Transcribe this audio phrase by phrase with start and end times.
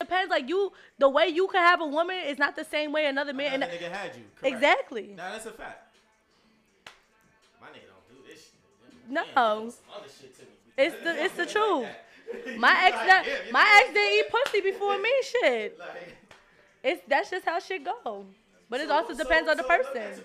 [0.00, 3.06] Depends, like you, the way you can have a woman is not the same way
[3.06, 3.54] another man.
[3.54, 4.22] Another and nigga had you.
[4.36, 4.54] Correct.
[4.54, 5.14] exactly.
[5.16, 5.94] Nah, that's a fact.
[7.60, 9.08] My nigga don't do this shit.
[9.10, 9.22] No.
[9.34, 10.34] Damn, do some other shit.
[10.76, 11.86] It's the it's the truth.
[12.46, 15.10] Like My ex, like, not, you my ex didn't eat pussy before me.
[15.22, 16.16] Shit, like-
[16.82, 18.24] it's that's just how shit go.
[18.70, 20.24] But it So- also so- depends on the so let me person.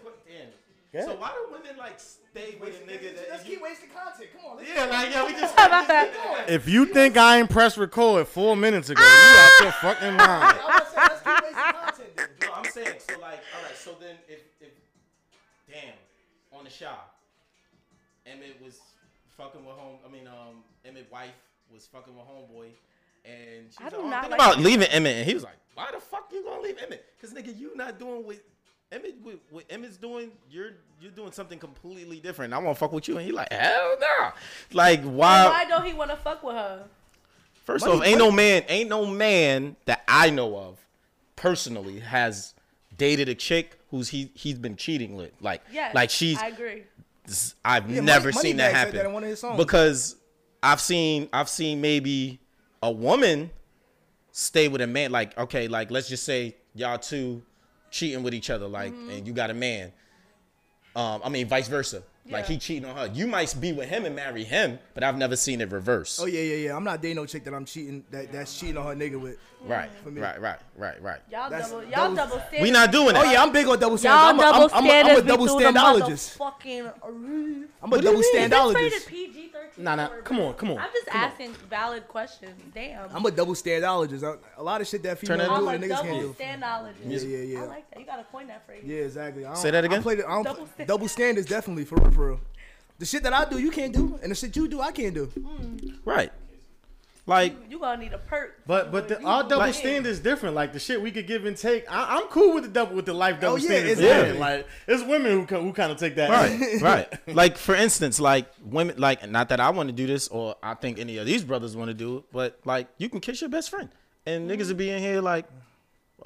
[0.98, 1.16] Ask you a que- damn.
[1.16, 1.16] Yeah.
[1.16, 4.30] So why do women like stay with a nigga that Let's you, keep wasting content.
[4.36, 4.58] Come on.
[4.58, 6.46] Let's Yeah, like yeah, we just How about that?
[6.50, 10.22] If you think I ain't pressed record four minutes ago, you out your fucking mind.
[10.22, 12.18] I was gonna let's keep wasting content.
[12.18, 12.28] Then.
[12.50, 13.76] No, I'm saying so like all right.
[13.78, 14.70] So then if if
[15.72, 15.94] damn
[16.58, 17.16] on the shop,
[18.26, 18.80] Emmett was
[19.38, 19.98] fucking with home.
[20.08, 21.30] I mean um Emmett wife
[21.74, 22.70] was fucking with homeboy,
[23.26, 24.64] and she I was do like, oh, not think like about that.
[24.64, 27.06] leaving Emmett, and he was like, why the fuck you gonna leave Emmett?
[27.20, 28.38] Cause nigga, you not doing what
[28.92, 30.32] Emmett what, what Emmett's doing.
[30.50, 30.72] You're
[31.02, 32.54] you're doing something completely different.
[32.54, 34.30] I want to fuck with you, and he like hell no.
[34.74, 35.46] Like why?
[35.48, 36.86] Why don't he want to fuck with her?
[37.66, 40.78] First off, ain't no man, ain't no man that I know of
[41.36, 42.54] personally has
[42.96, 45.32] dated a chick who's he he's been cheating with.
[45.42, 46.84] Like Yes, like she's I agree.
[47.66, 49.58] I've Yeah, never Money- seen Moneybagg that happen that in one of his songs.
[49.58, 50.16] because
[50.62, 52.40] I've seen I've seen maybe
[52.84, 53.50] a woman
[54.32, 57.42] stay with a man like okay like let's just say y'all two
[57.96, 59.10] cheating with each other like Mm-hmm.
[59.12, 59.92] and you got a man
[60.96, 64.06] um I mean vice versa like he cheating on her you might be with him
[64.06, 66.76] and marry him but I've never seen it reverse Oh yeah, yeah, yeah.
[66.76, 68.04] I'm not dating no chick that I'm cheating.
[68.12, 69.38] That that's cheating on her nigga with.
[69.66, 70.22] right me.
[70.22, 72.62] right right right right Y'all That's double, y'all double- double standards.
[72.62, 73.26] we not doing that.
[73.26, 74.12] Oh yeah, I'm big on double Y'all.
[74.14, 76.38] I'm, double a, I'm, I'm, a, standards I'm a double through the standologist.
[76.38, 77.70] motherfucking roof.
[77.84, 79.08] I'm a double Is standologist.
[79.08, 79.84] PG thirteen?
[79.84, 81.30] Nah, nah, come on, come on, I'm just come on.
[81.32, 82.52] asking valid questions.
[82.74, 83.10] Damn.
[83.14, 84.24] I'm a double standologist.
[84.24, 86.36] A- A lot of shit that Turn females do that niggas can't double do.
[86.40, 87.24] standologist.
[87.24, 87.60] Yeah, yeah, yeah.
[87.64, 88.00] I like that.
[88.00, 88.84] You gotta coin that phrase.
[88.86, 89.46] Yeah, exactly.
[89.46, 90.00] I don't, Say that again?
[90.00, 92.40] I play the, I don't, Double double, stand- double standards definitely for real, for real.
[92.98, 95.14] The shit that I do, you can't do, and the shit you do, I can't
[95.14, 95.28] do.
[95.28, 95.96] Mm.
[96.06, 96.32] right
[97.28, 98.62] like You gonna need a perk.
[98.68, 100.54] But but the, You- our double Like- is different.
[100.56, 101.92] Like the shit we could give and take.
[101.92, 104.00] I, I'm cool with the double with the life double Oh, yeah, standards.
[104.00, 104.34] exactly.
[104.36, 106.30] Yeah, like it's women who co- who kind of take that.
[106.30, 110.28] right right like for instance like women like not that i want to do this
[110.28, 113.20] or i think any of these brothers want to do it but like you can
[113.20, 113.90] kiss your best friend
[114.28, 115.46] and niggas will be in here like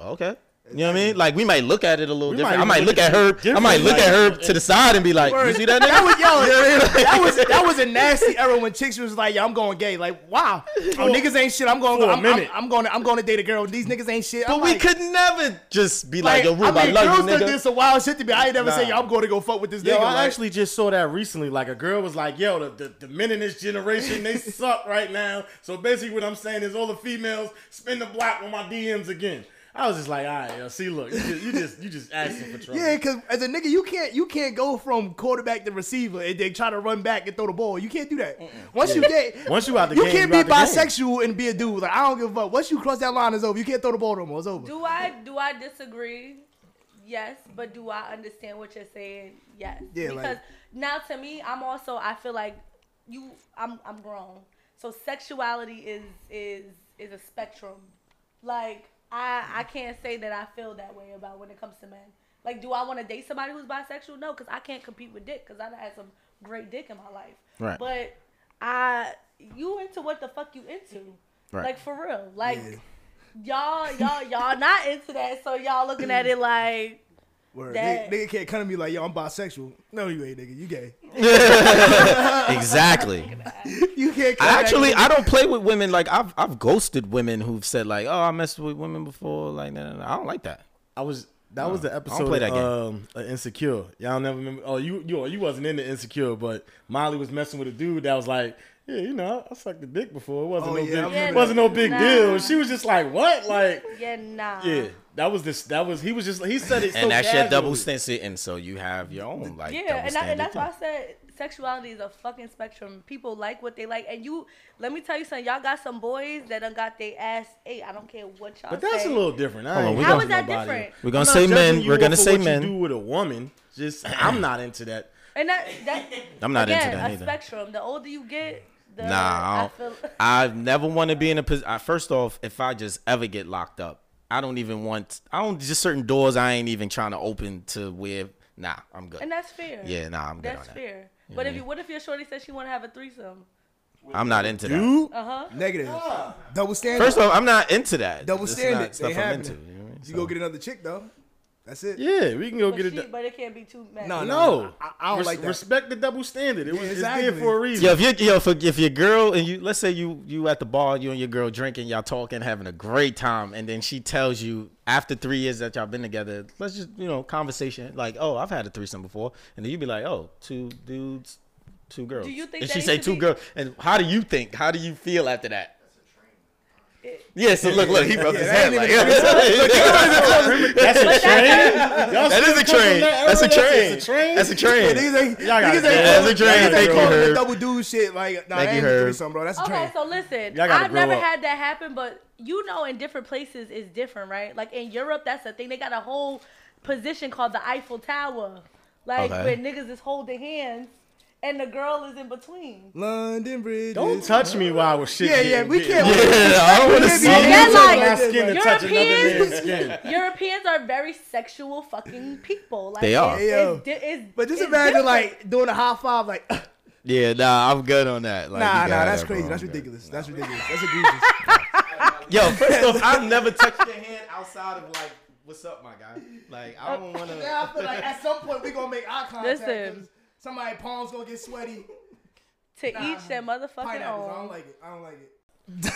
[0.02, 0.36] okay
[0.72, 1.16] you know what I mean?
[1.16, 2.58] Like we might look at it a little We different.
[2.58, 3.36] might I might look at her.
[3.56, 5.82] I might look like- at her to the side and be like, "You see that
[5.82, 9.34] nigga?" That was yo, that was that was a nasty era when chicks was like,
[9.34, 10.82] "Yo, I'm going gay." Like, wow, oh,
[11.12, 11.66] niggas ain't shit.
[11.68, 12.00] I'm going.
[12.00, 12.48] For I'm, I'm.
[12.54, 12.86] I'm going.
[12.86, 13.66] I'm going to date a girl.
[13.66, 14.46] These niggas ain't shit.
[14.46, 16.94] but I'm we like, could never just be like, Like, "Yo, Rube, I, I mean,
[16.94, 18.32] love girls you, nigga." did some wild shit to me.
[18.32, 20.14] I ain't never say, "Yo, I'm going to go fuck with this Yo, nigga." I
[20.14, 21.50] like, actually just saw that recently.
[21.50, 24.86] Like a girl was like, "Yo, the, the, the men in this generation they suck
[24.86, 28.50] right now." So basically, what I'm saying is, all the females spin the block on
[28.50, 29.44] my DMs again.
[29.74, 32.12] I was just like, "All right, yo, see, look, you just you just, you just
[32.12, 35.64] asking for trouble." Yeah, because as a nigga, you can't you can't go from quarterback
[35.64, 37.78] to receiver and then try to run back and throw the ball.
[37.78, 38.38] You can't do that.
[38.74, 40.84] Once you get Once you out the you game, can't you be out game.
[40.84, 41.80] bisexual and be a dude.
[41.82, 42.52] Like I don't give a fuck.
[42.52, 43.58] Once you cross that line, it's over.
[43.58, 44.38] You can't throw the ball no more.
[44.38, 44.66] It's over.
[44.66, 46.36] Do I do I disagree?
[47.06, 49.32] Yes, but do I understand what you're saying?
[49.58, 49.82] Yes.
[49.94, 50.38] Yeah, because like-
[50.72, 52.56] now to me, I'm also I feel like
[53.06, 54.38] you I'm I'm grown.
[54.76, 56.64] So sexuality is is
[56.98, 57.76] is a spectrum.
[58.42, 61.86] Like I I can't say that I feel that way about when it comes to
[61.86, 61.98] men.
[62.44, 64.18] Like, do I want to date somebody who's bisexual?
[64.18, 65.46] No, because I can't compete with dick.
[65.46, 66.06] Because I've had some
[66.42, 67.34] great dick in my life.
[67.58, 67.78] Right.
[67.78, 68.16] But
[68.62, 69.12] I,
[69.56, 71.14] you into what the fuck you into?
[71.52, 71.64] Right.
[71.64, 72.32] Like for real.
[72.34, 72.58] Like
[73.44, 73.88] Yeah.
[73.88, 75.44] y'all, y'all, y'all not into that.
[75.44, 77.04] So y'all looking at it like,
[77.52, 77.74] Word.
[77.74, 79.72] That- Nigga, nigga can't come to me like, yo, I'm bisexual.
[79.92, 80.56] No, you ain't, nigga.
[80.56, 80.94] You gay.
[82.54, 83.24] exactly.
[83.96, 84.38] You can't.
[84.38, 85.90] Come I actually, I don't play with women.
[85.90, 89.72] Like I've, I've ghosted women who've said like, "Oh, I messed with women before." Like,
[89.72, 90.04] no, no, no.
[90.04, 90.64] I don't like that.
[90.96, 92.62] I was that was the don't episode play that game.
[92.64, 93.84] um of Insecure.
[93.98, 94.62] Y'all never remember?
[94.64, 98.04] Oh, you you you wasn't in the Insecure, but Molly was messing with a dude
[98.04, 98.56] that was like,
[98.86, 100.44] yeah, you know, I sucked a dick before.
[100.44, 102.00] It wasn't Oh, no yeah, big, remember wasn't no big that.
[102.00, 102.38] deal.
[102.38, 103.46] She was just like, what?
[103.48, 104.60] Like, yeah, nah.
[104.64, 104.88] yeah,
[105.20, 105.64] that was this.
[105.64, 106.94] That was he was just he said it.
[106.94, 107.98] so and that's your double casually.
[107.98, 110.72] standard, and so you have your own like Yeah, and, I, and that's why I
[110.78, 113.02] said sexuality is a fucking spectrum.
[113.06, 114.46] People like what they like, and you.
[114.78, 115.44] Let me tell you something.
[115.44, 117.82] Y'all got some boys that done got their ass ate.
[117.82, 119.10] I don't care what y'all But that's say.
[119.10, 119.68] a little different.
[119.68, 120.70] I Hold on, ain't How gonna- is that nobody.
[120.70, 120.94] different?
[121.04, 121.86] We're gonna say men.
[121.86, 122.62] We're gonna say men.
[122.62, 123.50] You do with a woman.
[123.76, 125.10] Just I'm not into that.
[125.36, 126.12] And that that
[126.42, 127.24] I'm not into that a either.
[127.26, 127.72] spectrum.
[127.72, 128.64] The older you get,
[128.96, 129.92] the Nah, I, I feel.
[130.18, 131.78] I never want to be in a position.
[131.80, 135.20] First off, if I just ever get locked up, I don't even want.
[135.32, 138.28] I don't just certain doors I ain't even trying to open to where.
[138.56, 139.22] Nah, I'm good.
[139.22, 139.82] And that's fair.
[139.84, 140.74] Yeah, nah, I'm good That's on that.
[140.74, 141.10] fair.
[141.34, 143.44] But if you, what if your shorty says she want to have a threesome?
[144.14, 144.74] I'm not into that.
[144.74, 145.48] You Uh huh.
[145.54, 145.86] Negative.
[146.54, 147.04] Double standard.
[147.04, 148.26] First of all, I'm not into that.
[148.26, 148.80] double It's standard.
[148.80, 149.52] not stuff I'm into.
[149.52, 150.00] You know I mean?
[150.04, 151.04] You go get another chick though.
[151.70, 152.00] That's it.
[152.00, 152.90] Yeah, we can go But, get it.
[152.90, 153.08] she, done.
[153.12, 154.08] but it can't be too many.
[154.08, 155.46] No, No, I, I don't Res- like that.
[155.46, 156.66] Respect the double standard.
[156.66, 157.30] It was Yeah, it's exactly.
[157.30, 157.84] there for a reason.
[157.86, 160.58] Yo, if you yo, if, if your girl and you, let's say you you at
[160.58, 163.80] the bar, you and your girl drinking, y'all talking, having a great time, and then
[163.80, 167.92] she tells you after three years that y'all been together, let's just you know conversation
[167.94, 171.38] like, oh, I've had a threesome before, and then you'd be like, oh, two dudes,
[171.88, 172.26] two girls.
[172.26, 174.56] Do you think And that she say two be- girls, and how do you think?
[174.56, 175.76] How do you feel after that?
[177.34, 178.90] Yeah, so look, look, he rubbed his that head ain't like,
[180.74, 181.44] That's a train.
[182.30, 183.00] That is a train.
[183.00, 183.94] That's a train.
[183.94, 184.34] That's a train.
[184.36, 184.96] That's a train.
[184.96, 186.70] Niggas ain't, Y'all niggas ain't, That's calling- a train.
[186.70, 187.34] Thank you, it Herb.
[187.34, 188.14] double dude shit.
[188.14, 189.14] Like, nah, Thank I you, ain't Herb.
[189.14, 189.44] something, bro.
[189.44, 193.26] That's a Okay, so listen, I've never had that happen, but you know, in different
[193.26, 194.54] places is different, right?
[194.56, 195.68] Like in Europe, that's the thing.
[195.68, 196.42] They got a whole
[196.82, 198.60] position called the Eiffel Tower,
[199.06, 200.88] like where niggas is holding hands
[201.42, 202.90] and the girl is in between.
[202.94, 203.94] London Bridge.
[203.94, 205.30] Don't touch me while we're shit.
[205.30, 206.06] Yeah, yeah, we can't.
[206.06, 207.26] Yeah, I don't want to Yeah, see.
[207.26, 207.44] yeah, you.
[207.46, 209.98] Again, Touch like, my skin and touch another Europeans- man's skin.
[210.12, 212.92] Europeans are very sexual fucking people.
[212.92, 213.36] Like, They are.
[213.40, 213.74] It's, Yo.
[213.74, 215.06] it's, di- it's, But just imagine different.
[215.06, 216.58] like doing a high five, like nah,
[217.04, 218.50] Yeah, nah, I'm good on that.
[218.52, 219.48] Like, nah, you got that's that, crazy.
[219.48, 220.08] That's ridiculous.
[220.10, 220.60] That's ridiculous.
[220.68, 221.22] That's egregious.
[222.30, 225.10] Yo, first off, I've never touched your hand outside of like,
[225.44, 226.20] what's up, my guy?
[226.50, 227.36] Like, I uh, don't want to.
[227.38, 229.60] yeah, I feel like at some point we're gonna make eye contact.
[229.60, 230.08] Listen.
[230.42, 231.84] 'Cause Somebody palms gonna get sweaty.
[232.80, 234.30] to Nah, each their motherfucking Pineapples.
[234.30, 234.76] I don't like it.
[234.82, 235.32] I don't like it.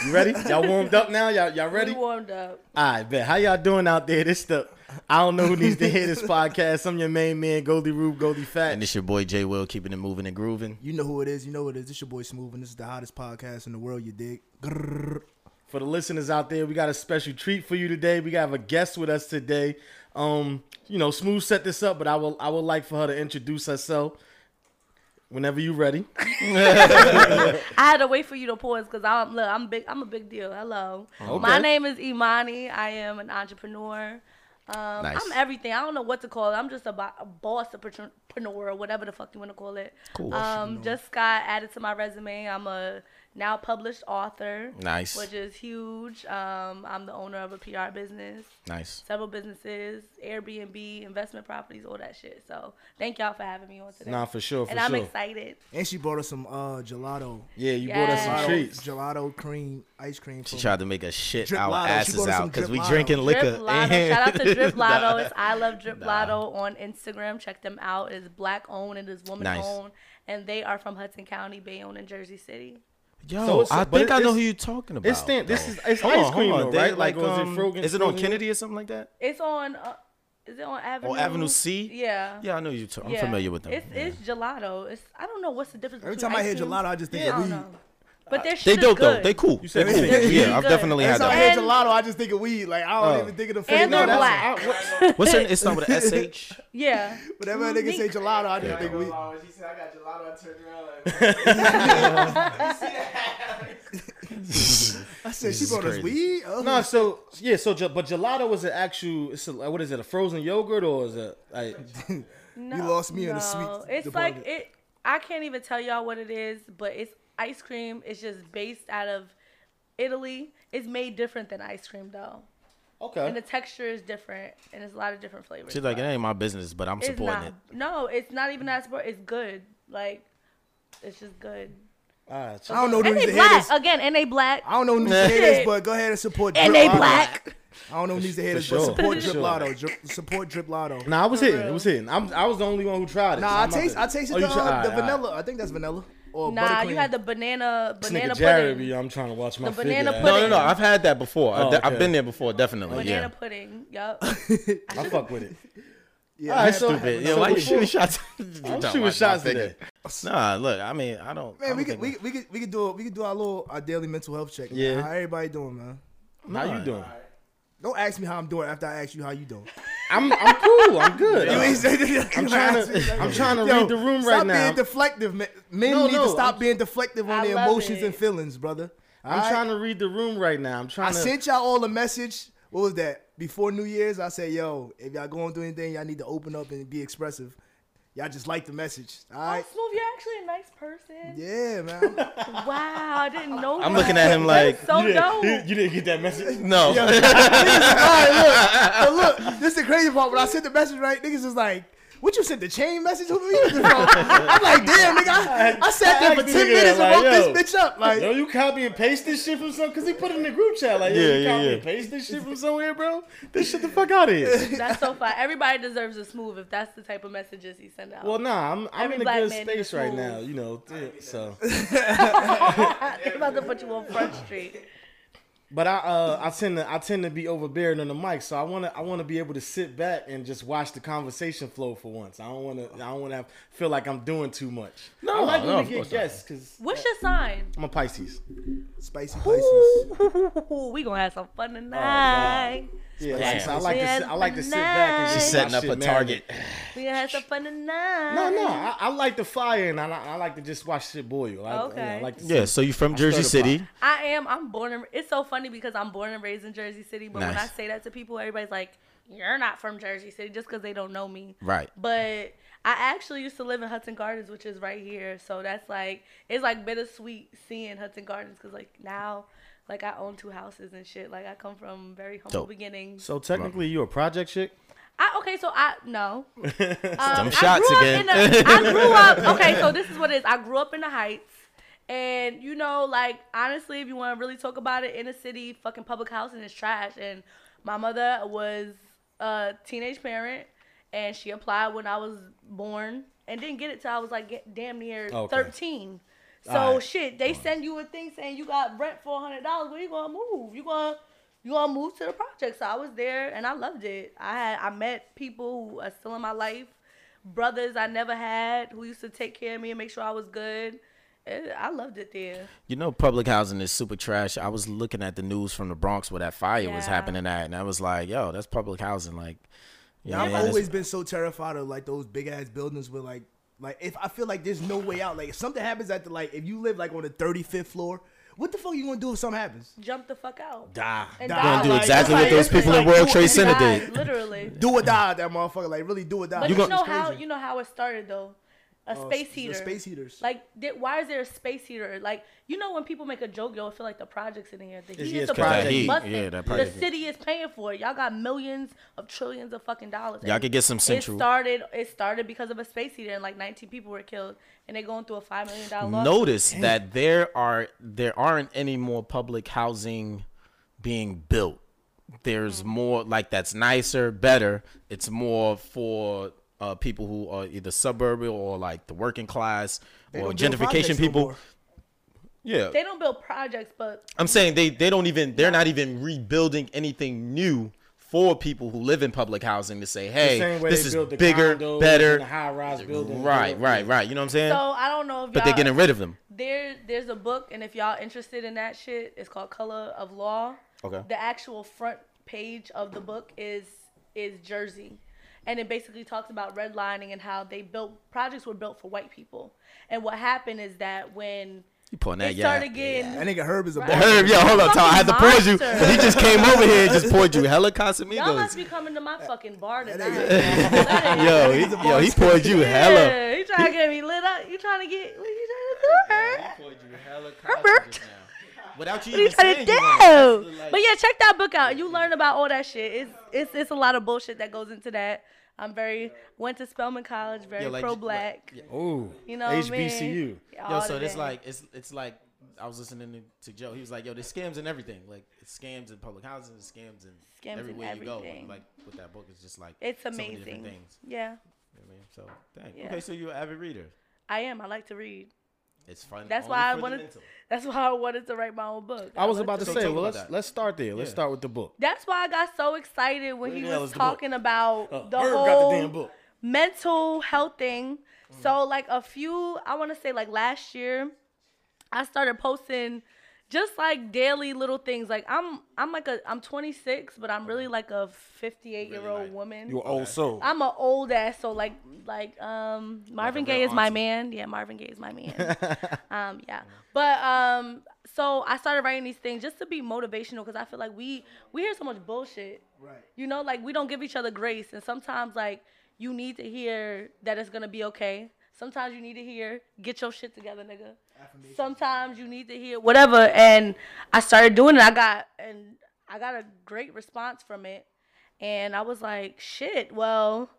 [0.06, 0.30] You ready?
[0.48, 1.28] Y'all warmed up now?
[1.30, 1.92] Y'all y'all ready?
[1.92, 2.60] We warmed up.
[2.76, 3.26] All right, bet.
[3.26, 4.22] How y'all doing out there?
[4.22, 4.68] This the
[5.08, 6.86] I don't know who needs to hear this podcast.
[6.86, 8.72] I'm your main man, Goldie Rube, Goldie Fat.
[8.74, 10.78] And it's your boy Jay Will keeping it moving and grooving.
[10.82, 11.44] You know who it is.
[11.46, 11.86] You know who it is.
[11.88, 14.04] This your boy Smooth, and this is the hottest podcast in the world.
[14.04, 14.42] You dig?
[14.62, 15.22] Grrr.
[15.66, 18.20] For the listeners out there, we got a special treat for you today.
[18.20, 19.74] We have a guest with us today.
[20.14, 23.06] Um, you know, Smooth set this up, but I will I would like for her
[23.08, 24.12] to introduce herself.
[25.30, 26.04] Whenever you're ready.
[26.18, 29.84] I had to wait for you to pause because I'm look, I'm big.
[29.88, 30.52] I'm a big deal.
[30.52, 31.38] Hello, Okay.
[31.38, 32.68] my name is Imani.
[32.70, 34.20] I am an entrepreneur.
[34.66, 35.18] Um, Nice.
[35.22, 35.72] I'm everything.
[35.72, 36.54] I don't know what to call it.
[36.54, 39.54] I'm just a, bo- a boss, a entrepreneur, or whatever the fuck you want to
[39.54, 39.92] call it.
[40.14, 40.32] Cool.
[40.32, 42.46] Um, just got added to my resume.
[42.48, 43.02] I'm a
[43.36, 45.16] now published author, Nice.
[45.16, 46.24] which is huge.
[46.26, 49.02] Um, I'm the owner of a PR business, Nice.
[49.06, 52.44] several businesses, Airbnb, investment properties, all that shit.
[52.46, 54.10] So thank y'all for having me on today.
[54.10, 54.98] Nah, for sure, for and I'm sure.
[55.04, 55.56] excited.
[55.72, 57.40] And she brought us some uh gelato.
[57.56, 58.80] Yeah, you brought us some Gelato, treats.
[58.86, 60.44] gelato cream, ice cream.
[60.44, 61.92] She tried to make us shit Drip our Lotto.
[61.92, 62.90] Asses out because we Lotto.
[62.90, 63.50] drinking liquor.
[63.50, 64.08] Drip Lotto.
[64.08, 65.00] Shout out to Drip Lotto.
[65.10, 65.16] Nah.
[65.24, 66.06] It's I love Drip Nah.
[66.06, 67.40] Lotto on Instagram.
[67.40, 68.12] Check them out.
[68.12, 68.98] It's black owned.
[68.98, 69.64] And It is woman Nice.
[69.64, 69.92] owned,
[70.28, 72.78] and they are from Hudson County, Bayonne, and Jersey City.
[73.28, 75.08] Yo, So it's- I think I know who you're talking about.
[75.08, 76.70] It's stand, this is it's Hold ice on, cream though, on.
[76.70, 76.98] They, right?
[76.98, 79.12] Like, was it um, Frogen- is it on Kennedy or something like that?
[79.20, 79.76] It's on.
[79.76, 79.94] Uh,
[80.46, 81.12] is it on Avenue?
[81.12, 81.90] Or Avenue C?
[81.92, 82.38] Yeah.
[82.42, 82.86] Yeah, I know you.
[82.86, 83.06] Talk.
[83.06, 83.20] I'm Yeah.
[83.24, 83.72] familiar with them.
[83.72, 84.02] It's yeah.
[84.02, 84.90] it's gelato.
[84.90, 86.04] It's I don't know what's the difference.
[86.04, 87.78] Every between time I ice hear cream- gelato, I just think I of don't weed.
[88.26, 88.30] Know.
[88.30, 89.20] But their They shit dope is though.
[89.22, 89.58] They cool.
[89.62, 90.08] You said They they cool.
[90.10, 90.68] think it's Yeah, really I've good.
[90.70, 91.40] definitely Every had time I that.
[91.40, 92.64] hear And- gelato, I just think of weed.
[92.66, 93.22] Like I don't Oh.
[93.22, 94.42] even think of the And they're That's- black.
[94.62, 95.40] I- what- What's her?
[95.40, 96.52] It's not with a SH.
[96.72, 97.16] Yeah.
[97.38, 98.78] Whenever a nigga say gelato, I just Yeah.
[98.78, 99.12] think weed.
[99.46, 100.24] She said, I got gelato.
[100.32, 100.74] I turned around.
[105.26, 106.02] I said she is brought us crazy.
[106.02, 106.42] weed.
[106.46, 106.62] Oh.
[106.62, 109.32] No, so yeah, so but gelato is an actual.
[109.32, 110.00] It's a, what is it?
[110.00, 111.38] A frozen yogurt or is it?
[111.52, 111.78] Like,
[112.56, 114.46] No, You lost me in the sweet It's department.
[114.46, 114.68] like it.
[115.04, 118.02] I can't even tell y'all what it is, but it's ice cream.
[118.06, 119.24] is just based out of
[119.98, 120.52] Italy.
[120.72, 122.40] It's made different than ice cream though,
[123.00, 125.72] okay, and the texture is different, and it's a lot of different flavors.
[125.72, 127.46] She's like, it ain't my business, but I'm it's supporting not.
[127.48, 127.54] it.
[127.72, 129.04] No, it's not even that support.
[129.06, 129.62] It's good.
[129.88, 130.24] Like,
[131.02, 131.70] it's just good.
[132.30, 132.64] all right.
[132.64, 133.76] So I don't know who And needs they to hear black this.
[133.78, 136.10] again, and they black, I don't know who needs to hear this, but go ahead
[136.10, 136.56] and support.
[136.56, 136.98] and Drip they Lotto.
[136.98, 137.56] black.
[137.92, 139.42] I don't know who needs to hear this, sure, but support Drip sure.
[139.42, 139.74] Lotto.
[139.74, 141.00] Drip, support Drip Lotto.
[141.06, 141.60] Nah, I was hitting.
[141.60, 142.08] It was hitting.
[142.08, 143.40] I'm, I was the only one who tried it.
[143.42, 143.96] Nah, so I taste.
[143.96, 145.34] I tasted Oh, the, tri- uh, all the right, vanilla.
[145.36, 148.88] I think that's vanilla or Nah, you had the banana banana Jared, pudding.
[148.88, 150.20] be, I'm trying to watch my The banana ass.
[150.22, 150.34] pudding.
[150.34, 150.58] No, no, no.
[150.58, 151.54] I've had that before.
[151.56, 153.04] Oh, I've, I've been there before, definitely.
[153.04, 153.28] Banana yeah.
[153.28, 153.86] pudding.
[153.90, 154.18] Yup.
[154.22, 155.56] I fuck with it.
[156.36, 156.98] Yeah, All I right, so- that.
[156.98, 157.26] Stupid.
[157.26, 158.18] So why you before- shooting shots?
[158.64, 159.76] I'm shooting shots today.
[160.24, 160.80] Nah, look.
[160.80, 161.56] I mean, I don't.
[161.62, 163.14] I Man, we don't could we, think- could- we could we could do we could
[163.14, 164.70] do our little our daily mental health check.
[164.72, 164.78] man.
[164.80, 165.00] Yeah.
[165.02, 165.98] how everybody doing, man?
[166.52, 166.78] How Nah.
[166.78, 167.04] you doing?
[167.80, 169.66] Don't ask me how I'm doing after I ask you how you doing.
[170.10, 170.98] I'm, I'm cool.
[170.98, 171.50] I'm good.
[171.50, 173.22] You ain't I'm trying to.
[173.22, 174.72] I'm trying to Yo, read the room stop right now.
[174.72, 175.48] Stop being deflective, man.
[175.70, 178.04] Men No, need no, to stop I'm- being deflective on I their emotions it.
[178.04, 178.90] and feelings, brother.
[179.26, 180.80] I'm trying to read the room right now.
[180.80, 181.18] I'm I trying to.
[181.18, 182.48] I sent y'all all a message.
[182.70, 183.22] What was that?
[183.38, 186.54] Before New Year's, I said, "Yo, if y'all going through anything, y'all need to open
[186.54, 187.56] up and be expressive."
[188.16, 189.64] Y'all just like the message, all Oh, right?
[189.72, 191.34] Smooth, you're actually a nice person.
[191.36, 192.14] Yeah, man.
[192.64, 193.82] Wow, I didn't know.
[193.82, 193.98] I'm that.
[193.98, 195.42] looking at him like, so you, dope.
[195.42, 196.58] didn't, you didn't get that message.
[196.60, 196.78] no.
[196.90, 200.30] all right, look, but look, this is the crazy part.
[200.30, 201.82] When I sent the message, right, niggas is like,
[202.24, 203.58] What you sent the chain message to me?
[203.84, 205.28] I'm like, damn, nigga.
[205.28, 207.78] I, I sat there I for ten the nigga, minutes and like, wrote this bitch
[207.78, 207.98] up.
[207.98, 209.92] Like, Yo, you copy and paste this shit from some?
[209.92, 210.98] Cause he put it in the group chat.
[211.00, 211.70] Like, yo, Yeah, you yeah, copy yeah.
[211.72, 213.24] and paste this shit from somewhere, bro.
[213.52, 214.56] This shit the fuck out of here.
[214.78, 215.34] That's so fine.
[215.36, 218.24] Everybody deserves a smooth if that's the type of messages he send out.
[218.24, 220.82] Well, nah, I'm I'm Every in a good space right now, you know.
[220.90, 224.76] yeah, So, I'm about to put you on front street.
[225.74, 228.56] But I uh I tend to I tend to be overbearing on the mic, so
[228.56, 231.96] I wanna I wanna be able to sit back and just watch the conversation flow
[231.96, 232.38] for once.
[232.38, 235.10] I don't wanna I don't wanna have, feel like I'm doing too much.
[235.20, 237.64] No, I like when no, we of get guests because What's your sign?
[237.76, 238.40] I'm a Pisces.
[239.00, 239.62] spicy Pisces.
[240.20, 242.88] Ooh, we gonna have some fun tonight.
[243.18, 243.52] Yeah, Damn.
[243.54, 245.74] like, so I like to sit, I like to sit back and She's just setting
[245.74, 246.48] up shit a target.
[246.48, 246.96] marinate.
[246.96, 248.32] we gonna some fun tonight.
[248.34, 251.28] No, no, I, I like the fire and I, I like to just watch shit
[251.28, 251.64] boil.
[251.66, 252.00] I, Okay.
[252.00, 253.86] you know, I like to Yeah, so you from I Jersey City?
[254.02, 254.46] I am.
[254.48, 257.28] I'm born and it's so funny because I'm born and raised in Jersey City.
[257.28, 258.92] But when I say that to people, everybody's like,
[259.30, 261.56] "You're not from Jersey City," just because they don't know me.
[261.62, 261.90] Right.
[261.96, 262.54] But
[262.86, 265.38] I actually used to live in Hudson Gardens, which is right here.
[265.38, 269.44] So that's like it's like bittersweet seeing Hudson Gardens because like now,
[269.88, 271.30] like I own two houses and shit.
[271.30, 272.68] Like I come from very humble Dope.
[272.68, 273.24] beginnings.
[273.24, 274.72] So technically, you a project chick?
[275.18, 276.44] I, okay, so I no.
[276.56, 278.20] Um, Them I shots grew up again.
[278.20, 279.38] in the- I grew up.
[279.54, 280.44] Okay, so this is what it is.
[280.44, 281.52] I grew up in the Heights,
[282.08, 285.32] and you know, like honestly, if you want to really talk about it, in inner
[285.32, 287.12] city fucking public housing is trash.
[287.20, 287.42] And
[287.84, 288.94] my mother was
[289.38, 290.66] a teenage parent,
[291.12, 294.48] and she applied when I was born, and didn't get it till I was like
[294.48, 295.54] get, damn near Okay.
[295.56, 296.20] thirteen.
[296.66, 297.02] So Alright.
[297.02, 299.90] shit, they send you a thing saying you got rent for hundred dollars.
[299.90, 300.74] Where you gonna move?
[300.74, 301.16] You gonna
[301.62, 302.78] you gonna move to the project?
[302.78, 304.34] So I was there and I loved it.
[304.38, 306.86] I had I met people who are still in my life,
[307.44, 310.30] brothers I never had who used to take care of me and make sure I
[310.30, 311.00] was good.
[311.46, 312.66] It, I loved it there.
[312.86, 314.56] You know, public housing is super trash.
[314.56, 317.66] I was looking at the news from the Bronx where that fire was happening at,
[317.66, 319.58] and I was like, "Yo, that's public housing." Like,
[320.22, 323.42] yeah, I've always been so terrified of like those big ass buildings with like
[323.80, 325.36] like if I feel like there's no way out.
[325.36, 328.20] Like if something happens at the like if you live like on the 35th floor,
[328.56, 329.92] what the fuck are you gonna do if something happens?
[330.00, 330.92] Jump the fuck out.
[330.94, 331.26] Die.
[331.40, 331.54] And Die.
[331.54, 331.76] die.
[331.82, 334.12] gonna do exactly it's what those it's people in like World do Trade Center did.
[334.16, 334.70] literally.
[334.78, 335.88] Do or die, that motherfucker.
[335.88, 336.60] Like really do or die.
[336.60, 338.54] But You you, know how you know how it started though.
[339.06, 339.74] A Uh, space the heater.
[339.74, 340.38] space heaters.
[340.40, 342.18] Like, th- why is there a space heater?
[342.22, 344.80] Like, you know, when people make a joke, yo, I feel like the projects in
[344.80, 345.02] here.
[345.06, 346.30] The It's- heat yeah, is it's supposed project be heat.
[346.42, 347.00] Yeah, that project heat.
[347.00, 348.00] city is paying for it.
[348.00, 350.42] Y'all got millions of trillions of fucking dollars.
[350.44, 351.36] Y'all could get some central.
[351.36, 351.82] It started.
[351.92, 354.56] It started because of a space heater, and like 19 people were killed,
[354.88, 356.32] and they're going through a five million dollar lawsuit.
[356.32, 360.46] Notice that there are there aren't any more public housing
[360.98, 361.78] being built.
[362.42, 362.86] There's Mm.
[362.86, 364.82] more like that's nicer, better.
[365.10, 366.52] It's more for
[366.90, 370.00] uh, people who are either suburban or like the working class
[370.32, 371.56] They or gentrification projects no people.
[372.62, 376.22] yeah, They don't build projects, but I'm saying they they don't even they're not even
[376.22, 381.14] rebuilding anything new for people who live in public housing to say, hey, this is
[381.36, 382.38] bigger, better.
[382.38, 383.38] the high-rise buildings.
[383.44, 384.26] Right, right, right.
[384.28, 384.72] You know what I'm saying?
[384.72, 385.64] so I don't know if but y'all.
[385.66, 386.36] they're getting rid of them.
[386.50, 390.32] there there's a book and if y'all interested in that shit it's called color of
[390.32, 390.74] law
[391.04, 391.22] Okay.
[391.28, 393.84] the actual front page of the book is
[394.34, 395.18] is jersey
[395.66, 399.30] and it basically talks about redlining and how they built projects were built for white
[399.30, 399.72] people
[400.10, 402.64] and what happened is that when You pulling that it yeah.
[402.70, 404.10] started getting That nigga Herb is a Right.
[404.12, 405.10] Herb, yo, hold up, Tom.
[405.10, 405.78] I had to Fucking pause you.
[405.78, 409.14] But he just came over here and just poured you hella y'all must be coming
[409.14, 413.14] to my fucking bar tonight nigga- Yo, he, yo, he poured you hella.
[413.14, 415.88] yeah, you trying to get me lit up you trying to get what you trying
[415.90, 416.60] to do Herb?
[417.62, 418.20] Herbert.
[418.98, 420.04] Without you What are you even trying saying to you do?
[420.04, 420.90] want it.
[420.90, 421.96] But yeah, check that book out.
[421.96, 423.12] You learn about all that shit.
[423.12, 425.42] It's it's it's a lot of bullshit that goes into that.
[425.78, 428.72] I'm very went to Spelman College, very Yeah, like- pro black.
[428.92, 430.20] Oh, You know what I HBCU.
[430.20, 430.60] mean?
[430.88, 432.38] Yo, so the it's like it's it's like
[432.80, 433.92] I was listening to, to Joe.
[433.92, 435.20] He was like, "Yo, there's scams and everything.
[435.28, 437.30] Like it's scams in public housing, there's scams in
[437.62, 438.38] Scams in everywhere you go.
[438.38, 438.68] everything.
[438.68, 440.98] Like with that book, it's just like it's so many different amazing.
[441.00, 441.18] things.
[441.26, 441.56] Yeah,
[441.94, 442.46] You know what I mean, so
[442.80, 442.92] dang.
[442.96, 443.06] Yeah.
[443.06, 444.06] Okay, so you're an avid reader.
[444.48, 444.80] I am.
[444.80, 445.48] I like to read.
[446.06, 446.46] It's fun.
[446.48, 447.30] That's why I wanted.
[447.70, 449.32] That's why I wanted to write my own book.
[449.36, 450.50] I was about to So say, well, let's that.
[450.50, 451.14] let's start there.
[451.14, 451.34] Let's Yeah.
[451.34, 451.94] start with the book.
[451.98, 455.28] That's why I got so excited when Where he was is the talking about Uh,
[455.28, 456.30] the Herb whole got the damn book.
[456.60, 458.18] mental health thing.
[458.60, 461.30] So like a few, I want to say like last year,
[462.12, 463.22] I started posting
[463.74, 465.28] just like daily little things.
[465.28, 469.40] Like I'm I'm like a I'm 26, but I'm really like a 58 year old
[469.42, 469.90] like- woman.
[469.90, 470.60] You an old soul.
[470.62, 471.92] I'm an old ass, so like
[472.24, 474.52] like um Marvin real Gaye is my man.
[474.52, 475.52] Yeah, Marvin Gaye is my man.
[476.30, 478.02] um yeah, but um
[478.34, 481.44] so I started writing these things just to be motivational because I feel like we
[481.72, 482.82] we hear so much bullshit.
[483.00, 483.24] Right.
[483.36, 485.82] You know, like we don't give each other grace, and sometimes like
[486.16, 488.50] you need to hear that it's gonna be okay.
[488.72, 491.14] Sometimes you need to hear get your shit together, nigga.
[491.76, 493.94] Sometimes you need to hear whatever, and
[494.32, 495.02] I started doing it.
[495.02, 495.96] I got and
[496.28, 498.06] I got a great response from it,
[498.60, 500.12] and I was like, shit.
[500.14, 500.70] Well,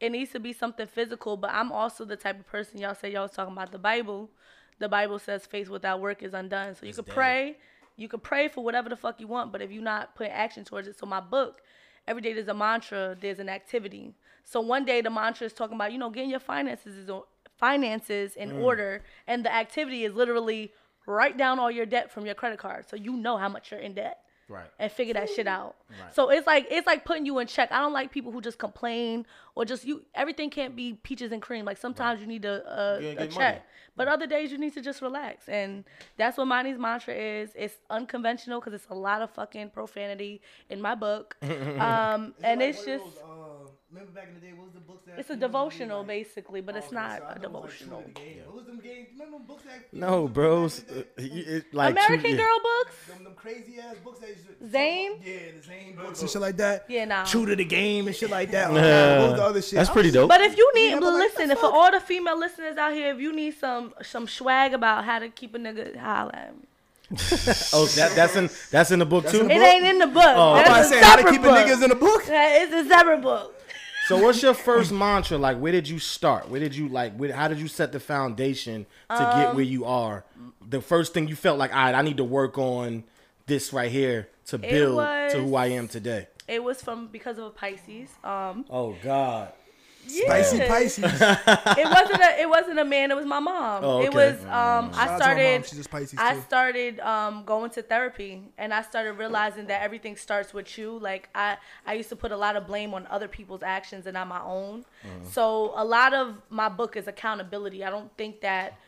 [0.00, 1.36] it needs to be something physical.
[1.36, 4.30] But I'm also the type of person y'all say y'all was talking about the Bible.
[4.78, 6.74] The Bible says faith without work is undone.
[6.74, 7.14] So you It's could dead.
[7.14, 7.56] pray,
[7.96, 10.64] you could pray for whatever the fuck you want, but if you're not putting action
[10.64, 11.62] towards it, so my book,
[12.06, 14.14] every day there's a mantra, there's an activity.
[14.44, 17.10] So one day the mantra is talking about you know getting your finances is
[17.58, 18.62] finances in Mm.
[18.62, 20.72] order, and the activity is literally
[21.06, 23.80] write down all your debt from your credit card, so you know how much you're
[23.80, 24.66] in debt Right.
[24.78, 25.76] and figure that shit out.
[25.90, 26.14] Right.
[26.14, 27.70] So it's like it's like putting you in check.
[27.72, 30.04] I don't like people who just complain or just you.
[30.14, 31.64] Everything can't be peaches and cream.
[31.64, 33.64] Like sometimes you need a a, You a gotta check, money.
[33.96, 35.48] but other days you need to just relax.
[35.48, 35.84] And
[36.16, 37.50] that's what Money's mantra is.
[37.56, 41.36] It's unconventional because it's a lot of fucking profanity in my book.
[41.42, 43.55] um, and like it's just those, uh,
[43.96, 45.98] remember back in the day, what was the books that it's a people used devotional
[46.00, 48.02] like- basically, but it's not so I a thought like devotional.
[48.02, 48.42] True to the Game.
[48.46, 49.08] What was them games?
[49.12, 50.84] Remember them books that No, bros.
[50.88, 51.34] read uh, the day?
[51.34, 52.36] you- it- like American true- yeah.
[52.36, 52.96] Girl books.
[53.08, 55.12] Them, them crazy ass books that used to Zane?
[55.24, 56.84] Yeah, the Zane books and shit like that.
[56.88, 57.24] Yeah, nah.
[57.24, 58.72] True to the game and shit like that.
[58.72, 59.18] Like, Yeah.
[59.20, 59.74] what was the other shit?
[59.74, 60.28] That's pretty dope.
[60.28, 63.12] But if you need, Yeah, but listen, the for all the female listeners out here,
[63.14, 66.50] if you need some some swag about how to keep a nigga holla.
[67.72, 69.40] Oh, that, that's in that's in the book too.
[69.42, 70.24] in the It ain't in the book.
[70.24, 71.58] Oh, I'm That's about a to say how to separate keep a book.
[71.66, 72.22] niggas in the book.
[72.26, 73.54] Yeah, It's a separate book.
[74.06, 75.36] So what's your first mantra?
[75.36, 76.48] Like, where did you start?
[76.48, 77.16] Where did you like?
[77.16, 80.24] Where, how did you set the foundation to get Um, where you are?
[80.68, 83.04] The first thing you felt like, all right, I need to work on
[83.46, 84.98] this right here to build
[85.30, 86.28] to who I am today.
[86.46, 88.10] It was from because of a Pisces.
[88.22, 89.52] Um, Oh God.
[90.08, 90.24] Yeah.
[90.42, 91.04] Spicy Pisces.
[91.04, 92.40] It wasn't a.
[92.40, 93.10] It wasn't a man.
[93.10, 93.84] It was my mom.
[93.84, 94.34] Oh, It was.
[94.44, 95.66] Um, Shout I started.
[95.66, 96.40] She's a Pisces I too.
[96.42, 100.98] started um, going to therapy, and I started realizing that everything starts with you.
[100.98, 104.14] Like I, I used to put a lot of blame on other people's actions and
[104.14, 104.84] not my own.
[105.30, 107.84] So a lot of my book is accountability.
[107.84, 108.78] I don't think that.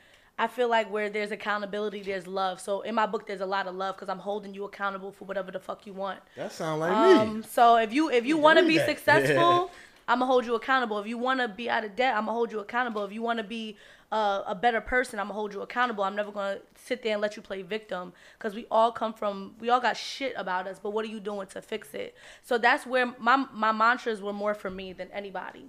[0.40, 2.60] I feel like where there's accountability, there's love.
[2.60, 5.25] So in my book, there's a lot of love because I'm holding you accountable for
[5.25, 6.20] whatever the fuck you want.
[6.37, 7.46] That sound like Um, me.
[7.50, 8.87] so if you if you want to be that.
[8.88, 9.72] successful,
[10.08, 10.98] I'm gonna hold you accountable.
[10.98, 13.04] If you want to be out of debt, I'm gonna hold you accountable.
[13.04, 13.76] If you want to be
[14.10, 16.02] uh, a better person, I'm gonna hold you accountable.
[16.02, 19.54] I'm never gonna sit there and let you play victim because we all come from
[19.60, 20.80] we all got shit about us.
[20.82, 22.16] But what are you doing to fix it?
[22.42, 25.66] So that's where my my mantras were more for me than anybody.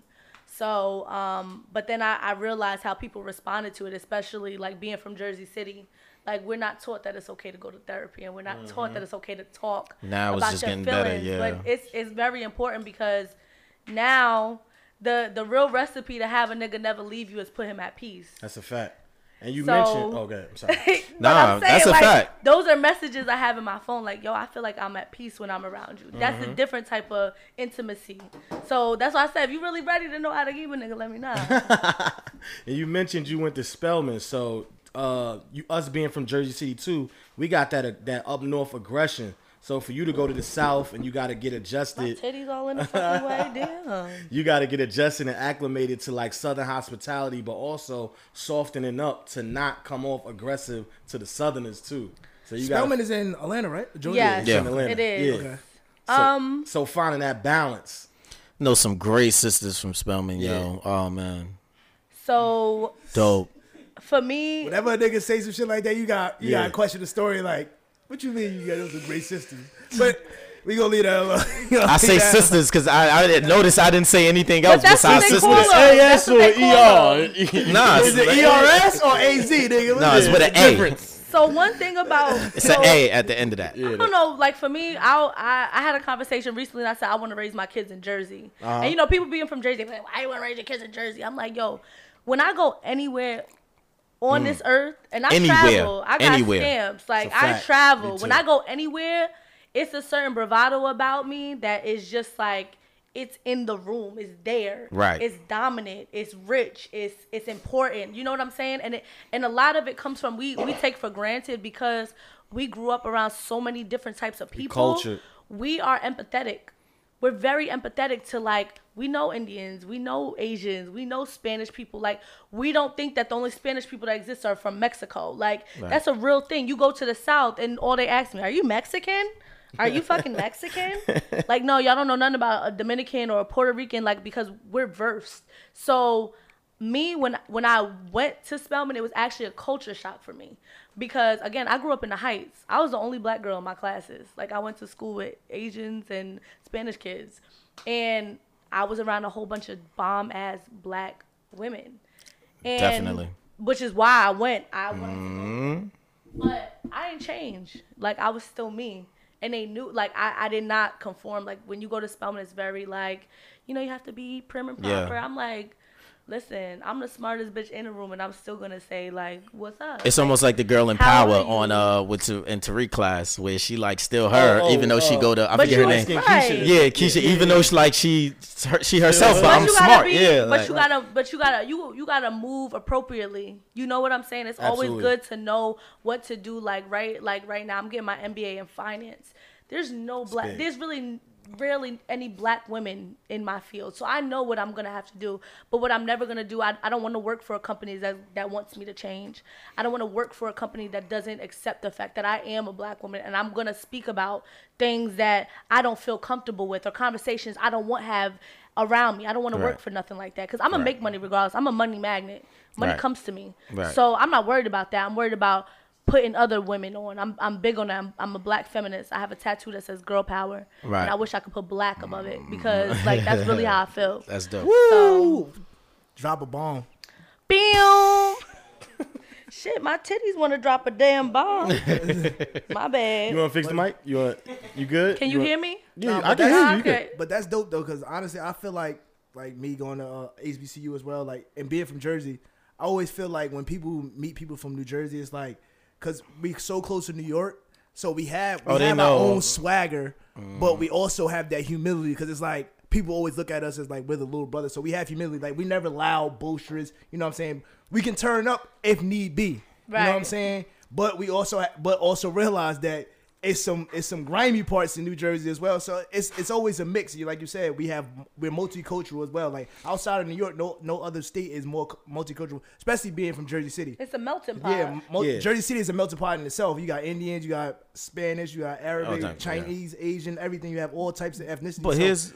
[0.52, 4.98] So, um, but then I, I realized how people responded to it, especially like being
[4.98, 5.88] from Jersey City.
[6.26, 8.94] Like we're not taught that it's okay to go to therapy, and we're not taught
[8.94, 11.26] that it's okay to talk Now it's about just your getting better, feelings.
[11.26, 11.38] yeah.
[11.38, 13.28] But it's it's very important because
[13.92, 14.62] now
[15.02, 17.96] the the real recipe to have a nigga never leave you is put him at
[17.96, 18.30] peace.
[18.42, 18.96] That's a fact.
[19.42, 20.14] And you So- mentioned.
[20.16, 20.76] Okay, I'm sorry.
[21.22, 22.44] Nah, saying, that's a like, fact.
[22.46, 24.04] Those are messages I have in my phone.
[24.04, 26.12] Like, yo, I feel like I'm at peace when I'm around you.
[26.18, 26.52] That's Mm-hmm.
[26.52, 28.20] a different type of intimacy.
[28.68, 30.74] So that's why I said, if you really ready to know how to keep a
[30.74, 31.36] nigga, let me know.
[32.66, 36.74] And you mentioned you went to Spelman, so uh, you us being from Jersey City
[36.76, 39.36] too, we got that that up north aggression.
[39.70, 42.20] So for you to go to the south and you got to get My adjusted,
[42.20, 43.52] titties all in the fucking way.
[43.54, 44.10] Damn.
[44.32, 49.30] you got to get adjusted and acclimated to like southern hospitality, but also softening up
[49.30, 52.10] to not come off aggressive to the southerners too.
[52.46, 53.88] So you got Spelman is in Atlanta, right?
[54.00, 54.18] Georgia?
[54.18, 54.62] Yes, Yeah.
[54.66, 54.90] Atlanta.
[54.90, 55.28] it is.
[55.28, 55.34] Yeah.
[55.50, 55.58] Okay.
[56.08, 58.08] So, Um, so finding that balance.
[58.60, 60.82] know some great sisters from Spelman, yo.
[60.84, 61.60] Oh man,
[62.26, 63.52] So dope.
[64.00, 66.62] for me, Whenever a nigga say some shit like that, you got you Yeah.
[66.62, 67.44] gotta question the story.
[67.44, 67.72] Like,
[68.10, 69.60] what you mean you got those are great sisters?
[69.98, 70.22] But
[70.66, 71.40] we gonna leave that alone.
[71.90, 75.04] I say that sisters because I, I didn't notice I didn't say anything else that's
[75.04, 75.42] what besides they sisters.
[75.42, 75.98] call them.
[75.98, 77.68] That's AS or they call them.
[77.68, 77.72] ER?
[77.74, 78.00] Nah.
[78.00, 79.94] Is it ERS or AZ, nigga?
[79.96, 80.98] What No, it's with an A.
[80.98, 83.76] So one thing about It's so, an A at the end of that.
[83.76, 84.36] I don't know.
[84.38, 86.82] Like for me, I I, I had a conversation recently.
[86.82, 88.82] and I said I want to raise my kids in Jersey, Uh-huh.
[88.82, 90.66] and you know, people being from Jersey, they're like, why you want to raise your
[90.66, 91.24] kids in Jersey?
[91.24, 91.82] I'm like, yo,
[92.26, 93.46] when I go anywhere
[94.22, 95.36] on this earth, and I Mm.
[95.36, 95.58] Anywhere.
[95.62, 96.62] travel, I got Anywhere.
[96.62, 97.10] stamps.
[97.10, 98.18] Like I travel.
[98.18, 98.32] When.
[98.32, 99.30] I go anywhere,
[99.74, 102.76] it's a certain bravado about me that is just like.
[103.16, 104.20] It's in the room.
[104.20, 104.88] It's there.
[104.92, 105.20] Right.
[105.20, 106.10] It's dominant.
[106.12, 106.90] It's rich.
[106.92, 108.14] It's it's important.
[108.14, 108.82] You know what I'm saying?
[108.84, 109.04] And it
[109.34, 112.14] and a lot of it comes from we we take for granted because
[112.52, 114.76] we grew up around so many different types of people.
[114.94, 115.22] cultured.
[115.50, 116.60] We are empathetic.
[117.22, 122.00] We're very empathetic to like we know Indians, we know Asians, we know Spanish people.
[122.00, 125.32] Like we don't think that the only Spanish people that exist are from Mexico.
[125.32, 126.68] Like that's a real thing.
[126.68, 129.30] You go to the South and all they ask me, "Are you Mexican?"
[129.78, 130.94] Are you fucking Mexican?
[131.48, 134.50] like, no, y'all don't know nothing about a Dominican or a Puerto Rican, like, because
[134.72, 135.44] we're versed.
[135.74, 136.34] So,
[136.80, 140.58] me, when when I went to Spelman, it was actually a culture shock for me.
[141.00, 142.66] Because, again, I grew up in the Heights.
[142.70, 144.28] I was the only black girl in my classes.
[144.38, 147.42] Like, I went to school with Asians and Spanish kids.
[147.88, 148.38] And
[148.72, 151.24] I was around a whole bunch of bomb ass black
[151.56, 152.00] women.
[152.66, 153.30] And, Definitely.
[153.58, 154.66] Which is why I went.
[154.72, 155.88] I wanted to go mm-hmm.
[156.36, 157.78] but I didn't change.
[157.98, 159.06] Like I was still me.
[159.42, 161.46] and they knew like I, I did not conform.
[161.46, 163.28] Like when you go to Spelman, it's very like
[163.66, 165.08] you know you have to be prim and Yeah.
[165.08, 165.18] proper.
[165.18, 165.76] I'm like.
[166.30, 169.82] Listen, I'm the smartest bitch in the room, and I'm still gonna say like, "What's
[169.82, 173.40] up?" It's almost like the girl in Power on uh with to, in Tariq class
[173.40, 175.22] where she like still her Oh, even though she oh.
[175.22, 176.18] go to I But forget you her name.
[176.28, 176.60] right.
[176.60, 177.22] Yeah, Keisha.
[177.22, 178.36] even though she like she
[178.68, 180.06] her, she herself, but But I'm you gotta smart.
[180.06, 183.60] be, yeah, but like- you gotta, but you gotta, you you gotta move appropriately.
[183.74, 184.46] You know what I'm saying?
[184.48, 186.60] It's always good to know what to do.
[186.60, 189.34] Like right, like right now, I'm getting my MBA in finance.
[189.70, 190.48] There's no black.
[190.48, 190.58] big.
[190.60, 191.20] There's really
[191.58, 195.18] rarely any black women in my field, so I know what I'm gonna have to
[195.18, 195.42] do.
[195.72, 197.98] But what I'm never gonna do, I, I don't want to work for a company
[197.98, 199.44] that that wants me to change.
[199.78, 202.40] I don't want to work for a company that doesn't accept the fact that I
[202.40, 204.44] am a black woman, and I'm gonna speak about
[204.78, 208.34] things that I don't feel comfortable with or conversations I don't want have
[208.78, 209.26] around me.
[209.26, 210.94] I don't want to work for nothing like that because I'm gonna Right.
[210.96, 211.56] make money regardless.
[211.56, 212.46] I'm a money magnet.
[212.78, 213.00] Money Right.
[213.00, 213.54] comes to me.
[213.74, 213.94] Right.
[213.94, 215.06] So I'm not worried about that.
[215.06, 215.68] I'm worried about
[216.10, 217.18] putting other women on.
[217.20, 217.98] I'm I'm big on that.
[218.00, 219.12] I'm, I'm a black feminist.
[219.14, 220.66] I have a tattoo that says girl power.
[220.84, 221.02] Right.
[221.04, 223.86] And I wish I could put black above it because like that's really how I
[223.98, 224.24] feel.
[224.28, 224.68] That's dope.
[224.90, 225.52] So
[226.16, 226.86] Drop a bomb.
[227.48, 228.36] Bam.
[229.52, 231.70] Shit, my titties want to drop a damn bomb.
[232.70, 233.32] my bad.
[233.32, 233.98] You want to fix the mic?
[234.06, 234.40] You want?
[234.76, 235.18] You good?
[235.18, 235.80] Can you want- hear me?
[235.96, 236.62] Yeah, Nah, I but can hear you.
[236.62, 236.92] that's- you.
[236.92, 237.10] Okay.
[237.18, 239.02] But that's dope though, because honestly, I feel like
[239.34, 242.40] like me going to uh, HBCU as well, like and being from Jersey,
[242.80, 245.58] I always feel like when people meet people from New Jersey, it's like
[246.00, 249.06] because we so close to New York, so we have we Oh, they have our
[249.10, 249.18] know.
[249.18, 250.16] own swagger,
[250.60, 253.90] but we also have that humility because it's like people always look at us as
[253.90, 255.40] like we're the little brother, so we have humility.
[255.40, 257.64] Like we never loud boisterous, you know what I'm saying?
[257.92, 259.60] We can turn up if need be, you know
[260.00, 260.28] what I'm Right.
[260.28, 260.66] saying?
[260.92, 263.10] But we also ha- but also realize that
[263.42, 265.80] it's some it's some grimy parts in New Jersey as well.
[265.80, 267.16] So it's it's always a mix.
[267.16, 268.06] You like you said, we have
[268.38, 269.50] we're multicultural as well.
[269.50, 273.46] Like outside of New York, no no other state is more multicultural, especially being from
[273.46, 273.96] Jersey City.
[274.00, 274.72] It's a melting pot.
[274.72, 275.40] Yeah, mul- Yeah.
[275.40, 276.80] Jersey City is a melting pot in itself.
[276.82, 279.54] You got Indians, you got Spanish, you got Arabic, types, yeah.
[279.54, 280.72] Chinese, Asian, everything.
[280.72, 281.82] You have all types of ethnicities.
[281.82, 282.34] But So- here's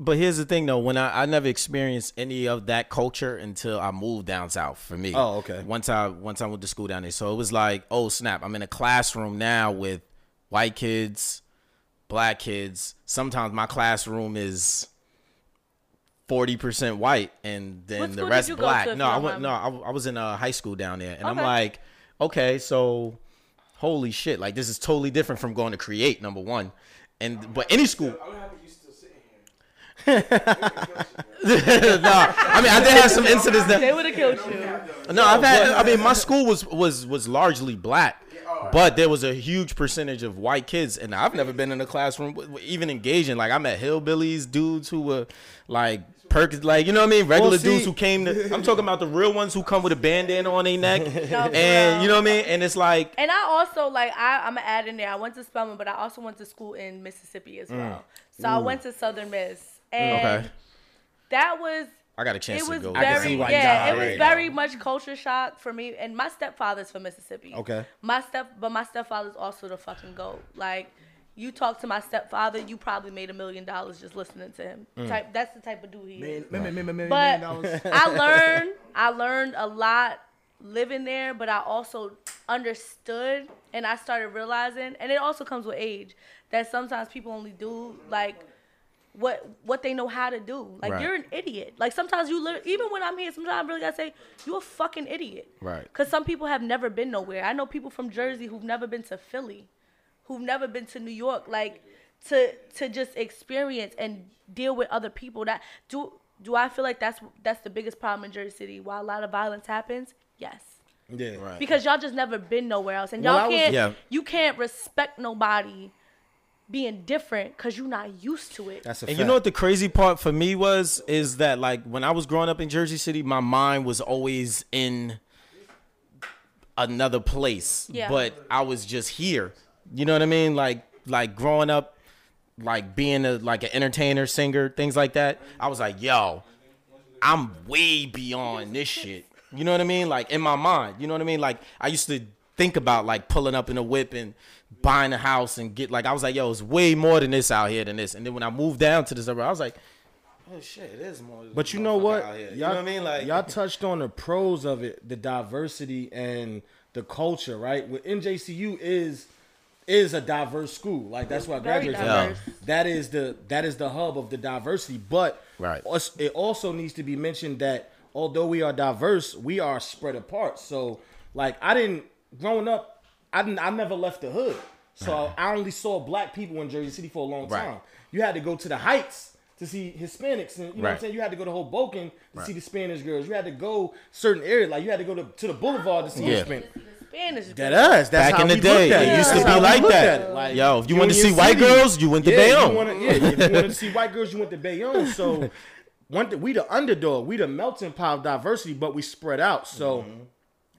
[0.00, 3.80] but here's the thing though, when I, I never experienced any of that culture until
[3.80, 5.12] I moved down south for me.
[5.14, 5.62] Oh, okay.
[5.66, 7.10] Once I once I went to school down there.
[7.10, 10.00] So it was like, oh snap, I'm in a classroom now with
[10.48, 11.42] white kids,
[12.08, 12.94] black kids.
[13.04, 14.88] Sometimes my classroom is
[16.28, 18.96] forty percent white and then What the rest you black.
[18.96, 21.36] no, I went no, I, I was in a high school down there and I'm
[21.36, 21.80] like,
[22.20, 23.16] okay, so
[23.76, 26.72] holy shit, like this is totally different from going to create, number one.
[27.20, 29.16] And but any school I'm happy you still sitting
[30.04, 30.24] here.
[32.02, 35.12] no, I mean I did have some incidents that They would have killed you.
[35.14, 35.70] no, I've had.
[35.70, 38.22] I mean, my school was was was largely black,
[38.72, 41.86] but there was a huge percentage of white kids, and I've never been in a
[41.86, 43.36] classroom with- with even engaging.
[43.36, 45.26] Like I met hillbillies, dudes who were
[45.68, 48.52] like perkins, like you know what I mean, regular Well, see- dudes who came to.
[48.54, 51.38] I'm talking about the real ones who come with a bandana on their neck, No,
[51.48, 52.44] and you know what I mean.
[52.46, 55.08] And it's like, And I also like I I'm gonna add in there.
[55.10, 58.04] I went to Spelman, but I also went to school in Mississippi as well.
[58.40, 59.60] So I went to Southern Miss,
[59.92, 60.38] and Mm.
[60.40, 60.50] okay,
[61.30, 61.86] that was
[62.18, 62.92] I got a chance it to was go.
[62.92, 64.18] can see very why yeah it was irate.
[64.18, 65.94] very much culture shock for me.
[65.96, 67.54] And my stepfather's from Mississippi.
[67.54, 67.86] Okay.
[68.02, 70.42] My step, but my stepfather's also the fucking goat.
[70.56, 70.90] Like.
[71.36, 74.88] You talk to my stepfather, you probably made a million dollars just listening to him.
[74.96, 75.06] Mm.
[75.06, 76.50] Type that's the type of dude he is.
[76.50, 80.18] Man, man, man, man, man, But man, I learned I learned a lot
[80.60, 82.16] living there, but I also
[82.48, 86.16] understood and I started realizing and it also comes with age
[86.50, 88.34] that sometimes people only do like
[89.18, 90.78] what what they know how to do.
[90.80, 91.02] Like Right.
[91.02, 91.74] you're an idiot.
[91.78, 94.14] Like sometimes you lit- even when I'm here, sometimes I really gotta say
[94.46, 95.48] you're a fucking idiot.
[95.60, 95.82] Right.
[95.82, 97.44] Because some people have never been nowhere.
[97.44, 99.66] I know people from Jersey who've never been to Philly,
[100.24, 101.48] who've never been to New York.
[101.48, 101.82] Like
[102.28, 105.44] to to just experience and deal with other people.
[105.44, 108.78] That do do I feel like that's that's the biggest problem in Jersey City?
[108.80, 110.14] Why a lot of violence happens?
[110.38, 110.62] Yes.
[111.08, 111.36] Yeah.
[111.36, 111.58] Right.
[111.58, 113.74] Because y'all just never been nowhere else, and y'all was- can't.
[113.74, 113.92] Yeah.
[114.10, 115.90] You can't respect nobody
[116.70, 118.82] being different because you're not used to it.
[118.82, 119.18] That's a And fact.
[119.20, 122.26] you know what the crazy part for me was is that like when I was
[122.26, 125.18] growing up in Jersey City, my mind was always in
[126.76, 127.88] another place.
[127.92, 128.08] Yeah.
[128.08, 129.52] But I was just here.
[129.94, 130.54] You know what I mean?
[130.54, 131.96] Like like growing up,
[132.60, 135.40] like being a like an entertainer, singer, things like that.
[135.58, 136.42] I was like, yo,
[137.22, 139.24] I'm way beyond this shit.
[139.52, 140.08] You know what I mean?
[140.10, 140.96] Like in my mind.
[140.98, 141.40] You know what I mean?
[141.40, 142.20] Like I used to
[142.58, 144.34] think about like pulling up in a whip and
[144.82, 147.50] buying a house and get like I was like, yo, it's way more than this
[147.50, 148.14] out here than this.
[148.14, 149.76] And then when I moved down to the suburb, I was like,
[150.54, 151.44] oh shit, it is more.
[151.54, 152.22] But you know what?
[152.22, 152.46] motherfucker out here.
[152.48, 153.04] Y'all, You know what I mean?
[153.04, 156.60] Like y'all touched on the pros of it, the diversity and
[156.92, 157.88] the culture, right?
[157.88, 159.26] With NJCU is
[159.86, 161.08] is a diverse school.
[161.08, 162.00] Like that's why I graduated.
[162.00, 162.38] diverse.
[162.40, 162.54] from.
[162.66, 164.98] That is the that is the hub of the diversity.
[164.98, 165.82] But Right.
[165.86, 170.14] us- it also needs to be mentioned that although we are diverse, we are spread
[170.16, 170.58] apart.
[170.58, 171.00] So
[171.34, 172.04] like I didn't
[172.40, 174.56] growing up, I didn't I never left the hood.
[174.94, 177.64] So I only saw black people in Jersey City for a long Right.
[177.64, 177.80] time.
[178.10, 180.98] You had to go to the Heights to see Hispanics, and you know what I'm
[180.98, 181.14] saying.
[181.14, 182.46] You had to go to Hoboken to Right.
[182.46, 183.28] see the Spanish girls.
[183.28, 186.06] You had to go certain areas, like you had to go to, to the Boulevard
[186.06, 186.38] to see Yeah.
[186.38, 186.70] Hispanic.
[187.10, 187.46] Spanish.
[187.54, 188.08] That us.
[188.08, 190.34] That's Back how in the we day, looked at it used to be like that.
[190.34, 192.36] Like, Yo, if you wanted to Union see white City, girls, you went to yeah,
[192.36, 192.70] Bayonne.
[192.70, 195.06] You wanna, yeah, if you wanted to see white girls, you went to Bayonne.
[195.06, 195.50] So,
[196.08, 199.68] one th- we the underdog, we the melting pot of diversity, but we spread out.
[199.68, 199.98] So.
[200.02, 200.22] Mm-hmm.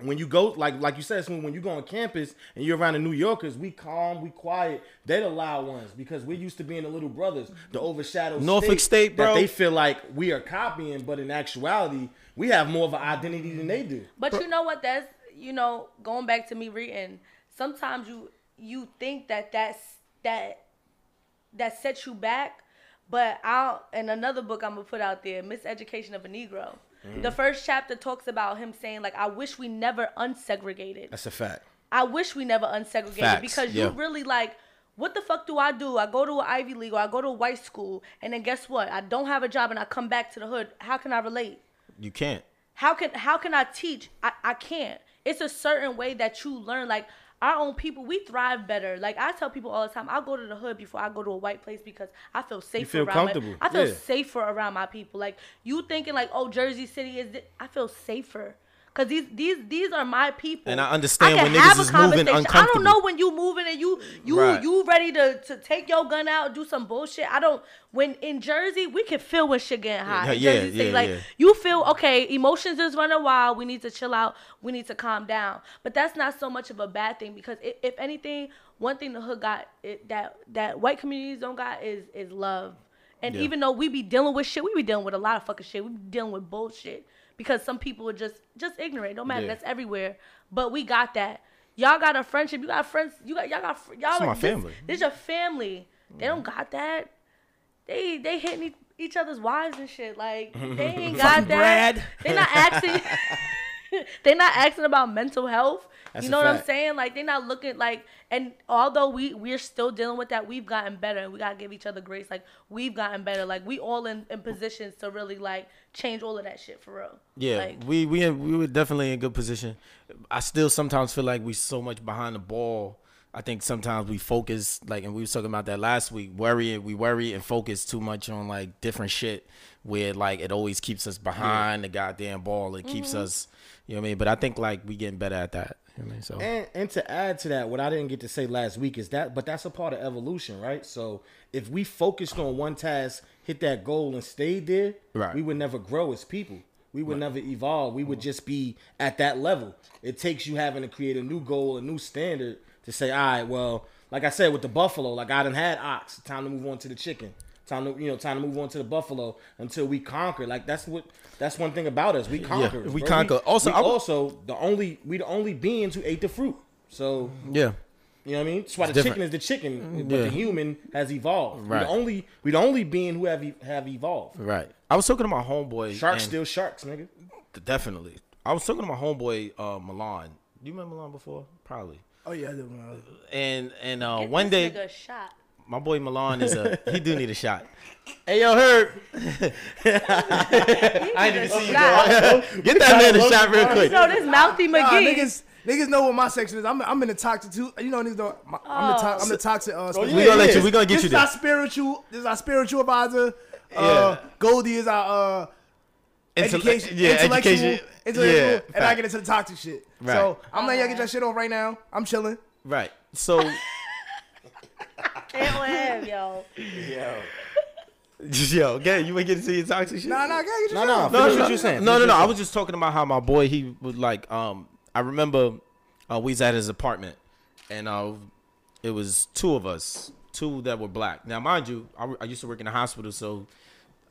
[0.01, 2.77] When you go, like like you said, Smooth, when you go on campus and you're
[2.77, 4.81] around the New Yorkers, we calm, we quiet.
[5.05, 8.79] They the loud ones because we're used to being the little brothers, the overshadowed Norfolk
[8.79, 9.35] State, that bro.
[9.35, 12.07] they feel like we are copying, but in actuality,
[12.37, 14.05] we have more of an identity than they do.
[14.17, 14.81] But you know what?
[14.81, 17.19] That's you know going back to me reading.
[17.57, 19.79] Sometimes you you think that that's
[20.23, 20.65] that
[21.53, 22.63] that sets you back,
[23.09, 26.77] but I'll in another book I'm gonna put out there, Miseducation of a Negro.
[27.07, 27.21] Mm-hmm.
[27.21, 31.11] The first chapter talks about him saying like, I wish we never unsegregated.
[31.11, 31.65] That's a fact.
[31.91, 33.85] I wish we never unsegregated Facts, because yeah.
[33.85, 34.55] you really like.
[34.95, 35.97] What the fuck do I do?
[35.97, 38.43] I go to an Ivy League or I go to a white school, and then
[38.43, 38.91] guess what?
[38.91, 40.67] I don't have a job, and I come back to the hood.
[40.79, 41.59] How can I relate?
[41.97, 42.43] You can't.
[42.73, 44.09] How can how can I teach?
[44.21, 44.99] I, I can't.
[45.23, 46.89] It's a certain way that you learn.
[46.89, 47.07] Like
[47.41, 48.97] our own people, we thrive better.
[48.97, 51.23] Like I tell people all the time, I'll go to the hood before I go
[51.23, 53.55] to a white place because I feel safer feel around comfortable.
[53.61, 53.93] my I feel Yeah.
[53.93, 55.19] safer around my people.
[55.19, 58.55] Like you thinking like, oh Jersey City is thi- I feel safer.
[58.93, 62.25] Cause these these these are my people, And I understand can when niggas is moving
[62.25, 62.45] conversation.
[62.53, 64.61] I don't know when you moving and you you Right.
[64.61, 67.31] you ready to to take your gun out, do some bullshit.
[67.31, 67.61] I don't.
[67.91, 70.37] When in Jersey, we can feel when shit getting hot.
[70.37, 71.17] Yeah, yeah, yeah, like yeah.
[71.37, 74.95] you feel okay emotions is running wild we need to chill out we need to
[74.95, 78.49] calm down but that's not so much of a bad thing because if, if anything
[78.77, 82.75] one thing the hood got it, that that white communities don't got is is love
[83.23, 83.41] and Yeah.
[83.41, 85.65] even though we be dealing with shit we be dealing with a lot of fucking
[85.65, 87.05] shit we be dealing with bullshit
[87.39, 89.53] because some people are just just ignorant no matter Yeah.
[89.53, 90.17] that's everywhere
[90.51, 91.41] but we got that
[91.75, 94.33] y'all got a friendship you got friends you got y'all got y'all This is my
[94.33, 94.73] this- family.
[94.85, 96.57] this is your family they don't mm-hmm.
[96.57, 97.11] got that
[97.87, 100.17] they they hitting each- each other's wives and shit.
[100.17, 101.95] Like they ain't got that.
[101.95, 102.03] Brad.
[102.23, 103.01] They not asking.
[104.23, 105.87] they not asking about mental health.
[106.13, 106.95] That's you know what I'm saying?
[106.95, 108.05] Like they're not looking like.
[108.31, 111.73] And although we we're still dealing with that, we've gotten better, and we gotta give
[111.73, 112.27] each other grace.
[112.29, 113.45] Like we've gotten better.
[113.45, 116.95] Like we all in, in positions to really like change all of that shit for
[116.95, 117.19] real.
[117.37, 119.77] Yeah, Like, we we in- we were definitely in a good position.
[120.29, 122.99] I still sometimes feel like we so much behind the ball.
[123.31, 126.31] I think sometimes we focus like, and we was talking about that last week.
[126.35, 129.47] Worry, we worry and focus too much on like different shit,
[129.83, 132.75] where like it always keeps us behind the goddamn ball.
[132.75, 133.19] It keeps mm-hmm.
[133.19, 133.47] us,
[133.85, 134.17] you know what I mean.
[134.17, 135.77] But I think like we getting better at that.
[135.99, 136.21] You know I mean?
[136.21, 138.97] So And and to add to that, what I didn't get to say last week
[138.97, 140.85] is that, but that's a part of evolution, right?
[140.85, 141.21] So
[141.53, 145.35] if we focused on one task, hit that goal, and stayed there, Right.
[145.35, 146.59] we would never grow as people.
[146.91, 147.93] We would never evolve.
[147.93, 149.75] We would just be at that level.
[150.01, 153.17] It takes you having to create a new goal, a new standard to say, all
[153.17, 156.49] right, well, like I said with the buffalo, like I didn't had ox, time to
[156.49, 157.35] move on to the chicken.
[157.69, 160.47] Time to you know, time to move on to the buffalo until we conquer.
[160.47, 161.05] Like that's what
[161.37, 162.27] that's one thing about us.
[162.27, 162.81] We conquer.
[162.81, 163.07] we bro.
[163.07, 163.35] conquer.
[163.45, 166.55] Also, we I also the only we the only beings who ate the fruit.
[166.89, 167.73] So yeah,
[168.25, 168.61] you know what I mean.
[168.61, 169.13] That's why the different.
[169.17, 170.21] chicken is the chicken, but Yeah.
[170.23, 171.61] the human has evolved.
[171.61, 171.81] We Right.
[171.81, 174.39] the only we the only being who have e- have evolved.
[174.39, 174.71] right.
[174.89, 175.93] I was talking to my homeboy.
[175.93, 177.07] Sharks still sharks, nigga.
[177.65, 178.15] definitely.
[178.45, 180.29] I was talking to my homeboy uh, Milan.
[180.63, 181.45] Do you remember Milan before?
[181.63, 181.99] Probably.
[182.25, 183.01] Oh yeah, I do, man.
[183.31, 185.33] And and uh, get one day a shot.
[185.69, 187.65] My boy Milan is a he do need a shot.
[188.25, 189.19] Hey yo, Herb, I
[191.31, 191.73] didn't see see you.
[192.63, 193.91] get that man a shot real quick.
[193.91, 195.13] So this mouthy Nah, McGee.
[195.15, 196.65] niggas, niggas know what my section is.
[196.65, 197.71] I'm, I'm in the toxic too.
[197.77, 198.35] You know, niggas know.
[198.47, 199.75] My, I'm the to, I'm the toxic.
[199.75, 200.63] Uh, Oh, We yeah, gonna let you.
[200.63, 201.37] We gonna get this you is our there.
[201.37, 202.03] spiritual.
[202.09, 203.27] This is our spiritual advisor.
[203.75, 204.29] Uh, Yeah.
[204.39, 205.45] Goldie is our uh,
[206.35, 206.97] Intell- education.
[206.97, 207.85] yeah, intellectual, education.
[208.07, 209.85] intellectual, Yeah, and I get into the toxic shit.
[210.01, 210.15] Right.
[210.15, 211.77] So I'm letting y'all get your shit off right now.
[211.93, 212.39] I'm chilling.
[212.65, 212.91] Right.
[213.13, 213.39] So
[215.31, 216.45] Can't with him, yo.
[218.19, 220.09] yo, okay, you ain't get to your toxic shit.
[220.09, 221.11] Nah, nah, get your No, shit no, off.
[221.11, 221.83] no, what no, you saying.
[221.83, 222.13] No, no, no.
[222.15, 225.53] I was just talking about how my boy he was like um I remember
[226.11, 227.15] uh, we was at his apartment
[227.69, 228.13] and uh
[228.81, 231.27] it was two of us, two that were black.
[231.27, 233.45] Now, mind you, I, I used to work in the hospital, so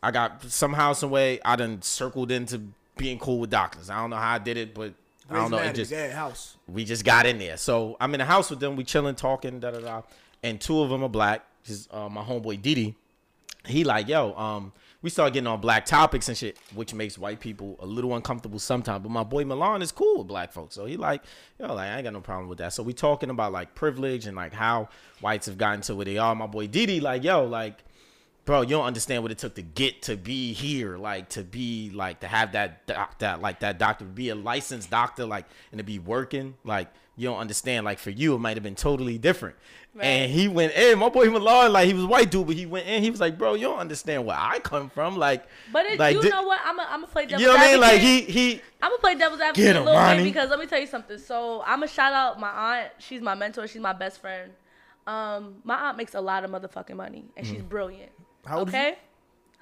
[0.02, 2.60] I got somehow, some way, I done circled into
[2.96, 3.88] being cool with doctors.
[3.88, 4.92] I don't know how I did it, but
[5.30, 5.58] I don't know.
[5.58, 6.56] It just yeah, house.
[6.66, 7.56] we just got in there.
[7.56, 8.76] So I'm in the house with them.
[8.76, 10.02] We chilling, talking, da da da.
[10.42, 11.44] And two of them are black.
[11.64, 12.94] Just uh, my homeboy Didi.
[13.66, 14.72] He like, yo, um,
[15.02, 18.58] we start getting on black topics and shit, which makes white people a little uncomfortable
[18.58, 19.02] sometimes.
[19.02, 21.22] But my boy Milan is cool with black folks, so he like,
[21.58, 22.72] yo, like I ain't got no problem with that.
[22.72, 24.88] So we talking about like privilege and like how
[25.20, 26.34] whites have gotten to where they are.
[26.34, 27.84] My boy Didi like, yo, like
[28.48, 31.90] bro, you don't understand what it took to get to be here, like to be
[31.94, 35.78] like to have that doc, that like that doctor, be a licensed doctor, like and
[35.78, 37.84] to be working, like you don't understand.
[37.84, 39.56] Like for you, it might have been totally different.
[39.94, 40.04] Right.
[40.04, 40.98] And he went in.
[40.98, 43.02] My boy Millard, like he was a white dude, but he went in.
[43.02, 46.14] He was like, "Bro, you don't understand where I come from." Like, But it, like,
[46.14, 46.60] you thi- know what?
[46.64, 47.80] I'm gonna play devil's you know what I mean?
[47.80, 48.52] Like he he.
[48.80, 50.18] I'm gonna play devil's advocate a little Ronnie.
[50.22, 51.18] bit because let me tell you something.
[51.18, 52.48] So I'm gonna shout out my
[52.80, 52.92] aunt.
[52.98, 53.66] She's my mentor.
[53.66, 54.52] She's my best friend.
[55.06, 58.12] Um, my aunt makes a lot of motherfucking money, and she's brilliant.
[58.46, 58.98] How old okay,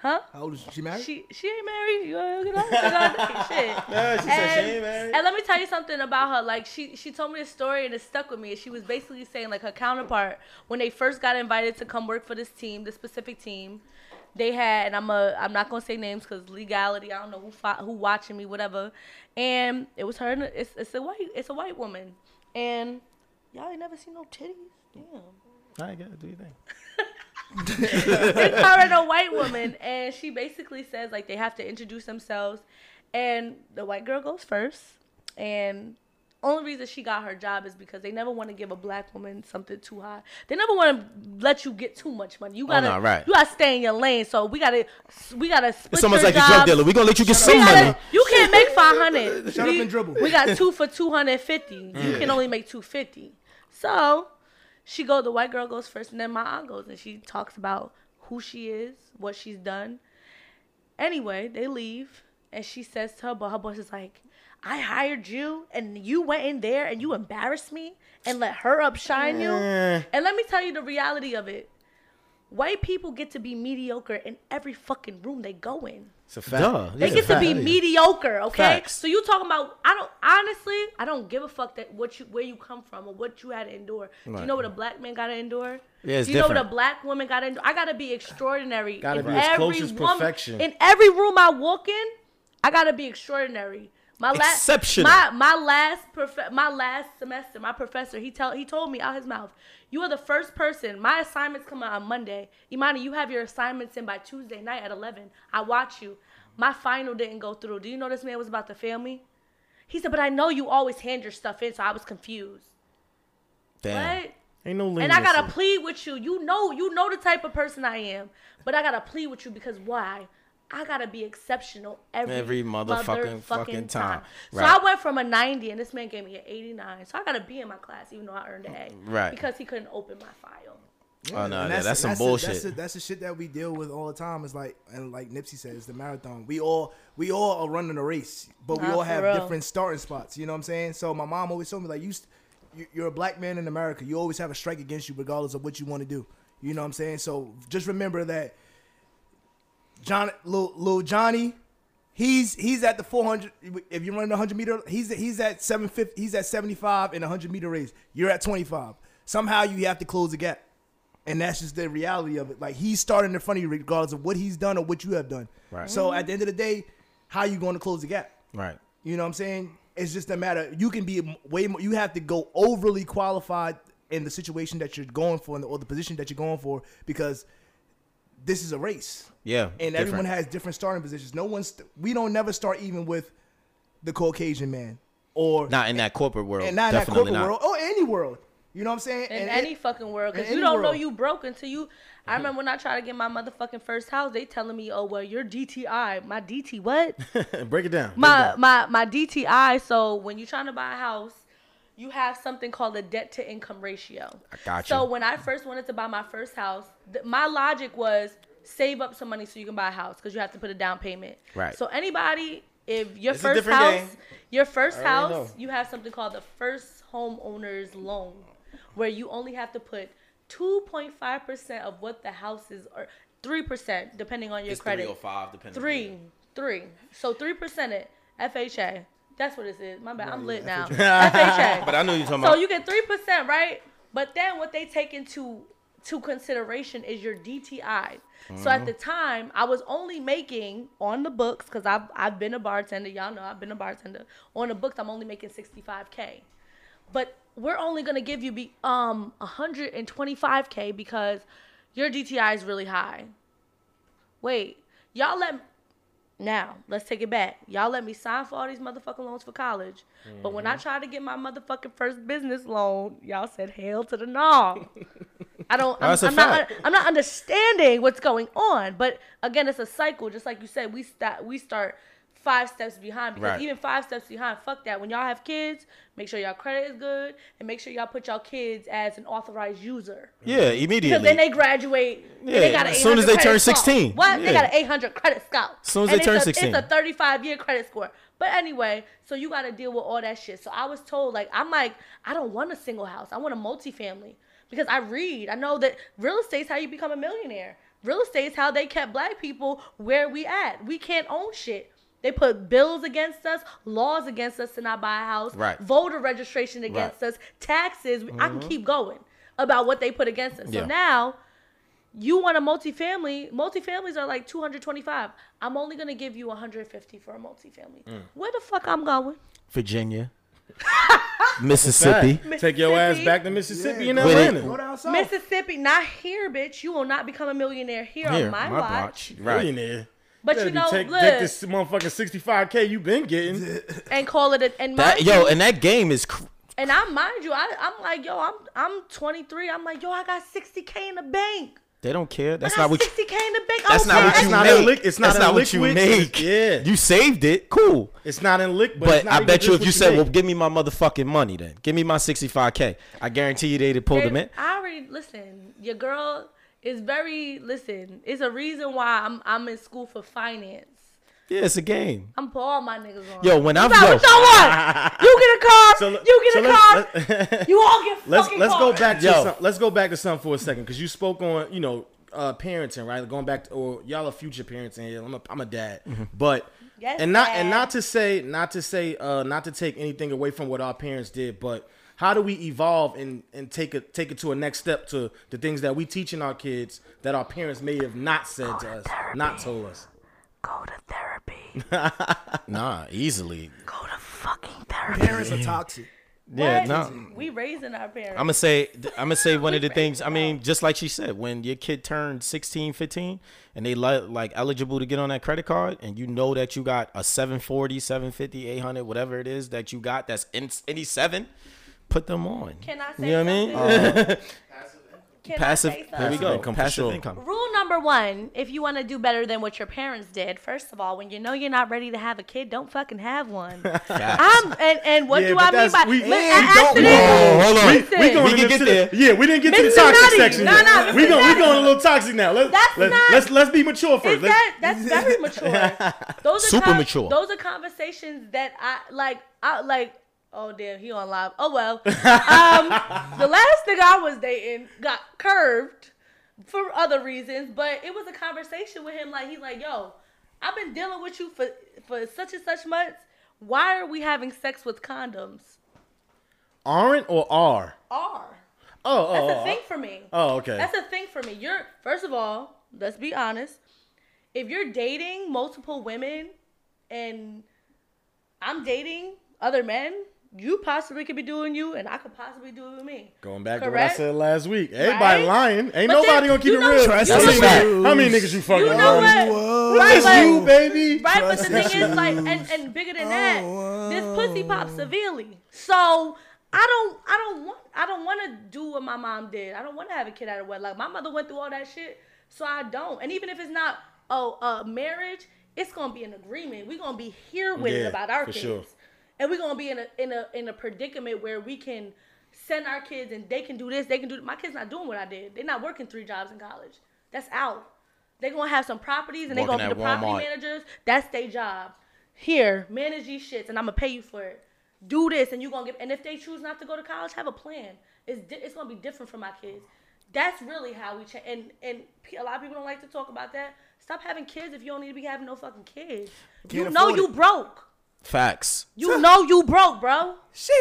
[0.07, 0.21] huh?
[0.33, 0.71] How old is she?
[0.71, 1.03] She married?
[1.05, 2.09] She she ain't married.
[2.09, 3.77] You know, you know, you know, shit.
[3.89, 5.15] Yeah, she said she ain't married.
[5.15, 6.43] And let me tell you something about her.
[6.43, 8.55] Like she she told me a story and it stuck with me.
[8.57, 10.39] She was basically saying like her counterpart
[10.69, 13.81] when they first got invited to come work for this team, this specific team,
[14.35, 17.13] they had and I'm a I'm not gonna say names because legality.
[17.13, 18.93] I don't know who fo- who watching me, whatever.
[19.37, 20.31] And it was her.
[20.31, 22.15] And it's it's a white it's a white woman.
[22.55, 23.01] And
[23.53, 24.73] y'all ain't never seen no titties.
[24.95, 25.85] Damn.
[25.89, 26.55] I gotta do your thing.
[27.55, 32.05] It's her and a white woman, and she basically says like they have to introduce
[32.05, 32.63] themselves,
[33.15, 34.83] and the white girl goes first,
[35.37, 35.95] and
[36.43, 39.13] only reason she got her job is because they never want to give a black
[39.15, 40.21] woman something too high.
[40.47, 41.07] They never want to
[41.45, 42.57] let you get too much money.
[42.59, 43.27] You gotta, Oh, no, right.
[43.27, 44.25] you gotta stay in your lane.
[44.27, 44.87] So we gotta,
[45.35, 46.85] we gotta split It's almost your like a drug dealer.
[46.85, 47.97] We gonna let you get We some gotta- money.
[48.13, 49.55] You can't make five hundred.
[49.55, 50.15] Shut up and dribble.
[50.23, 51.93] We got two for two hundred fifty.
[51.93, 52.13] Mm.
[52.13, 53.33] You can only make two fifty.
[53.71, 54.29] So
[54.89, 55.21] she go.
[55.21, 58.41] The white girl goes first, and then my aunt goes, and she talks about who
[58.41, 59.99] she is, what she's done.
[60.99, 62.23] Anyway, they leave,
[62.53, 64.23] and she says to her, but her boss is like,
[64.63, 68.81] "I hired you, and you went in there and you embarrassed me and let her
[68.81, 70.03] upshine you." Eh.
[70.13, 71.69] And let me tell you the reality of it.
[72.51, 76.07] White people get to be mediocre in every fucking room they go in.
[76.27, 76.63] It's a fact.
[76.63, 76.91] Duh.
[76.95, 78.63] They Yeah, get to be mediocre, okay?
[78.81, 78.95] Facts.
[78.95, 82.27] So you talking about I don't honestly, I don't give a fuck that what you
[82.31, 84.11] where you come from or what you had to endure.
[84.25, 85.81] Do you know what a black man gotta endure?
[86.05, 87.63] Yeah, it's Do you know what a black woman gotta endure?
[87.65, 88.99] I gotta be extraordinary.
[88.99, 90.61] Gotta in be as every close as woman- perfection.
[90.61, 92.07] In every room I walk in,
[92.63, 93.91] I gotta be extraordinary.
[94.19, 95.11] My last Exceptional.
[95.11, 99.15] my my last prof- my last semester, my professor, he tell he told me out
[99.15, 99.53] his mouth,
[99.91, 100.99] you are the first person.
[100.99, 102.49] My assignments come out on Monday.
[102.73, 105.31] Imani, you have your assignments in by Tuesday night at eleven.
[105.53, 106.17] I watch you.
[106.57, 107.81] My final didn't go through.
[107.81, 109.23] Do you know this man was about to fail me?
[109.87, 112.71] He said, but I know you always hand your stuff in, so I was confused.
[113.83, 114.23] Damn.
[114.23, 114.33] What?
[114.65, 114.99] Ain't no.
[114.99, 116.17] And I gotta plead with you.
[116.17, 118.31] You know, you know the type of person I am.
[118.65, 120.27] But I gotta plead with you because why?
[120.71, 124.23] I gotta be exceptional every, Every motherfucking fucking time.
[124.53, 124.81] So Right.
[124.81, 127.07] I went from a 90 and this man gave me an 89.
[127.07, 128.89] So I gotta be in my class even though I earned an A.
[129.09, 129.31] Right.
[129.31, 130.77] Because he couldn't open my file.
[131.33, 132.49] Oh no, And yeah, that's, some the- bullshit.
[132.51, 134.45] That's the, that's the shit that we deal with all the time.
[134.45, 136.45] It's like and like Nipsey says, the marathon.
[136.47, 139.35] We all we all are running a race, but we all have real.
[139.35, 140.37] different starting spots.
[140.39, 140.93] You know what I'm saying?
[140.95, 142.13] So my mom always told me like you
[142.93, 144.05] you're a black man in America.
[144.05, 146.27] You always have a strike against you, regardless of what you want to do.
[146.61, 147.19] You know what I'm saying?
[147.19, 148.55] So just remember that.
[150.03, 151.55] John, little, little Johnny,
[152.13, 153.53] he's he's at the 400.
[153.91, 156.21] If you're running a 100 meter, he's he's at 750.
[156.21, 157.93] He's at 75 in a 100 meter race.
[158.15, 158.95] You're at 25.
[159.25, 160.63] Somehow you have to close the gap,
[161.27, 162.61] and that's just the reality of it.
[162.61, 165.13] Like he's starting in front of you, regardless of what he's done or what you
[165.13, 165.49] have done.
[165.71, 165.91] Right.
[165.91, 166.85] So at the end of the day,
[167.29, 168.31] how you going to close the gap?
[168.55, 168.79] right.
[169.05, 169.77] You know what I'm saying?
[169.95, 170.75] It's just a matter.
[170.77, 171.81] You can be way more.
[171.81, 173.77] You have to go overly qualified
[174.11, 177.45] in the situation that you're going for, or the position that you're going for, because
[178.47, 179.71] this is a race Yeah.
[179.79, 181.35] and everyone has different starting positions.
[181.35, 183.31] No one's we don't never start even with
[184.03, 184.99] the Caucasian man
[185.35, 186.67] or not in that corporate world.
[186.67, 187.47] and not in that corporate not.
[187.47, 188.39] world or any world.
[188.73, 189.29] You know what I'm saying?
[189.31, 190.35] In And any it- fucking world.
[190.35, 191.89] Because you don't know you broke until you.
[192.27, 192.37] I mm-hmm.
[192.39, 195.23] remember when I tried to get my motherfucking first house, they telling me, oh, well,
[195.23, 196.27] your DTI.
[196.27, 197.17] My DT what?
[197.71, 198.11] Break it down.
[198.11, 198.61] Break it my down.
[198.61, 199.81] my my DTI.
[199.81, 201.46] So when you're trying to buy a house,
[201.97, 204.29] you have something called a debt to income ratio.
[204.53, 205.11] I got So you.
[205.11, 208.31] when I first wanted to buy my first house, th- my logic was
[208.65, 210.71] save up some money so you can buy a house because you have to put
[210.71, 211.37] a down payment.
[211.55, 211.77] Right.
[211.77, 214.09] So anybody, if your It's first house, game.
[214.51, 215.49] your first house, know.
[215.57, 218.35] you have something called the first homeowner's loan,
[218.95, 220.09] where you only have to put
[220.51, 223.07] 2.5 percent of what the house is, or
[223.43, 225.03] three percent depending on your It's credit.
[225.05, 225.77] three or five, depending.
[225.79, 226.17] on Three,
[226.55, 226.83] three.
[227.13, 228.11] So three percent it.
[228.41, 229.05] FHA.
[229.37, 230.01] That's what it is.
[230.01, 230.29] My bad.
[230.29, 230.87] I'm lit now.
[230.87, 231.83] FHA.
[231.87, 232.55] But I know you're talking So about.
[232.55, 233.83] So you get three percent, right?
[234.15, 235.63] But then what they take into
[236.05, 238.19] to consideration is your DTI.
[238.55, 242.55] So at the time, I was only making on the books because I've I've been
[242.55, 243.09] a bartender.
[243.09, 244.25] Y'all know I've been a bartender.
[244.55, 246.43] On the books, I'm only making 65k.
[247.13, 251.41] But we're only gonna give you be um 125k because
[251.95, 253.25] your DTI is really high.
[254.43, 254.79] Wait,
[255.13, 255.57] y'all let
[256.39, 257.57] now let's take it back.
[257.67, 260.05] Y'all let me sign for all these motherfucking loans for college,
[260.43, 260.75] but when Mm-hmm.
[260.75, 264.89] I tried to get my motherfucking first business loan, y'all said hell to the no.
[265.71, 265.99] I don't.
[266.01, 266.71] I'm, I'm not.
[266.85, 268.95] I'm not understanding what's going on.
[268.97, 270.31] But again, it's a cycle.
[270.31, 271.45] Just like you said, we start.
[271.45, 271.97] We start
[272.47, 273.61] five steps behind because Right.
[273.61, 275.01] even five steps behind, fuck that.
[275.01, 275.85] When y'all have kids,
[276.17, 279.27] make sure y'all credit is good and make sure y'all put y'all kids as an
[279.27, 280.31] authorized user.
[280.45, 282.25] Yeah, immediately Because then they graduate.
[282.41, 283.75] and they got as soon as they turn score.
[283.75, 284.13] 16.
[284.13, 284.41] What?
[284.41, 285.71] They got an 800 credit score.
[285.83, 286.69] As soon as And they turn it's a, 16.
[286.75, 288.11] It's a 35 year credit score.
[288.39, 290.63] But anyway, so you got to deal with all that shit.
[290.63, 291.95] So I was told, like, I'm like,
[292.25, 293.29] I don't want a single house.
[293.33, 294.35] I want a multifamily
[294.71, 295.49] because I read.
[295.49, 297.77] I know that real estate's how you become a millionaire.
[298.05, 300.85] Real estate's how they kept black people where we at.
[300.85, 301.91] We can't own shit.
[302.27, 305.79] They put bills against us, laws against us to not buy a house, Right.
[305.79, 308.25] voter registration against us, taxes.
[308.41, 309.21] I can keep going
[309.59, 310.65] about what they put against us.
[310.67, 310.75] Mm-hmm.
[310.75, 310.81] Yeah.
[310.81, 311.35] So now
[312.19, 313.53] you want a multifamily.
[313.53, 315.31] Multifamilies are like 225.
[315.63, 318.03] I'm only going to give you 150 for a multifamily.
[318.09, 318.23] Mm.
[318.35, 319.37] Where the fuck I'm going?
[319.71, 320.33] Virginia,
[321.63, 322.41] Mississippi.
[322.59, 324.27] Take your ass back to Mississippi and With.
[324.37, 324.63] Atlanta.
[324.63, 325.13] Go down south.
[325.13, 326.83] Mississippi, not here, bitch.
[326.83, 328.91] You will not become a millionaire here, Here, on my, my watch.
[328.91, 329.35] watch.
[329.39, 329.59] Right.
[329.59, 330.09] Millionaire.
[330.45, 333.81] But Better you know, take, look, take this motherfucking 65k you been getting.
[334.11, 336.25] and call it a, and That mind yo, you, and that game is.
[336.25, 336.45] Cr-
[336.79, 339.71] and I mind you, I, I'm like, yo, I'm I'm 23.
[339.71, 341.79] I'm like, yo, I got 60k in the bank.
[342.03, 342.57] they don't care.
[342.59, 343.01] That's I got not what.
[343.01, 343.83] 60k in the bank.
[343.89, 344.87] that's I not was what you It's not make.
[344.87, 345.95] lick- it's not that's in not what you liquid.
[345.97, 346.41] make.
[346.43, 346.83] Yeah.
[346.85, 347.69] You saved it.
[347.71, 348.13] Cool.
[348.25, 349.93] It's not in lick, but, But it's not I even bet you just if you
[349.93, 350.17] said, make.
[350.19, 352.95] "Well, give me my motherfucking money," then give me my 65k.
[353.21, 354.51] I guarantee you they'd have pulled They- them in.
[354.57, 355.73] I already listen.
[355.81, 356.51] Your girl
[356.83, 358.21] is very listen.
[358.25, 360.87] It's a reason why I'm I'm in school for finance.
[361.49, 362.33] Yeah, it's a game.
[362.37, 363.45] I'm put all my niggas on.
[363.45, 365.13] Yo, when You I'm got yo, what y'all want?
[365.23, 365.95] You get a car.
[365.99, 367.09] So, you get so a car.
[367.15, 369.45] let's, you all get let's fucking let's go back to Yo.
[369.45, 372.07] some, let's go back to something for a second because you spoke on you know
[372.33, 375.61] uh, parenting right going back to or y'all are future parents and I'm a, I'm
[375.61, 376.01] a dad
[376.37, 379.99] but Yes, and not and not to say not to say uh, not to take
[379.99, 383.95] anything away from what our parents did but how do we evolve and and take
[383.95, 387.01] it take it to a next step to the things that we teaching our kids
[387.23, 390.09] that our parents may have not said to us not told us
[390.63, 392.35] Go to therapy.
[392.67, 393.71] nah, easily.
[393.85, 395.21] Go to fucking therapy.
[395.21, 396.07] Parents are toxic.
[396.53, 396.89] Yeah, What?
[396.89, 397.27] no.
[397.37, 398.33] We raising our parents.
[398.33, 400.21] I'm gonna say I'm gonna say one of the things.
[400.21, 403.39] I mean, just like she said, when your kid turned 16, 15,
[403.77, 406.75] and they li- like eligible to get on that credit card, and you know that
[406.75, 411.05] you got a 740, 750, 800, whatever it is that you got, that's in any
[411.05, 411.47] seven,
[412.09, 412.75] put them on.
[412.81, 414.17] Can I say You know what I mean?
[414.17, 414.37] something?
[414.77, 415.93] Uh, can I Passive.
[415.93, 416.41] say Here we something?
[416.41, 416.55] go.
[416.55, 417.13] income for Passive sure.
[417.13, 417.39] income.
[417.39, 420.93] Rule number one: If you want to do better than what your parents did, first
[420.93, 423.49] of all, when you know you're not ready to have a kid, don't fucking have
[423.49, 423.81] one.
[424.11, 426.51] I'm and, and what Yeah, do but I mean that's- by we- Li- we a-
[426.51, 427.95] don't- after we- this- Oh, hold on.
[427.95, 429.09] listen, we going We can into get the- there.
[429.13, 429.95] yeah we didn't get to the Mr.
[429.95, 430.37] toxic Nutty.
[430.37, 430.85] section No, yet.
[430.85, 431.29] no, we Mr.
[431.29, 431.61] going we Nutty.
[431.61, 434.43] going a little toxic now let's That's let, not- let's let's be mature first Is
[434.43, 435.71] Let's- that that's very mature.
[436.43, 437.29] Those are Super con- mature.
[437.31, 439.39] Those are conversations that I like.
[439.63, 440.13] I like.
[440.59, 441.53] Oh damn, he on live.
[441.59, 442.01] Oh well.
[442.07, 442.89] Um,
[443.39, 446.13] the last thing I was dating got curved
[446.65, 449.31] for other reasons, but it was a conversation with him.
[449.31, 450.15] Like he's like, "Yo,
[450.63, 451.69] I've been dealing with you for
[452.07, 453.19] for such and such months.
[453.59, 455.61] Why are we having sex with condoms?"
[456.87, 458.57] aren't or are Are
[459.05, 460.23] oh that's oh a thing for me.
[460.33, 461.53] oh okay That's a thing for me.
[461.53, 463.81] You're first of all, let's be honest.
[464.55, 466.51] If you're dating multiple women
[467.11, 467.65] and
[468.63, 470.15] I'm dating other men,
[470.57, 473.33] you possibly could be doing you and I could possibly do it with me.
[473.41, 474.93] Going back to what I said last week.
[474.93, 475.49] Everybody Right?
[475.49, 475.79] lying.
[475.95, 477.05] Ain't But nobody then, gonna keep it know- real.
[477.05, 479.53] Trust how, That's many, how many niggas you fucking You know lying?
[479.53, 480.17] what?
[480.17, 481.23] It's Right, you, baby.
[481.23, 484.93] right, but the Trust thing is, like, and, and bigger than that, this pussy pops
[484.95, 485.59] severely.
[485.71, 486.37] So
[486.73, 489.75] I don't, I don't want, I don't want to do what my mom did.
[489.75, 490.97] I don't want to have a kid out of wedlock.
[490.99, 492.19] My mother went through all that shit,
[492.49, 493.23] so I don't.
[493.23, 493.97] And even if it's not
[494.29, 496.87] oh, uh, marriage, it's gonna be an agreement.
[496.89, 498.57] We're gonna be here with it about our kids.
[498.61, 498.96] for kids, sure.
[499.39, 502.13] And we're gonna be in a in a in a predicament where we can
[502.53, 504.41] send our kids and they can do this, they can do.
[504.43, 505.55] My kids not doing what I did.
[505.55, 506.95] They're not working three jobs in college.
[507.33, 507.87] That's out.
[508.41, 510.83] They're gonna have some properties and they're gonna be the at property managers.
[511.05, 511.93] That's their job.
[512.35, 514.63] Here, manage these shits, and I'm gonna pay you for it.
[515.07, 515.97] Do this, and you gonna get.
[516.01, 517.95] And if they choose not to go to college, have a plan.
[518.27, 519.83] It's di- it's gonna be different for my kids.
[520.33, 521.45] That's really how we change.
[521.47, 522.03] And and
[522.39, 523.75] a lot of people don't like to talk about that.
[523.99, 526.31] Stop having kids if you don't need to be having no fucking kids.
[526.71, 527.35] you Can't know afford you it.
[527.35, 527.86] broke.
[528.27, 528.87] Facts.
[528.97, 530.35] You know you broke, bro.
[530.53, 530.73] She.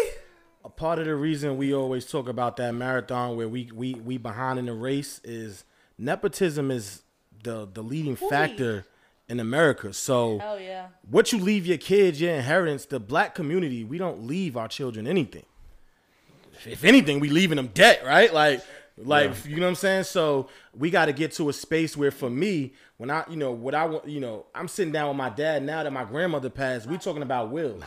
[0.63, 4.17] A part of the reason we always talk about that marathon where we we we
[4.17, 5.63] behind in the race is
[5.97, 7.03] nepotism is
[7.43, 8.29] the the leading Fully.
[8.31, 8.85] factor
[9.29, 9.93] in America.
[9.93, 10.87] So Oh yeah.
[11.09, 15.05] what you leave your kids, your inheritance, the black community, we don't leave our children
[15.07, 15.45] anything.
[16.53, 18.33] If- If anything, we leaving them debt, right?
[18.33, 18.61] Like,
[18.97, 20.03] like you know what I'm saying.
[20.05, 23.51] So we got to get to a space where, for me, when I, you know,
[23.51, 26.49] what I want, you know, I'm sitting down with my dad now that my grandmother
[26.49, 26.87] passed.
[26.87, 27.83] We talking about wills.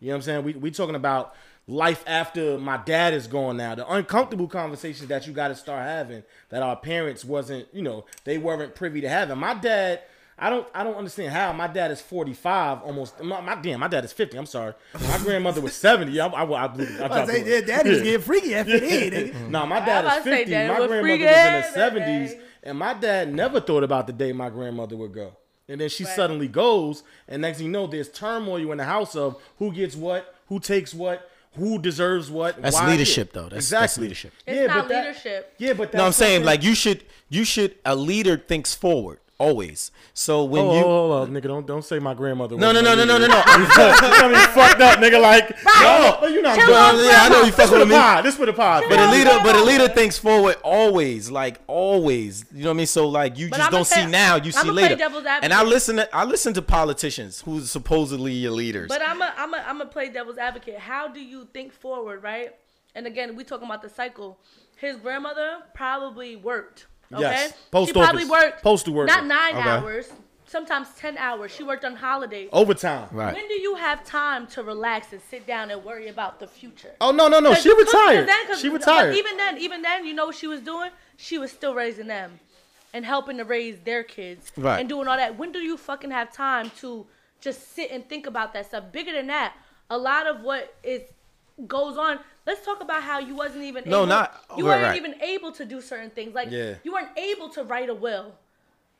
[0.00, 0.44] You know what I'm saying?
[0.44, 1.34] We we talking about
[1.66, 3.74] life after my dad is gone now.
[3.74, 8.04] The uncomfortable conversations that you got to start having that our parents wasn't, you know,
[8.24, 9.38] they weren't privy to having.
[9.38, 10.02] My dad.
[10.44, 13.88] I don't I don't understand how my dad is 45 almost my, my damn my
[13.88, 17.00] dad is 50 I'm sorry my grandmother was 70 I, I, I, I, believe it.
[17.00, 19.12] I I dropped say, the- yeah, daddy getting freaky at 58.
[19.34, 19.48] nigga.
[19.50, 20.50] no, my dad is 50.
[20.50, 22.34] daddy My was grandmother was in the baby.
[22.34, 25.36] 70s, and my dad never thought about the day my grandmother would go.
[25.68, 26.16] And then she Right.
[26.16, 29.94] suddenly goes, and next thing you know, there's turmoil in the house of who gets
[29.94, 32.60] what, who takes what, who deserves what.
[32.60, 33.48] That's why- leadership, yeah, though.
[33.48, 33.84] That's- exactly.
[33.86, 34.32] that's leadership.
[34.46, 35.54] It's yeah, not but that- leadership.
[35.58, 39.90] yeah, but No, I'm saying like you should you should a leader thinks forward always.
[40.14, 41.48] So when Oh, you hold on, nigga!
[41.48, 42.56] Don't don't say my grandmother.
[42.56, 43.28] no no no no no no leader.
[43.28, 43.38] no.
[43.58, 45.20] You got me fucked up, nigga.
[45.20, 45.50] Like,
[45.82, 47.88] no, no, you know, I'm Chill doing- yeah, I know you This fucking the with
[47.88, 47.94] me.
[47.96, 48.24] pod.
[48.24, 48.84] This for the pod.
[48.88, 52.44] But a leader, but a leader thinks forward always, like always.
[52.52, 52.86] You know what I mean?
[52.86, 54.96] So like you just don't see now, you see later.
[55.42, 58.88] And I listen to I listen to politicians who's supposedly your leaders.
[58.88, 60.78] But I'm a, I'm a, I'm a play devil's advocate.
[60.78, 62.54] How do you think forward, right?
[62.94, 64.38] And again, we talking about the cycle.
[64.76, 66.86] His grandmother probably worked.
[67.12, 67.52] Okay, Yes.
[67.70, 68.30] Post she probably office.
[68.30, 69.12] worked Postal worker.
[69.12, 69.68] not nine Okay.
[69.68, 70.10] hours,
[70.46, 71.50] sometimes ten hours.
[71.54, 72.48] She worked on holidays.
[72.52, 73.08] overtime.
[73.12, 73.34] right.
[73.34, 76.92] When do you have time to relax and sit down and worry about the future?
[77.00, 77.50] Oh no no no!
[77.50, 78.28] 'Cause- She 'cause- 'cause retired.
[78.28, 79.14] then- She retired.
[79.16, 80.90] even then, even then, you know what she was doing?
[81.16, 82.40] She was still raising them
[82.94, 84.80] and helping to raise their kids Right.
[84.80, 85.36] and doing all that.
[85.38, 87.06] When do you fucking have time to
[87.40, 88.84] just sit and think about that stuff?
[88.92, 89.54] Bigger than that,
[89.90, 91.02] a lot of what is
[91.66, 92.18] goes on.
[92.46, 94.96] Let's talk about how you wasn't even No, able, not- you weren't right.
[94.96, 96.34] even able to do certain things.
[96.34, 96.74] Like Yeah.
[96.82, 98.34] you weren't able to write a will.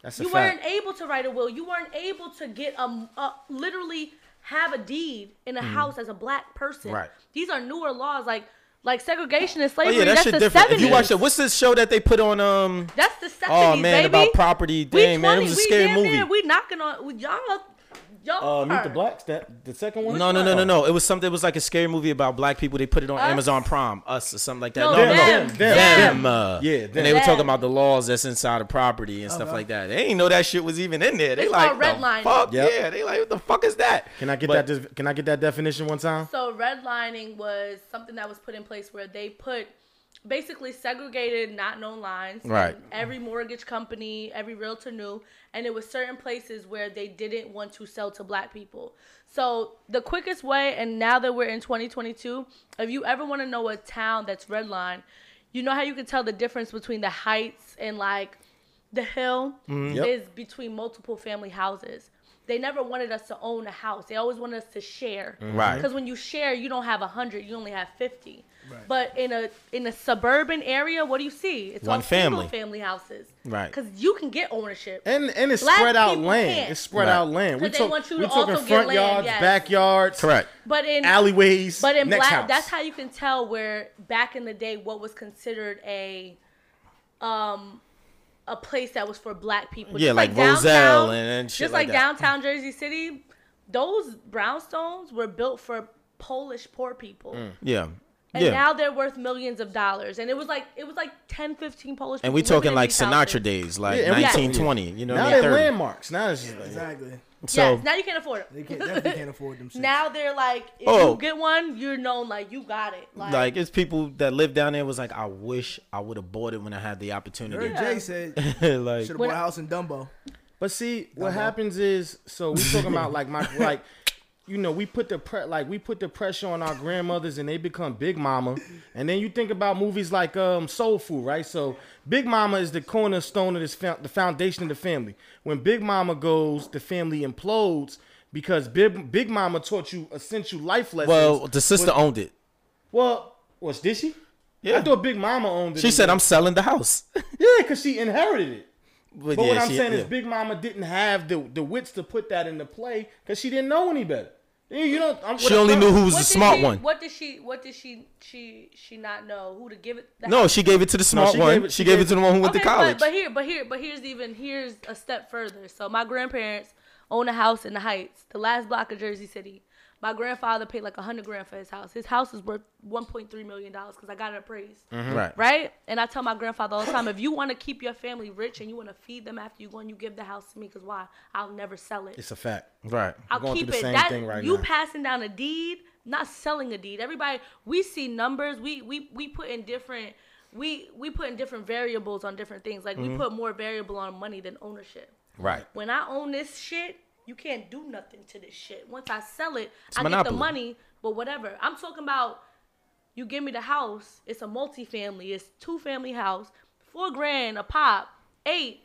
[0.02, 0.62] That's a You fact.
[0.64, 1.48] weren't able to write a will.
[1.48, 2.82] You weren't able to get a,
[3.16, 6.90] a literally have a deed in a house as a black person.
[6.90, 6.94] Mm.
[6.94, 7.10] Right.
[7.32, 8.44] These are newer laws, like
[8.84, 9.94] like segregation and slavery.
[9.94, 10.72] Oh yeah, that that's shit the different.
[10.72, 10.80] If 70s.
[10.80, 12.40] you watch it, what's this show that they put on?
[12.40, 14.06] Um, That's the 70s, oh man, baby.
[14.06, 15.38] about property we thing, man.
[15.38, 16.08] It was a we scary movie.
[16.10, 17.38] near- we knocking on y'all.
[18.24, 18.92] Y'all Uh, Meet the are.
[18.92, 19.24] Blacks.
[19.24, 20.18] That the second one.
[20.18, 20.84] No, no, no, no, no.
[20.86, 21.26] It was something.
[21.26, 22.78] It was like a scary movie about black people.
[22.78, 23.24] They put it on Us?
[23.24, 24.80] Amazon Prime, Us or something like that.
[24.82, 25.46] No, No, no, them.
[25.48, 25.52] no.
[25.54, 25.76] Them.
[26.22, 26.26] Them.
[26.26, 29.50] uh, Yeah, And they were talking about the laws that's inside of property and stuff
[29.52, 29.88] like that.
[29.88, 31.34] They ain't know that shit was even in there.
[31.36, 32.22] They It's like, called the redlining.
[32.22, 32.70] fuck Yep.
[32.72, 32.90] yeah.
[32.90, 34.06] They like, what the fuck is that?
[34.18, 34.94] Can I get But- that?
[34.96, 36.28] Can I get that definition one time?
[36.30, 39.66] So redlining was something that was put in place where they put
[40.26, 42.42] basically segregated not known lines.
[42.44, 42.74] Right.
[42.76, 45.20] And Every mortgage company, every realtor knew,
[45.54, 48.94] and it was certain places where they didn't want to sell to black people.
[49.26, 52.46] So the quickest way, and now that we're in 2022,
[52.78, 55.02] if you ever want to know a town that's redlined,
[55.52, 58.38] you know how you can tell the difference between the heights and like
[58.92, 59.96] the hill mm-hmm.
[59.96, 60.06] Yep.
[60.06, 62.10] is between multiple family houses.
[62.46, 64.06] They never wanted us to own a house.
[64.06, 65.38] They always wanted us to share.
[65.40, 65.76] Right.
[65.76, 67.44] Because when you share, you don't have a hundred.
[67.44, 68.44] You only have fifty.
[68.88, 71.68] But in a in a suburban area, what do you see?
[71.68, 72.44] It's One all family.
[72.44, 73.26] single family houses.
[73.44, 73.66] Right.
[73.66, 75.02] Because you can get ownership.
[75.06, 76.54] And and it's Black spread out land.
[76.56, 76.70] can't.
[76.70, 77.14] It's spread Right.
[77.14, 77.60] out land.
[77.60, 79.40] We 'Cause they talk, want you we to talking get front land, yards, yes.
[79.40, 80.48] backyards, Correct.
[80.66, 81.80] But in alleyways.
[81.80, 82.48] but in next black, house.
[82.48, 86.36] that's how you can tell where back in the day what was considered a
[87.20, 87.80] um
[88.48, 90.00] a place that was for black people.
[90.00, 92.18] Yeah, Just like downtown- Roselle and- and shit just like like, that.
[92.18, 93.24] downtown Jersey City,
[93.70, 97.36] those brownstones were built for Polish poor people.
[97.62, 97.86] Yeah.
[98.34, 98.50] And yeah.
[98.52, 100.18] now they're worth millions of dollars.
[100.18, 102.90] And it was like it was like 10, 15 Polish and we living talking like
[102.90, 103.40] Sinatra houses.
[103.42, 104.90] days, like Yeah, and we- 1920.
[104.92, 105.42] You know now what I mean?
[105.42, 105.62] they're 30.
[105.64, 106.10] landmarks.
[106.10, 107.12] Now it's just like Exactly.
[107.44, 108.46] So yes, now you can't afford them.
[108.52, 109.68] They can't, definitely can't afford them.
[109.74, 109.80] shits.
[109.80, 111.10] now they're like, if Oh.
[111.14, 113.08] you get one, you're known like you got it.
[113.16, 116.30] Like, like it's people that live down there was like, I wish I would have
[116.30, 117.66] bought it when I had the opportunity.
[117.66, 120.08] Heard Jay said like should have bought a I- house in Dumbo.
[120.60, 123.82] But see, what happens is, so we're talking about like my like,
[124.46, 127.48] you know, we put the pre- like we put the pressure on our grandmothers and
[127.48, 128.56] they become big mama,
[128.94, 131.46] and then you think about movies like um Soul Food, right?
[131.46, 131.76] So
[132.08, 135.14] Big Mama is the cornerstone of this fo- the foundation of the family.
[135.44, 137.98] When Big Mama goes, the family implodes
[138.32, 141.08] because Big Big Mama taught you essential life lessons.
[141.08, 142.32] well, the sister But- owned it.
[142.90, 144.14] well, was did she?
[144.60, 144.78] Yeah.
[144.78, 145.80] I thought Big Mama owned it.
[145.80, 147.04] She said, "I'm selling the house."
[147.38, 148.68] yeah, because she inherited it.
[149.14, 149.98] But But yeah, what I'm she- saying yeah.
[150.00, 153.50] is, Big Mama didn't have the the wits to put that into play because she
[153.50, 154.30] didn't know any better.
[154.70, 156.78] You you know, I'm, she only knew who was the smart she, one.
[156.78, 157.36] What did she?
[157.40, 158.06] What did she?
[158.20, 160.08] She she not know who to give it?
[160.18, 161.54] the No, she gave it to the smart she one.
[161.54, 162.98] gave it- she she gave gave it to the one who went to college.
[162.98, 165.68] But, but here, but here, but here's even here's a step further.
[165.68, 166.72] So my grandparents
[167.10, 169.62] own a house in the Heights, the last block of Jersey City.
[170.02, 171.92] My grandfather paid like a hundred grand for his house.
[171.92, 174.82] His house is worth one point three million dollars because I got it appraised.
[174.90, 175.32] right.
[175.38, 175.72] Right?
[175.86, 178.30] And I tell my grandfather all the time, if you want to keep your family
[178.30, 180.52] rich and you want to feed them after you go and you give the house
[180.54, 181.06] to me, because why?
[181.34, 182.16] I'll never sell it.
[182.18, 182.66] It's a fact.
[182.84, 183.14] Right.
[183.30, 183.82] I'll going keep through the it.
[183.82, 184.62] same That thing right you now.
[184.64, 186.98] passing down a deed, not selling a deed.
[186.98, 188.58] Everybody, we see numbers.
[188.60, 190.14] We we we put in different.
[190.52, 192.84] We we put in different variables on different things.
[192.84, 193.12] Like Mm-hmm.
[193.12, 195.12] we put more variable on money than ownership.
[195.38, 195.64] Right.
[195.74, 196.96] When I own this shit,
[197.26, 198.86] you can't do nothing to this shit.
[198.88, 200.76] Once I sell it, It's I get the money.
[201.02, 201.56] But whatever.
[201.60, 202.40] I'm talking about.
[203.14, 204.22] You give me the house.
[204.26, 205.32] It's a multi-family.
[205.34, 206.48] It's two family house.
[206.92, 208.08] Four grand a pop.
[208.46, 208.80] Eight.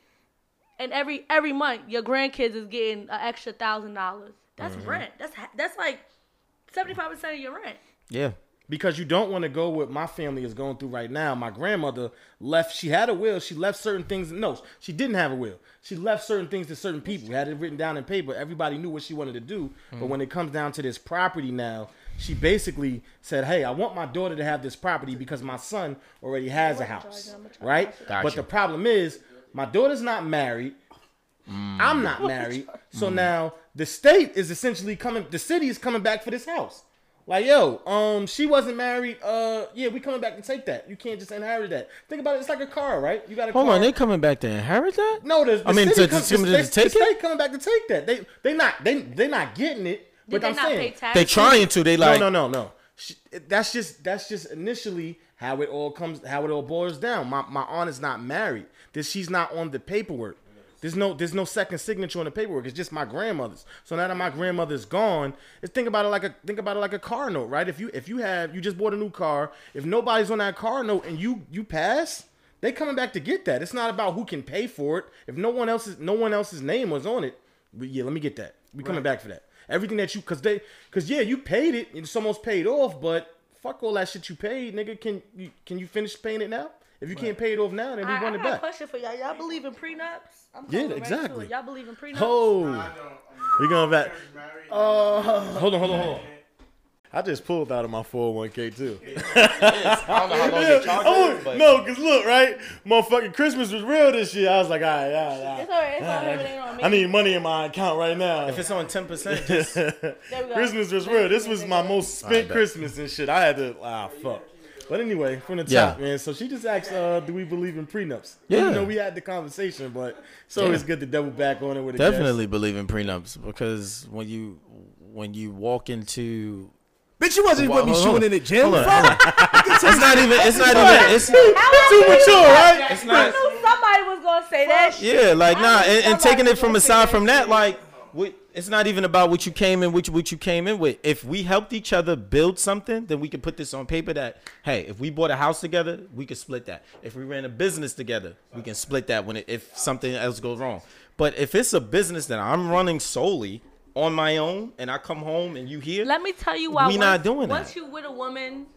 [0.80, 4.34] and every every month your grandkids is getting an extra thousand dollars.
[4.58, 4.90] That's Mm-hmm.
[4.90, 5.12] rent.
[5.18, 6.00] That's that's like
[6.74, 7.78] seventy five percent of your rent.
[8.10, 8.32] Yeah.
[8.70, 11.34] Because you don't want to go what my family is going through right now.
[11.36, 12.76] My grandmother left.
[12.76, 13.40] She had a will.
[13.40, 14.32] She left certain things.
[14.32, 15.60] No, she didn't have a will.
[15.82, 17.34] She left certain things to certain people.
[17.34, 18.34] Had it written down in paper.
[18.34, 19.72] Everybody knew what she wanted to do.
[19.92, 20.10] But hmm.
[20.10, 24.06] when it comes down to this property now, she basically said, "Hey, I want my
[24.06, 27.94] daughter to have this property because my son already has a house, right?
[28.08, 29.20] But the problem is,
[29.54, 30.74] my daughter's not married.
[31.48, 31.78] Hmm.
[31.80, 32.68] I'm not married.
[32.90, 33.16] So hmm.
[33.16, 35.26] now the state is essentially coming.
[35.30, 36.84] The city is coming back for this house.
[37.30, 39.18] Like, yo, um, she wasn't married.
[39.22, 40.90] Uh, yeah, we coming back to take that.
[40.90, 41.90] You can't just inherit that.
[42.08, 42.40] Think about it.
[42.40, 43.22] It's like a car, right?
[43.28, 43.76] You got a Hold car.
[43.76, 45.20] on, they coming back to inherit that?
[45.26, 46.92] no, the, the I mean, city to- come- to- to the, take the it?
[46.92, 48.08] state coming back to take that.
[48.08, 50.14] They they not they they not getting it.
[50.30, 51.22] Did But they I'm not saying pay taxes?
[51.22, 51.84] They trying to.
[51.84, 52.72] They like no, no, no, no.
[52.96, 53.14] Sh-
[53.50, 57.30] That's just that's just initially how it all comes, how it all boils down.
[57.30, 58.68] My my aunt is not married.
[58.94, 60.38] That she's not on the paperwork.
[60.82, 62.66] There's no there's no second signature on the paperwork.
[62.66, 63.66] It's just my grandmother's.
[63.84, 66.80] So now that my grandmother's gone, it's think about it like a think about it
[66.80, 67.68] like a car note, right?
[67.68, 70.56] If you if you have you just bought a new car, if nobody's on that
[70.56, 72.26] car note and you you pass,
[72.62, 73.62] they coming back to get that.
[73.62, 75.06] It's not about who can pay for it.
[75.26, 77.40] If no one else's no one else's name was on it,
[77.80, 78.56] yeah, let me get that.
[78.74, 79.44] We coming back for that.
[79.70, 80.62] Everything that you, cause they,
[80.92, 81.90] cause yeah, you paid it.
[81.94, 85.00] It's almost paid off, but fuck all that shit you paid, nigga.
[85.00, 86.70] Can you can you finish paying it now?
[87.00, 88.52] If you can't pay it off now, then we I, I run it got a
[88.54, 88.60] back.
[88.60, 89.16] question for y'all.
[89.18, 90.48] Y'all believe in prenups?
[90.56, 91.46] I'm Yeah, going right exactly.
[91.46, 91.52] it.
[91.52, 92.18] Y'all believe in prenups?
[92.22, 92.92] Oh,
[93.60, 94.12] we going back.
[94.72, 96.22] Uh, hold on, hold on, hold on.
[97.14, 99.00] I just pulled out of my 401k too.
[99.36, 102.58] I don't know how long they charge Oh, it, but no, cause look, right?
[102.86, 104.50] Motherfucking Christmas was real this year.
[104.52, 105.78] I was like, all right, all right, all It's right.
[105.78, 105.94] alright.
[106.02, 106.40] It's alright.
[106.40, 106.84] It ain't on me.
[106.84, 108.48] I need money in my account right now.
[108.50, 109.94] if it's on ten percent, just There
[110.32, 110.54] we go.
[110.54, 111.30] Christmas was real.
[111.30, 112.56] This was my most spent bet.
[112.56, 113.30] Christmas and shit.
[113.30, 114.42] I had to ah fuck.
[114.90, 115.88] But anyway, from the Yeah.
[115.88, 116.18] top, man.
[116.20, 118.66] So she just asked, uh, "Do we believe in prenups?" Yeah.
[118.70, 120.88] You know, we had the conversation, but it's always Yeah.
[120.88, 124.60] good to double back on it with a definitely believe in prenups because when you
[125.14, 126.70] when you walk into
[127.20, 128.62] Bitch, you wasn't with me Hold on, shooting in the gym.
[128.66, 129.20] hold on, fuck.
[129.66, 131.32] it's not even it's not even it's Guest.
[131.90, 132.88] Too mature, right?
[132.92, 135.26] it's I not knew somebody was gonna say that shit.
[135.26, 137.80] yeah like nah and, and taking it from aside from that like
[138.54, 141.24] it's not even about what you came in which what you came in with if
[141.24, 144.82] we helped each other build something then we can put this on paper that hey
[144.88, 147.94] if we bought a house together we could split that if we ran a business
[147.94, 150.82] together we can split that when it, if something else goes wrong
[151.18, 153.62] but if it's a business that I'm running solely
[153.98, 156.88] on my own and I come home and you here Let me tell you why.
[156.88, 157.60] We once, not doing Once that.
[157.60, 158.68] Once you with a woman,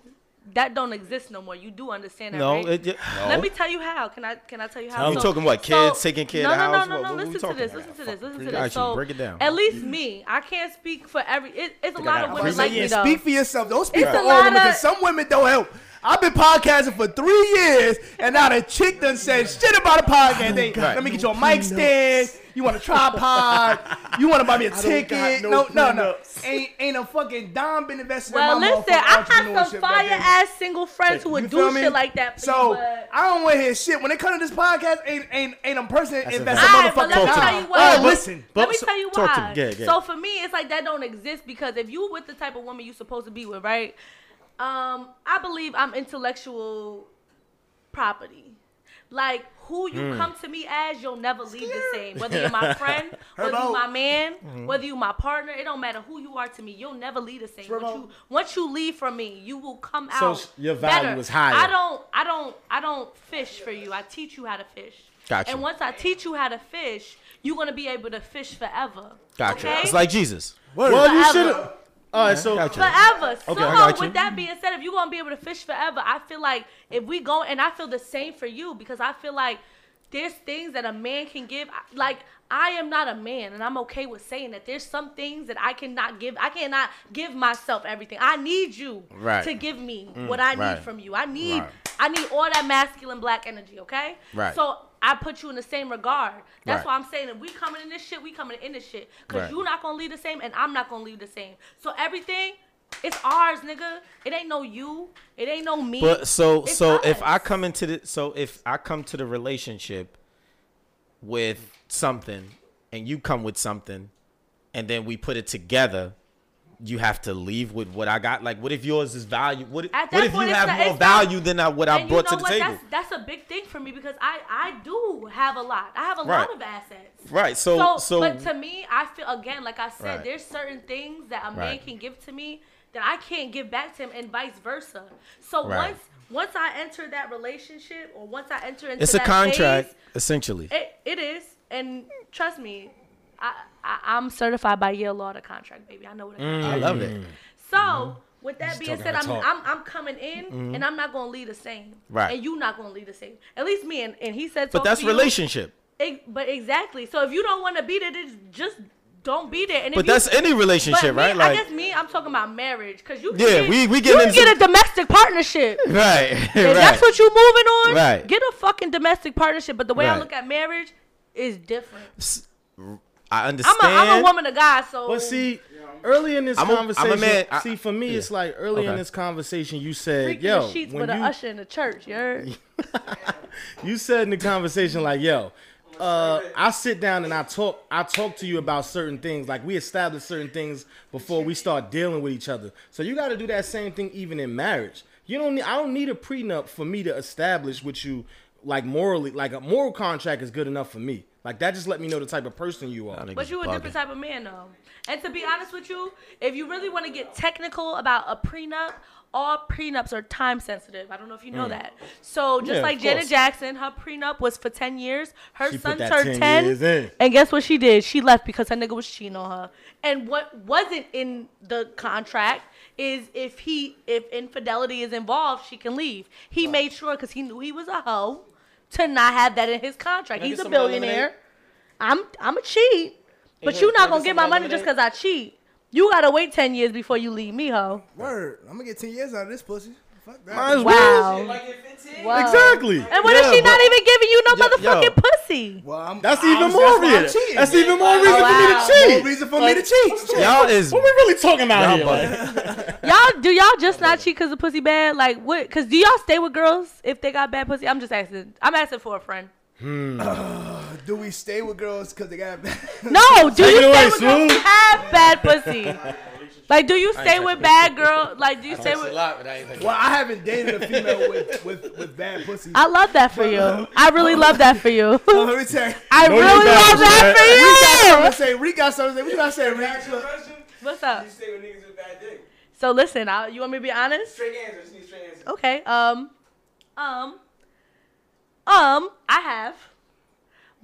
[0.55, 1.55] that don't exist no more.
[1.55, 2.69] You do understand that, no, right?
[2.69, 2.95] it, ju-
[3.29, 4.09] Let me tell you how.
[4.09, 5.11] Can I can I tell you how?
[5.11, 6.89] You talking about kids taking care no, of the no, house?
[6.89, 7.73] No, no, What- no, what Listen to this.
[7.75, 8.23] Listen to this.
[8.23, 8.73] Listen to this.
[8.73, 9.37] So, Break it down.
[9.41, 11.51] At least me, I can't speak for every.
[11.51, 13.03] It, it's a lot of women like yeah, me though.
[13.05, 13.69] speak for yourself.
[13.69, 15.69] Don't speak It's for all lot women because some women don't help.
[16.03, 20.11] I've been podcasting for three years, and now the chick done said shit about a
[20.11, 20.55] podcast.
[20.55, 20.95] They, Right.
[20.95, 22.31] Let me get your mic stand.
[22.55, 23.79] You want a tripod?
[24.19, 25.43] You want to buy me a ticket?
[25.43, 26.17] No, no no, no.
[26.45, 29.71] Ain't ain't a fucking dime been invested Well, in my listen, motherfucking I have entrepreneurship
[29.71, 31.81] some fire ass single friends who would feel do me?
[31.83, 32.35] shit like that.
[32.41, 34.03] For So you, but- I don't want to hear shit.
[34.03, 36.59] When it comes to this podcast, ain't ain't ain't a person investing fact.
[36.75, 37.41] Alright, but motherfucking let me time.
[37.53, 37.97] tell you why.
[37.99, 38.45] Oh, listen.
[38.55, 39.53] Let me tell you why.
[39.57, 39.75] me.
[39.75, 42.57] Go So for me, it's like that don't exist because if you with the type
[42.57, 43.95] of woman you supposed to be with, right?
[44.59, 47.07] Um, I believe I'm intellectual
[47.93, 48.53] property.
[49.11, 52.19] Like who you come to me as, you'll never leave the same.
[52.19, 54.67] Whether you're my friend, whether you're my man, Mm-hmm.
[54.67, 56.73] whether you're my partner, it don't matter who you are to me.
[56.73, 57.67] You'll never leave the same.
[57.71, 60.39] Once you, once you leave from me, you will come So out.
[60.39, 61.21] sh- your value better.
[61.21, 61.55] is higher.
[61.55, 62.03] I don't.
[62.13, 62.57] I don't.
[62.71, 63.93] I don't fish for you.
[63.93, 64.95] I teach you how to fish.
[65.29, 65.53] Gotcha.
[65.53, 69.13] And once I teach you how to fish, you're gonna be able to fish forever.
[69.39, 69.69] Gotcha.
[69.69, 69.81] Okay?
[69.83, 70.55] It's like Jesus.
[70.75, 71.73] Well, you should have.
[72.13, 72.81] All right, so Gotcha.
[72.81, 73.37] Forever.
[73.45, 75.65] So Okay, I got with that being said, if you're gonna be able to fish
[75.65, 79.01] forever, I feel like if we go and I feel the same for you because
[79.01, 79.59] I feel like
[80.11, 81.69] there's things that a man can give.
[81.95, 82.19] Like
[82.51, 84.67] I am not a man, and I'm okay with saying that.
[84.67, 86.37] There's some things that I cannot give.
[86.41, 88.19] I cannot give myself everything.
[88.21, 89.45] I need you Right.
[89.45, 91.15] to give me mm, what I need from you.
[91.15, 91.71] I need Right.
[92.01, 93.79] I need all that masculine black energy.
[93.81, 94.17] Okay.
[94.35, 94.55] Right.
[94.55, 96.35] So I put you in the same regard.
[96.65, 96.87] That's Right.
[96.87, 99.11] why I'm saying if we coming in this shit, we coming in this shit.
[99.29, 99.51] Cause Right.
[99.51, 101.55] you not gonna leave the same, and I'm not gonna leave the same.
[101.79, 102.53] So everything,
[103.03, 104.01] it's ours, nigga.
[104.25, 105.11] It ain't no you.
[105.37, 106.01] It ain't no me.
[106.01, 107.23] But so It's so if.
[107.23, 110.19] I come into the so if I come to the relationship
[111.23, 112.51] with something
[112.93, 114.11] and you come with something
[114.75, 116.15] and then we put it together,
[116.83, 118.43] you have to leave with what I got.
[118.43, 119.67] Like what if yours is value?
[119.67, 122.07] What, what if point, you have not- more it's not- value than I, what I
[122.07, 122.49] brought you know to the what?
[122.51, 122.79] table?
[122.91, 125.93] That's that's a big thing for me because I I do have a lot.
[125.97, 126.41] I have a Right.
[126.49, 127.31] lot of assets.
[127.31, 127.57] Right.
[127.57, 130.25] So So, so, but to me, I feel again, like I said, Right.
[130.25, 131.85] there's certain things that a man Right.
[131.87, 132.63] can give to me
[132.93, 135.05] that I can't give back to him, and vice versa.
[135.41, 135.99] So once
[136.31, 140.69] once I enter that relationship, or once I enter into it's a contract phase, essentially.
[140.71, 141.43] It, it is.
[141.73, 142.91] and trust me,
[143.41, 146.07] I, I I'm certified by Yale Law to contract, baby.
[146.07, 146.61] I know what a mm.
[146.61, 147.23] contract I love it.
[147.71, 148.19] So mm-hmm.
[148.43, 149.31] with that being said, I'm.
[149.31, 150.75] I'm I'm coming in mm-hmm.
[150.75, 151.95] and I'm not gonna lead the same.
[152.09, 152.35] Right.
[152.35, 153.35] And you not gonna lead the same.
[153.57, 154.71] At least me and, and he said.
[154.71, 155.13] But that's to you.
[155.13, 155.75] relationship.
[155.99, 157.07] Ex- but exactly.
[157.07, 158.77] So if you don't want to be there, then just
[159.23, 159.85] don't be there.
[159.85, 161.35] And But if you, that's any but relationship, me, right?
[161.35, 164.03] I Like, guess me, I'm talking about marriage, cause you can Yeah, get, we- we
[164.03, 165.79] you into- get a domestic partnership.
[165.89, 166.75] right, If right.
[166.75, 168.27] that's what you're moving on, Right.
[168.27, 169.77] get a fucking domestic partnership.
[169.77, 170.93] But the way I look at marriage
[171.35, 172.07] is different.
[173.31, 173.79] I I'm understand.
[173.83, 175.61] a, I'm a woman of God, so But see,
[176.03, 177.47] early in this I'm a- I'm a conversation, man.
[177.51, 178.19] I- see for me, yeah.
[178.19, 178.99] it's like early in Okay.
[178.99, 181.65] this conversation, you said, freaky "Yo, the sheets when with an you usher in the
[181.65, 182.07] church.
[182.07, 182.57] You heard?
[183.85, 185.53] you said in the conversation like, yo."
[185.99, 187.85] Uh, I sit down and I talk.
[187.91, 189.49] I talk to you about certain things.
[189.49, 192.73] Like we establish certain things before we start dealing with each other.
[192.91, 195.03] So you got to do that same thing even in marriage.
[195.27, 195.57] You don't.
[195.57, 198.25] Need, I don't need a prenup for me to establish with you,
[198.65, 199.31] like morally.
[199.31, 201.25] Like a moral contract is good enough for me.
[201.45, 203.25] Like that just let me know the type of person you are.
[203.35, 204.67] But you a different type of man though.
[205.09, 208.37] And to be honest with you, if you really want to get technical about a
[208.47, 208.93] prenup,
[209.33, 211.11] all prenups are time sensitive.
[211.11, 211.95] I don't know if you know that.
[212.21, 212.75] So just Mm.
[212.75, 213.31] Yeah, like of Janet course.
[213.31, 215.33] Jackson, her prenup was for ten years.
[215.55, 217.11] Her She son turned 10 ten, years in.
[217.19, 218.05] and guess what she did?
[218.05, 219.71] She left because her nigga was cheating on her.
[220.03, 222.63] And what wasn't in the contract
[222.99, 226.29] is if he if infidelity is involved, she can leave.
[226.51, 228.43] He made sure because he knew he was a hoe
[228.93, 230.43] to not have that in his contract.
[230.43, 231.11] Can He's a billionaire.
[231.13, 231.35] lemonade?
[232.01, 233.17] I'm I'm a cheat.
[233.63, 235.59] But you can I not gonna get get my more money just because I cheat.
[235.91, 238.03] You gotta wait ten years before you leave me, ho.
[238.17, 238.61] Word.
[238.63, 239.93] I'm gonna get ten years out of this pussy.
[240.31, 240.57] Fuck that.
[240.57, 241.23] Might as well.
[241.39, 241.43] Wow.
[241.45, 242.25] Like it fits in.
[242.25, 242.41] Wow.
[242.45, 242.99] Exactly.
[242.99, 245.23] And what if Yeah, she not even giving you no Yo- motherfucking yo.
[245.23, 245.83] pussy?
[245.85, 247.41] Well, I'm, That's even I'm- more that's reason.
[247.43, 247.57] cheating.
[247.57, 248.47] That's even more reason wow.
[248.47, 249.09] for me to cheat.
[249.09, 249.25] More cheat.
[249.25, 250.39] reason for me to cheat.
[250.41, 252.29] Y'all is What we really talking about y'all here?
[252.29, 253.09] bugging.
[253.09, 255.17] Y'all do y'all just not cheat because the pussy bad?
[255.17, 255.69] Like what?
[255.71, 257.89] Cause do y'all stay with girls if they got bad pussy?
[257.89, 258.55] I'm just asking.
[258.63, 259.49] I'm asking for a friend.
[259.81, 260.21] Hmm.
[261.07, 262.77] Do we stay with girls because they got bad?
[263.03, 265.85] No, do Take you it away, stay with girls who have bad pussy?
[266.71, 268.33] Like, do you stay with bad girl?
[268.39, 269.13] Like, do you stay with?
[269.13, 272.71] lot, but I ain't well, I haven't dated a female with, with, with bad pussy.
[272.77, 273.89] I love that for you.
[273.97, 275.21] I really love that for you.
[275.29, 275.95] So let me tell you.
[276.13, 278.55] I No, you really don't, love that Rick got something for to say.
[278.55, 279.25] Rick got something to say.
[279.25, 280.29] What you gotta say, Can I ask you a Rick?
[280.31, 280.53] question?
[280.57, 280.87] you.
[280.87, 281.25] What's up?
[281.25, 282.49] You stay with niggas with bad dick.
[282.75, 284.35] So listen, I, you want me to be honest?
[284.35, 284.81] Straight answer.
[284.81, 285.49] Just need straight answer.
[285.49, 285.83] Okay.
[285.83, 286.31] Um.
[286.97, 287.35] Um.
[288.69, 289.11] Um.
[289.29, 289.75] I have.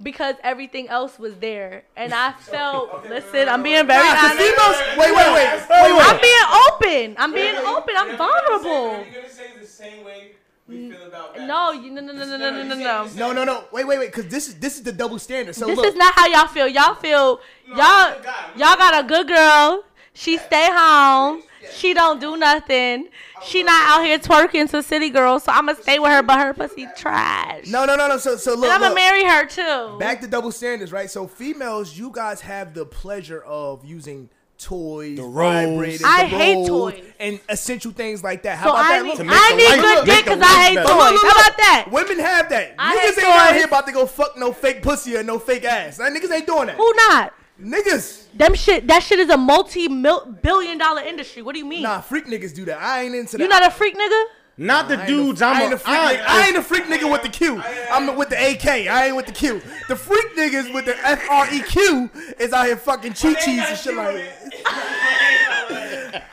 [0.01, 2.93] Because everything else was there, and I felt.
[2.93, 3.87] okay, listen, wait, I'm being wait.
[3.87, 4.37] very Nah, 'cause honest.
[4.37, 4.77] females.
[4.99, 5.49] Wait, wait, wait.
[5.69, 6.05] Wait, wait.
[6.05, 7.15] I'm being open.
[7.17, 7.93] I'm being open.
[7.97, 9.05] I'm wait, vulnerable.
[9.11, 10.31] You're gonna say the same way
[10.67, 10.91] we mm.
[10.95, 13.07] feel about bad No, you no no no no no no no no.
[13.15, 13.63] No, no, no.
[13.71, 14.11] Wait, wait, wait.
[14.13, 15.55] Because this is this is the double standard.
[15.55, 15.87] So This look.
[15.87, 16.67] is not how y'all feel.
[16.67, 18.45] Y'all feel No, y'all I'm a guy.
[18.55, 19.83] y'all got a good girl.
[20.13, 21.41] She stay home.
[21.73, 23.09] She don't do nothing.
[23.45, 25.43] She not out here twerking to city girls.
[25.43, 27.67] So I'ma stay with her, but her pussy trash.
[27.67, 28.17] no, no, no, no.
[28.17, 28.65] So, so look.
[28.65, 28.95] and I'ma look.
[28.95, 29.97] marry her too.
[29.99, 31.09] Back to double standards, right?
[31.09, 35.35] So females, you guys have the pleasure of using toys, rolls.
[35.35, 37.03] vibrators, I the hate rolls, toys.
[37.19, 38.57] and essential things like that.
[38.57, 39.03] How so about I that?
[39.05, 40.95] need, Look, I need life- good dick because I hate life toys.
[40.97, 41.11] better.
[41.13, 41.87] Look, look, How about that?
[41.91, 42.75] Women have that.
[42.79, 45.37] I niggas hate ain't out here about to go fuck no fake pussy or no
[45.37, 45.99] fake ass.
[45.99, 46.75] Like, niggas ain't doing that.
[46.77, 47.33] Who not?
[47.61, 48.25] Niggas.
[48.35, 48.87] Them shit.
[48.87, 51.41] That shit is a multi-billion dollar industry.
[51.41, 51.83] What do you mean?
[51.83, 52.79] Nah, freak niggas do that.
[52.79, 53.43] I ain't into that.
[53.43, 54.23] you not a freak nigga?
[54.59, 55.41] Not the I ain't dudes.
[55.41, 56.25] a, I'm I ain't a, a freak I- nigga.
[56.27, 57.61] I ain't a freak nigga with the Q.
[57.91, 58.65] I'm with the AK.
[58.67, 59.61] I ain't with the Q.
[59.87, 63.61] The freak niggas with the F R E Q is out here fucking cheat cheese
[63.67, 65.43] and shit like that.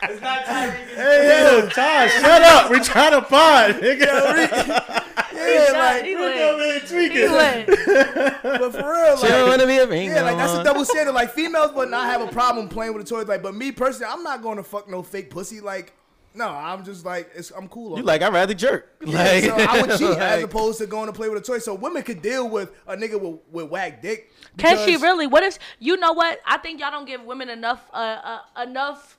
[0.03, 0.87] It's not Tyreek.
[0.95, 2.71] Hey, yo, Todd, shut up.
[2.71, 4.05] We trying to pod, nigga.
[5.35, 6.41] Yeah, like, he Look lit.
[6.41, 7.31] over here He tweaking.
[7.31, 7.67] lit.
[8.43, 10.85] but for real, She don't like, wanna be a ring yeah, like that's a double
[10.85, 11.13] standard.
[11.13, 14.11] Like females would not have a problem playing with the toys, like, but me personally,
[14.11, 15.59] I'm not going to fuck no fake pussy.
[15.61, 15.93] Like,
[16.33, 17.97] no, I'm just like, it's, I'm cool.
[17.97, 18.89] You like I'd rather jerk.
[19.01, 21.59] Like so I would cheat as like- opposed to going to play with a toy.
[21.59, 24.31] So women could deal with a nigga with, with whack dick.
[24.57, 25.27] Can she because- really?
[25.27, 26.39] What if you know what?
[26.45, 29.17] I think y'all don't give women enough uh, uh enough.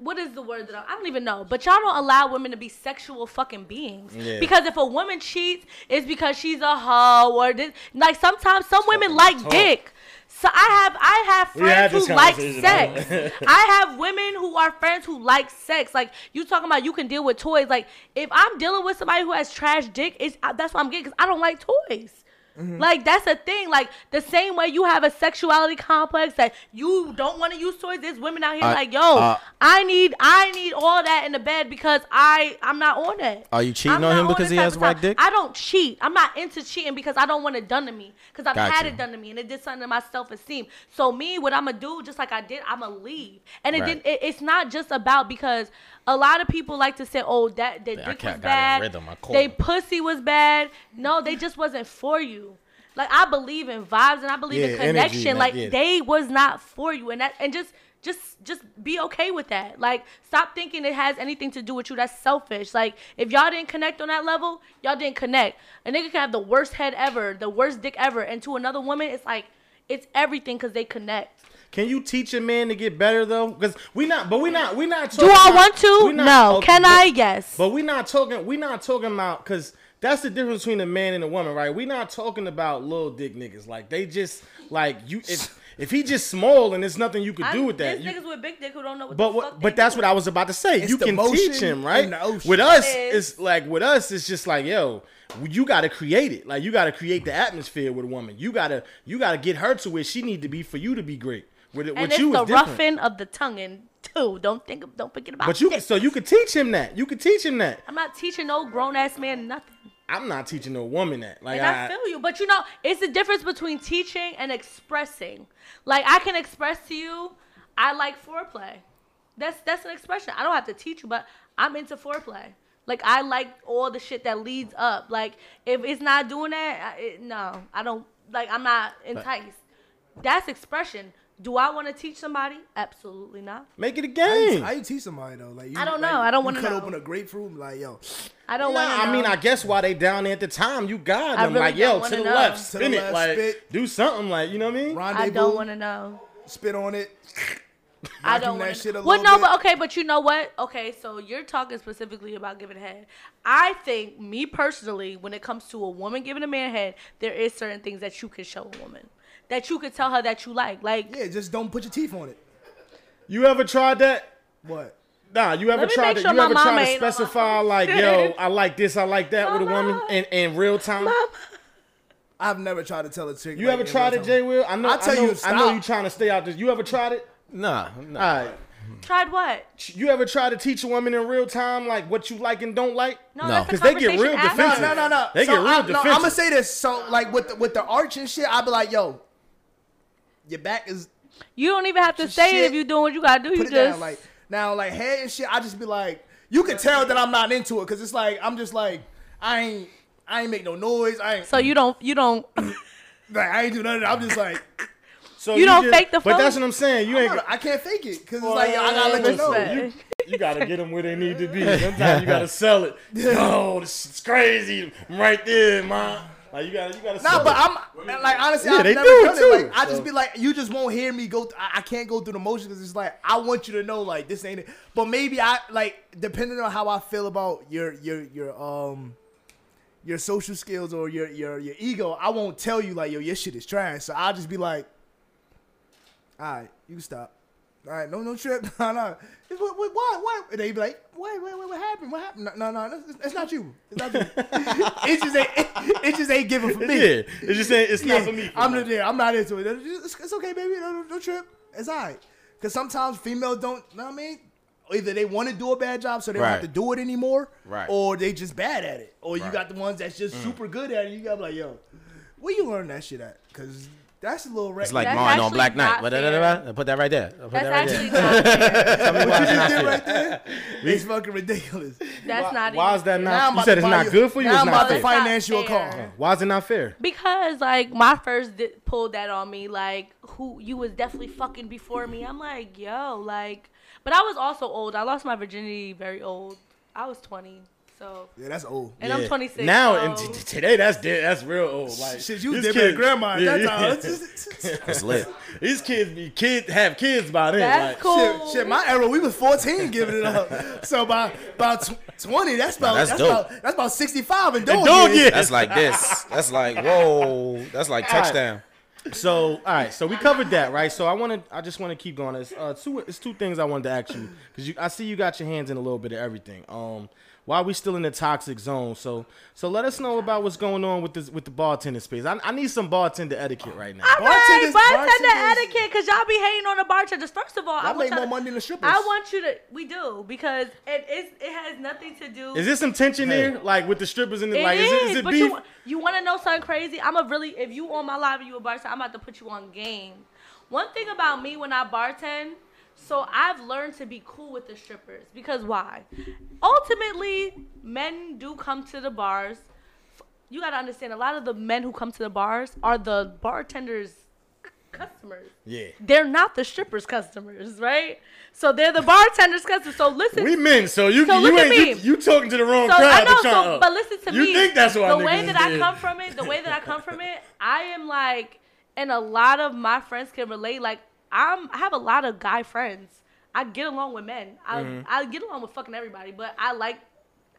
[0.00, 1.46] What is the word that I, I don't even know?
[1.48, 4.16] But y'all don't allow women to be sexual fucking beings.
[4.16, 4.40] Yeah.
[4.40, 7.72] Because if a woman cheats, it's because she's a hoe or this.
[7.94, 9.92] Like sometimes some women like dick.
[10.26, 13.34] So I have I have friends who like sex.
[13.46, 15.92] I have women who are friends who like sex.
[15.94, 17.68] Like you talking about, you can deal with toys.
[17.68, 20.90] Like if I'm dealing with somebody who has trash dick, it's uh, that's what I'm
[20.90, 22.19] getting because I don't like toys.
[22.58, 22.78] Mm-hmm.
[22.78, 23.70] Like that's a thing.
[23.70, 27.76] Like the same way you have a sexuality complex that you don't want to use
[27.78, 28.00] toys.
[28.00, 31.32] There's women out here Uh, like, yo, uh, I need I need all that in
[31.32, 33.46] the bed because I I'm not on that.
[33.52, 35.16] Are you cheating I'm on him because he has whack dick?
[35.20, 35.98] I don't cheat.
[36.00, 38.12] I'm not into cheating because I don't want it done to me.
[38.32, 40.30] Because I've Got had it done to me and it did something to my self
[40.30, 40.66] esteem.
[40.90, 43.40] So me, what I'm gonna do, just like I did, I'm gonna leave.
[43.64, 44.02] And it Right.
[44.02, 44.06] did.
[44.06, 45.70] It, it's not just about because
[46.06, 49.08] a lot of people like to say, oh, that their Yeah, dick was bad, rhythm.
[49.08, 50.70] I they pussy was bad.
[50.96, 52.49] No, they just wasn't for you.
[52.96, 55.38] Like I believe in vibes and I believe in Yeah, energy, connection.
[55.38, 55.68] like, like yeah.
[55.68, 57.72] they was not for you, and that and just
[58.02, 59.78] just just be okay with that.
[59.78, 61.96] Like stop thinking it has anything to do with you.
[61.96, 62.74] That's selfish.
[62.74, 65.58] Like if y'all didn't connect on that level, y'all didn't connect.
[65.86, 68.80] A nigga can have the worst head ever, the worst dick ever, and to another
[68.80, 69.44] woman, it's like
[69.88, 71.40] it's everything because they connect.
[71.72, 73.48] Can you teach a man to get better though?
[73.52, 75.12] Because we not, but we not, we not.
[75.12, 76.12] Talking Do I about- want to?
[76.14, 76.56] not- no.
[76.56, 77.12] okay, Can I?
[77.14, 77.54] Yes.
[77.56, 78.44] But we not talking.
[78.44, 81.74] We not talking about because that's the difference between a man and a woman, right?
[81.74, 83.66] We're not talking about little dick niggas.
[83.66, 85.18] Like they just like you.
[85.28, 88.02] If if he just small and there's nothing you could do I'm- with that.
[88.02, 89.76] There's you- niggas with big dick who don't know what but the what, fuck but
[89.76, 90.04] they that's doing.
[90.04, 90.80] what I was about to say.
[90.82, 92.04] It's you can teach him, right?
[92.04, 92.48] in the ocean.
[92.48, 93.30] With us, It is.
[93.30, 95.02] it's like with us, it's just like yo,
[95.48, 96.46] you got to create it.
[96.46, 98.34] Like you got to create the atmosphere with a woman.
[98.38, 101.02] You gotta you gotta get her to where she need to be for you to
[101.02, 101.46] be great.
[101.72, 102.68] With it, And with it's you the is different.
[102.68, 104.40] roughing of the tonguing too.
[104.40, 105.46] Don't think, of, don't forget about.
[105.46, 105.86] But you this.
[105.86, 106.98] so you could teach him that.
[106.98, 107.78] You could teach him that.
[107.86, 109.76] I'm not teaching no grown ass man nothing.
[110.10, 111.42] I'm not teaching a woman that.
[111.42, 115.46] Like I, I, feel you, but you know, it's the difference between teaching and expressing.
[115.84, 117.32] Like I can express to you,
[117.78, 118.74] I like foreplay.
[119.38, 120.34] That's that's an expression.
[120.36, 122.46] I don't have to teach you, but I'm into foreplay.
[122.86, 125.06] Like I like all the shit that leads up.
[125.10, 125.34] Like
[125.64, 128.04] if it's not doing that, I, it, no, I don't.
[128.32, 129.56] Like I'm not enticed.
[130.22, 131.12] That's expression.
[131.40, 132.56] Do I want to teach somebody?
[132.76, 133.66] Absolutely not.
[133.78, 134.62] make it a How you, game.
[134.62, 135.52] how you teach somebody though?
[135.52, 136.20] Like you, I don't like, know.
[136.20, 136.76] I don't wanna cut know.
[136.78, 137.98] open a grapefruit, like yo,
[138.48, 139.08] I don't Nah, want to.
[139.08, 141.60] I mean, I guess why they down there at the time, you got them really
[141.66, 142.34] like, yo, to the know.
[142.34, 143.70] left, To the spin it, like, spit.
[143.72, 144.94] do something, like, you know what I mean?
[144.96, 145.22] rendezvous.
[145.22, 146.20] I don't want to know.
[146.46, 147.16] spit on it.
[148.24, 149.42] I don't that want shit a Well, no, bit.
[149.42, 150.52] but okay, but you know what?
[150.58, 153.06] Okay, so you're talking specifically about giving head.
[153.44, 157.32] I think, me personally, when it comes to a woman giving a man head, there
[157.32, 159.06] is certain things that you can show a woman
[159.50, 160.82] that you could tell her that you like.
[160.82, 162.38] Like, Yeah, just don't put your teeth on it.
[163.28, 164.28] You ever tried that?
[164.66, 164.96] What?
[165.32, 167.06] Nah, you ever Let tried make to sure you ever mama try to ain't on
[167.06, 170.06] my specify like, yo, I like this, I like that with a woman Mama.
[170.10, 171.08] in, in real time?
[172.38, 173.58] I've never tried to tell a chick.
[173.58, 174.24] You like, ever tried it, time.
[174.24, 174.64] Jay Will?
[174.66, 175.74] I know I'll tell I know, you, I know stop.
[175.74, 176.56] you trying to stay out this.
[176.56, 177.28] You ever tried it?
[177.52, 178.20] Nah, nah.
[178.20, 178.54] All right.
[179.02, 179.66] tried what?
[179.94, 182.74] You ever try to teach a woman in real time like what you like and
[182.74, 183.18] don't like?
[183.36, 183.50] No, No.
[183.50, 184.48] that's a 'Cause they get real after.
[184.56, 184.80] defensive.
[184.82, 185.28] No, no, no, no.
[185.34, 186.74] They so get real I, no, I'm gonna say this.
[186.74, 189.20] So like with the, with the arch and shit, I'd be like, yo,
[190.50, 191.08] your back is
[191.56, 193.50] You don't even have to say it if you're doing what you gotta do.
[193.50, 194.00] put You it just down.
[194.00, 197.30] Like now, like head and shit, I just be like, you can tell that I'm
[197.30, 199.00] not into it because it's like I'm just like
[199.40, 199.88] I ain't
[200.28, 201.18] I ain't make no noise.
[201.20, 202.44] I ain't so you don't you don't.
[202.56, 202.74] like
[203.36, 204.04] I ain't do nothing.
[204.04, 204.62] I'm just like
[205.38, 207.08] So You don't just- fake the But that's what I'm saying.
[207.08, 207.32] You ain't.
[207.48, 209.52] I can't fake it because it's like I gotta let you know.
[209.52, 210.04] Respect.
[210.28, 211.62] You gotta get them where they need to be.
[211.78, 212.96] Sometimes you gotta sell it.
[213.38, 214.92] Oh, this shit's crazy.
[215.08, 216.20] I'm right there, man.
[216.52, 217.22] Like you gotta, you gotta.
[217.22, 218.10] Nah, but it.
[218.10, 219.50] I'm like honestly, Yeah, I've they never do done too.
[219.52, 219.90] Like I so.
[219.90, 221.48] just be like, you just won't hear me go.
[221.56, 224.02] I, I can't go through the motions because it's like I want you to know
[224.02, 224.68] like this ain't it.
[224.94, 229.14] But maybe I like depending on how I feel about your your your um
[230.04, 233.36] your social skills or your your your ego, I won't tell you like yo your
[233.36, 234.04] shit is trash.
[234.04, 234.86] So I'll just be like,
[236.38, 237.32] all right, you can stop.
[237.86, 239.16] All right, no, no trip, no, no.
[239.48, 240.44] What, what, what?
[240.50, 242.12] And they be like, what, what, what, what happened?
[242.12, 242.50] What happened?
[242.56, 243.74] No, no, no, it's, it's not you.
[243.90, 244.20] It's not you.
[244.36, 245.48] it just ain't,
[246.04, 246.98] it, just ain't given for me.
[246.98, 248.50] yeah, it's just saying it's not for me.
[248.54, 249.02] I'm not there.
[249.02, 249.66] I'm not into it.
[249.66, 250.74] It's, it's okay, baby.
[250.74, 251.46] No, no, no trip.
[251.74, 252.20] It's all right.
[252.54, 254.38] Because sometimes females don't, know what I mean?
[254.92, 256.98] Either they want to do a bad job so they don't have to do it
[256.98, 257.86] anymore, Right.
[257.88, 259.16] or they just bad at it.
[259.22, 259.52] Or you Right.
[259.52, 260.42] got the ones that's just mm.
[260.42, 261.12] super good at it.
[261.12, 261.78] You got like, yo,
[262.38, 263.38] where you learn that shit at?
[263.48, 263.88] Because
[264.20, 264.84] that's a little red.
[264.84, 266.02] It's like That's Martin on Black Knight.
[266.02, 266.72] What- fair.
[266.74, 267.30] Put that right there.
[267.30, 268.22] Put That's that right actually there.
[268.22, 268.96] not fair.
[268.96, 270.40] Tell me why what you just did right there?
[270.84, 271.98] it's fucking ridiculous.
[272.26, 272.74] That's not.
[272.74, 273.24] Why even is that fair.
[273.24, 273.52] Not?
[273.52, 274.48] I'm You said it's not good for you.
[274.48, 276.12] now It's I'm not about to finance you a car.
[276.16, 276.96] Why is it not fair?
[277.00, 281.68] Because like my first di- pulled that on me, like who you was definitely fucking
[281.68, 282.22] before me.
[282.24, 283.70] I'm like, yo, like,
[284.04, 284.94] but I was also old.
[284.94, 286.56] I lost my virginity very old.
[286.94, 287.62] I was 20,
[288.00, 288.94] so Yeah, that's old.
[289.00, 289.28] and I'm Yeah.
[289.28, 289.64] 26.
[289.66, 291.22] Now so- and t- t- today, that's dead.
[291.22, 291.98] That's real old.
[291.98, 293.66] Like Shit, you these did kids- grandma at yeah, that yeah.
[293.68, 293.92] time.
[293.92, 295.28] It's just- It's lit.
[295.60, 297.60] These kids be kid have kids by then.
[297.60, 298.46] That's like, cool.
[298.48, 300.84] Shit, shit, my era, we was 14 giving it up.
[300.86, 303.30] So by about tw- 20, that's about that's that's, dope.
[303.46, 305.18] about that's about 65 and And dog dog years.
[305.20, 305.30] years.
[305.32, 306.24] That's like this.
[306.30, 307.62] That's like whoa.
[307.72, 308.62] That's like touchdown.
[309.12, 310.92] So, all right, so we covered that, right?
[310.92, 312.34] So I want to, I just want to keep going.
[312.36, 315.06] It's uh, two, it's two things I wanted to ask you because you, I see
[315.06, 316.64] you got your hands in a little bit of everything.
[316.68, 317.08] Um,
[317.50, 318.94] why are we still in the toxic zone?
[318.94, 322.24] So, so let us know about what's going on with this with the bartender space.
[322.24, 324.04] I, I need some bartender etiquette right now.
[324.04, 327.32] All right, Bartenders- bartender bartenders- y'all because y'all be hating on the bartenders.
[327.32, 328.88] First of all, I Y'all want make y'all more to- money than the strippers.
[328.88, 329.56] I want you to.
[329.72, 331.32] We do because it is.
[331.40, 332.54] It has nothing to do.
[332.54, 334.78] Is there some tension there, like with the strippers and the It like?
[334.78, 335.40] Is, it, is it but beef?
[335.42, 337.00] you you want to know something crazy?
[337.00, 339.18] I'm a really if you on my live and you a bartender, I'm about to
[339.18, 340.12] put you on game.
[340.68, 342.52] One thing about me when I bartend,
[343.06, 346.02] so I've learned to be cool with the strippers because why?
[346.62, 349.58] Ultimately, men do come to the bars
[350.50, 353.34] you gotta understand a lot of the men who come to the bars are the
[353.40, 354.12] bartenders'
[354.90, 355.48] customers.
[355.64, 355.86] Yeah.
[356.00, 358.18] They're not the strippers' customers, right?
[358.52, 359.94] So they're the bartenders' customers.
[359.94, 362.90] So listen, We men, so you So you ain't you, you talking to the wrong
[362.90, 363.22] so crowd.
[363.22, 364.48] I know, so, but listen to you me.
[364.48, 366.80] You think that's why the way that I come from it, the way that I
[366.80, 368.58] come from it, I am like,
[368.96, 370.82] and a lot of my friends can relate.
[370.82, 370.98] Like,
[371.32, 373.20] I'm, I have a lot of guy friends.
[373.54, 374.58] I get along with men.
[374.66, 375.06] I, Mm-hmm.
[375.08, 376.98] I get along with fucking everybody, but I like,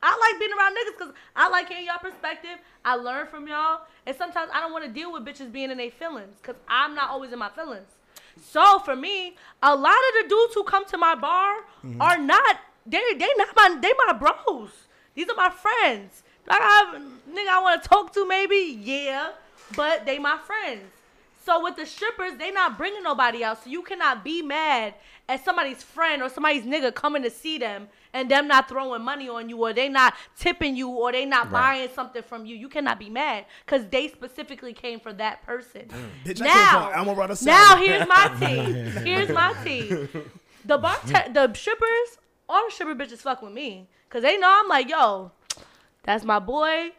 [0.03, 2.57] I like being around niggas because I like hearing y'all perspective.
[2.83, 5.77] I learn from y'all, and sometimes I don't want to deal with bitches being in
[5.77, 7.87] their feelings because I'm not always in my feelings.
[8.41, 11.55] So for me, a lot of the dudes who come to my bar
[11.85, 12.01] Mm-hmm.
[12.01, 14.69] are not they they not my they my bros.
[15.13, 16.23] These are my friends.
[16.47, 19.31] Like I have nigga I want to talk to maybe yeah,
[19.75, 20.83] but they my friends.
[21.43, 23.63] So with the strippers, they not bringing nobody out.
[23.63, 24.93] So you cannot be mad
[25.27, 29.27] at somebody's friend or somebody's nigga coming to see them and them not throwing money
[29.27, 32.55] on you or they not tipping you or they not buying something from you.
[32.55, 35.87] You cannot be mad because they specifically came for that person.
[36.23, 36.47] Bitch, now,
[36.91, 36.97] can't.
[36.97, 39.09] I'm gonna a now here's my tea.
[39.09, 40.07] Here's my tea.
[40.65, 44.67] The bar, the strippers, all the stripper bitches fuck with me, cause they know I'm
[44.67, 45.31] like, yo,
[46.03, 46.91] that's my boy.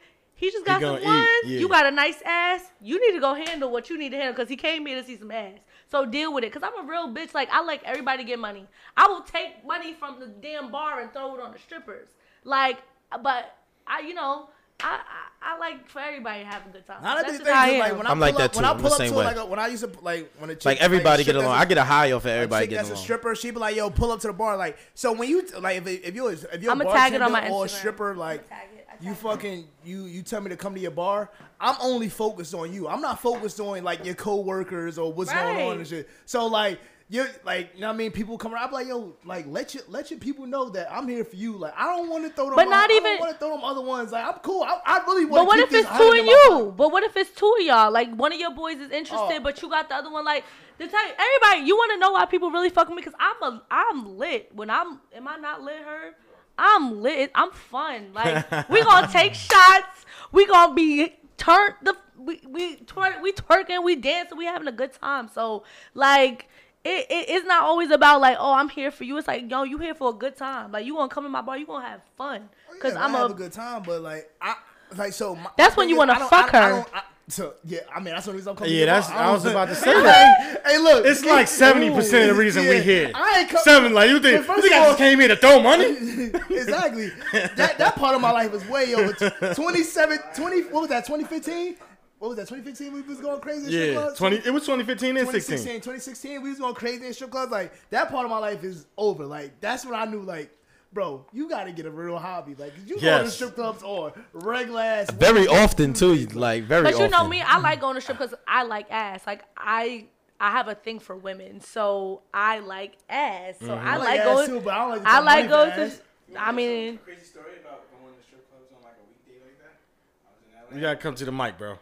[0.43, 1.05] He just got some ones.
[1.45, 1.59] yeah.
[1.61, 2.63] You got a nice ass.
[2.81, 5.07] You need to go handle what you need to handle, cause he came here to
[5.07, 5.59] see some ass.
[5.91, 7.33] So deal with it, cause I'm a real bitch.
[7.33, 8.67] Like I like everybody to get money.
[8.97, 12.09] I will take money from the damn bar and throw it on the strippers.
[12.45, 12.79] Like,
[13.23, 14.49] but I, you know,
[14.83, 14.99] I,
[15.43, 17.03] I, I like for everybody to have a good time.
[17.05, 17.79] Now that That's the just thing how I is, am.
[17.81, 18.69] like when I I'm pull like up, that when too.
[18.69, 19.25] I I'm pull the up to way.
[19.25, 21.51] like a, when I used to like when a chick Like everybody a get along.
[21.53, 23.59] that's I get a high off of everybody chick getting that's a stripper, she be
[23.59, 26.33] like, "Yo, pull up to the bar." Like, so when you like, if if you're
[26.33, 28.72] if you're a I'ma tag it on bartender or a stripper, like, tag it.
[28.72, 28.72] I
[29.03, 31.31] you fucking you you tell me to come to your bar.
[31.61, 32.89] I'm only focused on you.
[32.89, 36.09] I'm not focused on like your coworkers or what's going on and shit.
[36.25, 36.79] So like.
[37.09, 38.11] You're like, you know what I mean?
[38.11, 41.07] People come around, I'm like, yo, like, let your let your people know that I'm
[41.07, 41.59] here for you.
[41.59, 43.51] Like, I don't want to throw them, But not I even- don't want to throw
[43.51, 44.13] them other ones.
[44.13, 44.63] Like, I'm cool.
[44.63, 45.43] I, I really want.
[45.43, 46.75] But what if it's two of you?
[46.75, 47.93] But what if it's two of y'all?
[47.93, 49.41] Like one of your boys is interested, Oh.
[49.43, 50.25] but you got the other one.
[50.25, 50.45] Like
[50.79, 53.03] the type, everybody, you want to know why people really fuck with me?
[53.03, 54.49] Because I'm a, I'm lit.
[54.55, 55.83] When I'm, am I not lit?
[55.85, 56.15] Her,
[56.59, 57.31] I'm lit.
[57.35, 58.13] I'm fun.
[58.15, 60.05] Like we gonna take shots.
[60.33, 61.97] We gonna be turned the.
[62.17, 65.29] We we twerk, we twerking, we dancing, we having a good time.
[65.29, 66.49] So like.
[66.85, 69.17] It, it, it's not always about like oh I'm here for you.
[69.17, 70.73] It's like yo you here for a good time.
[70.73, 72.49] Like you gonna come in my bar, you gonna have fun.
[72.69, 74.57] Oh, Cause yeah, I'm I have a a good time, but like I
[74.97, 75.37] like so.
[75.37, 76.71] My, That's when you wanna I fuck I, I her.
[76.71, 78.73] don't- I- so yeah, I mean that's the reason I'm coming.
[78.75, 79.19] Yeah, that's- bar.
[79.19, 80.63] I was about to say Hey, that.
[80.67, 83.11] Hey, look, It's like seventy percent of the reason we Yeah, here.
[83.15, 84.47] I ain't come, Seven, like you think?
[84.47, 85.85] You think of I just came here to throw money?
[86.51, 87.11] exactly.
[87.33, 89.13] That that part of my life is way over.
[89.13, 91.07] Tw- 27, 20, what was that?
[91.07, 91.77] 2015.
[92.19, 92.47] What was that?
[92.49, 92.93] 2015.
[92.93, 93.65] We was going crazy.
[93.67, 94.19] in strip clubs?
[94.19, 94.37] twenty.
[94.45, 95.75] It was 2015 and 2016, 16.
[95.81, 97.51] 2016, we was going crazy in strip clubs.
[97.51, 99.25] Like that part of my life is over.
[99.27, 100.51] Like that's when I knew, like,
[100.93, 102.55] bro, you got to get a real hobby.
[102.55, 105.11] Like you go to strip clubs or regular ass.
[105.11, 106.15] Very often too.
[106.29, 107.11] Like very But you often.
[107.11, 109.27] know me, I like going to strip because I like ass.
[109.27, 110.07] Like I,
[110.41, 113.57] I have a thing for women, so I like ass.
[113.61, 113.87] So mm-hmm.
[113.87, 114.49] I, I like like ass going.
[114.49, 115.83] too, but I don't like to I throw like money going for to.
[115.85, 116.01] ass.
[116.39, 119.77] I mean, Crazy story about going to strip clubs on like a weekday like that.
[120.25, 120.41] I was
[120.71, 120.77] in LA.
[120.77, 121.73] You gotta come to the mic, bro.
[121.73, 121.77] I,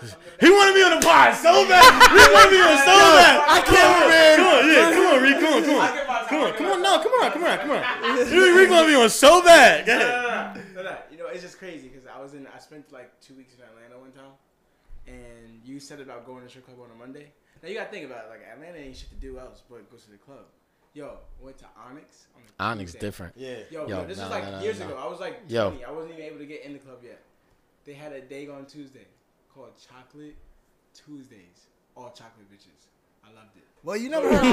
[0.00, 0.08] I'm
[0.40, 1.86] He wanted me on the pod so bad.
[2.12, 3.34] He wanted me on so bad.
[3.48, 4.36] I can't, man.
[4.36, 6.52] Come on, yeah, come on, Reed, come on, come I on, get my come on,
[6.54, 6.82] come on.
[6.82, 8.30] No, come on, come on, come on.
[8.56, 9.86] Reed wanted me on so bad.
[9.86, 10.56] Go No, ahead.
[10.74, 10.96] no, no, no, no, no.
[11.10, 12.46] You know, it's just crazy because I was in.
[12.54, 14.32] I spent like two weeks in Atlanta one time,
[15.06, 17.32] and you said about going to strip club on a Monday.
[17.62, 18.30] Now you gotta think about it.
[18.30, 20.44] Like Atlanta ain't shit to do else but go to the club.
[20.92, 22.26] Yo, went to Onyx.
[22.36, 23.06] On Onyx Tuesday.
[23.06, 23.32] different.
[23.36, 23.56] Yeah.
[23.70, 24.86] Yo, Yo, bro, this no, was like no, no, years no.
[24.86, 24.96] ago.
[25.02, 25.70] I was like Yo.
[25.70, 25.84] 20.
[25.84, 27.20] I wasn't even able to get in the club yet.
[27.84, 29.06] They had a day on Tuesday
[29.52, 30.36] called Chocolate
[30.94, 31.66] Tuesdays.
[31.96, 32.86] All chocolate bitches.
[33.26, 33.64] I loved it.
[33.82, 34.44] Well, you never heard.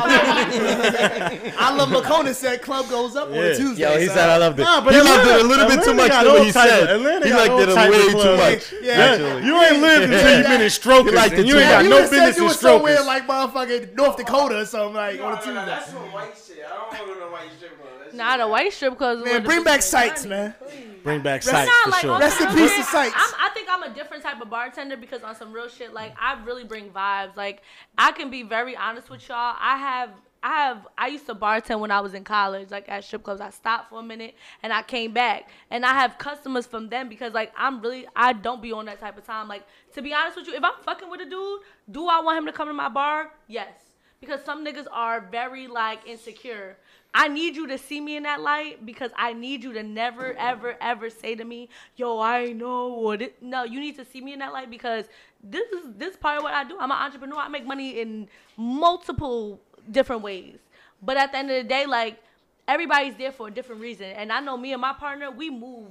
[1.57, 3.41] I love McCona said club goes up on Yeah.
[3.41, 3.82] a Tuesday.
[3.84, 4.63] Yo, he so- said I loved it.
[4.63, 6.51] Nah, but he loved it a little bit too Atlanta much got than what he
[6.51, 6.89] type of- said.
[6.89, 8.41] Atlanta he got liked all it a type of way too clubs.
[8.72, 8.74] much.
[8.82, 8.93] Yeah.
[8.93, 9.45] Actually.
[9.45, 11.84] You ain't lived until you've been in strokers, liked it and you too ain't got
[11.84, 13.07] you no business in was somewhere strokers.
[13.07, 15.65] like motherfucking North Dakota or something like No, on a no, no, Tuesday.
[15.65, 16.65] that's some white shit.
[16.65, 17.91] I don't want to go to no white strip club.
[18.03, 19.24] That's not a white strip club.
[19.26, 20.55] Man, bring back sites, man.
[21.03, 22.11] Bring back Rest- sites for like, sure.
[22.11, 23.15] on Rest some in real peace shit, to Sites.
[23.17, 26.14] I'm, I think I'm a different type of bartender because on some real shit, like
[26.20, 27.36] I really bring vibes.
[27.36, 27.64] Like
[27.98, 29.56] I can be very honest with y'all.
[29.60, 30.10] I have.
[30.44, 33.42] I have I used to bartend when I was in college, like at strip clubs.
[33.42, 35.50] I stopped for a minute and I came back.
[35.70, 39.00] And I have customers from them because like I'm really I don't be on that
[39.00, 39.48] type of time.
[39.48, 41.60] Like to be honest with you, if I'm fucking with a dude,
[41.92, 43.30] do I want him to come to my bar?
[43.48, 43.70] Yes.
[44.20, 46.78] Because some niggas are very like insecure.
[47.14, 50.34] I need you to see me in that light because I need you to never,
[50.34, 54.22] ever, ever say to me, "Yo, I know what it." No, you need to see
[54.22, 55.05] me in that light because
[55.43, 56.78] this is this is part of what I do.
[56.80, 57.38] I'm an entrepreneur.
[57.38, 59.59] I make money in multiple
[59.89, 60.59] different ways.
[61.01, 62.22] But at the end of the day, like
[62.68, 64.07] everybody's there for a different reason.
[64.07, 65.88] And I know me and my partner, we move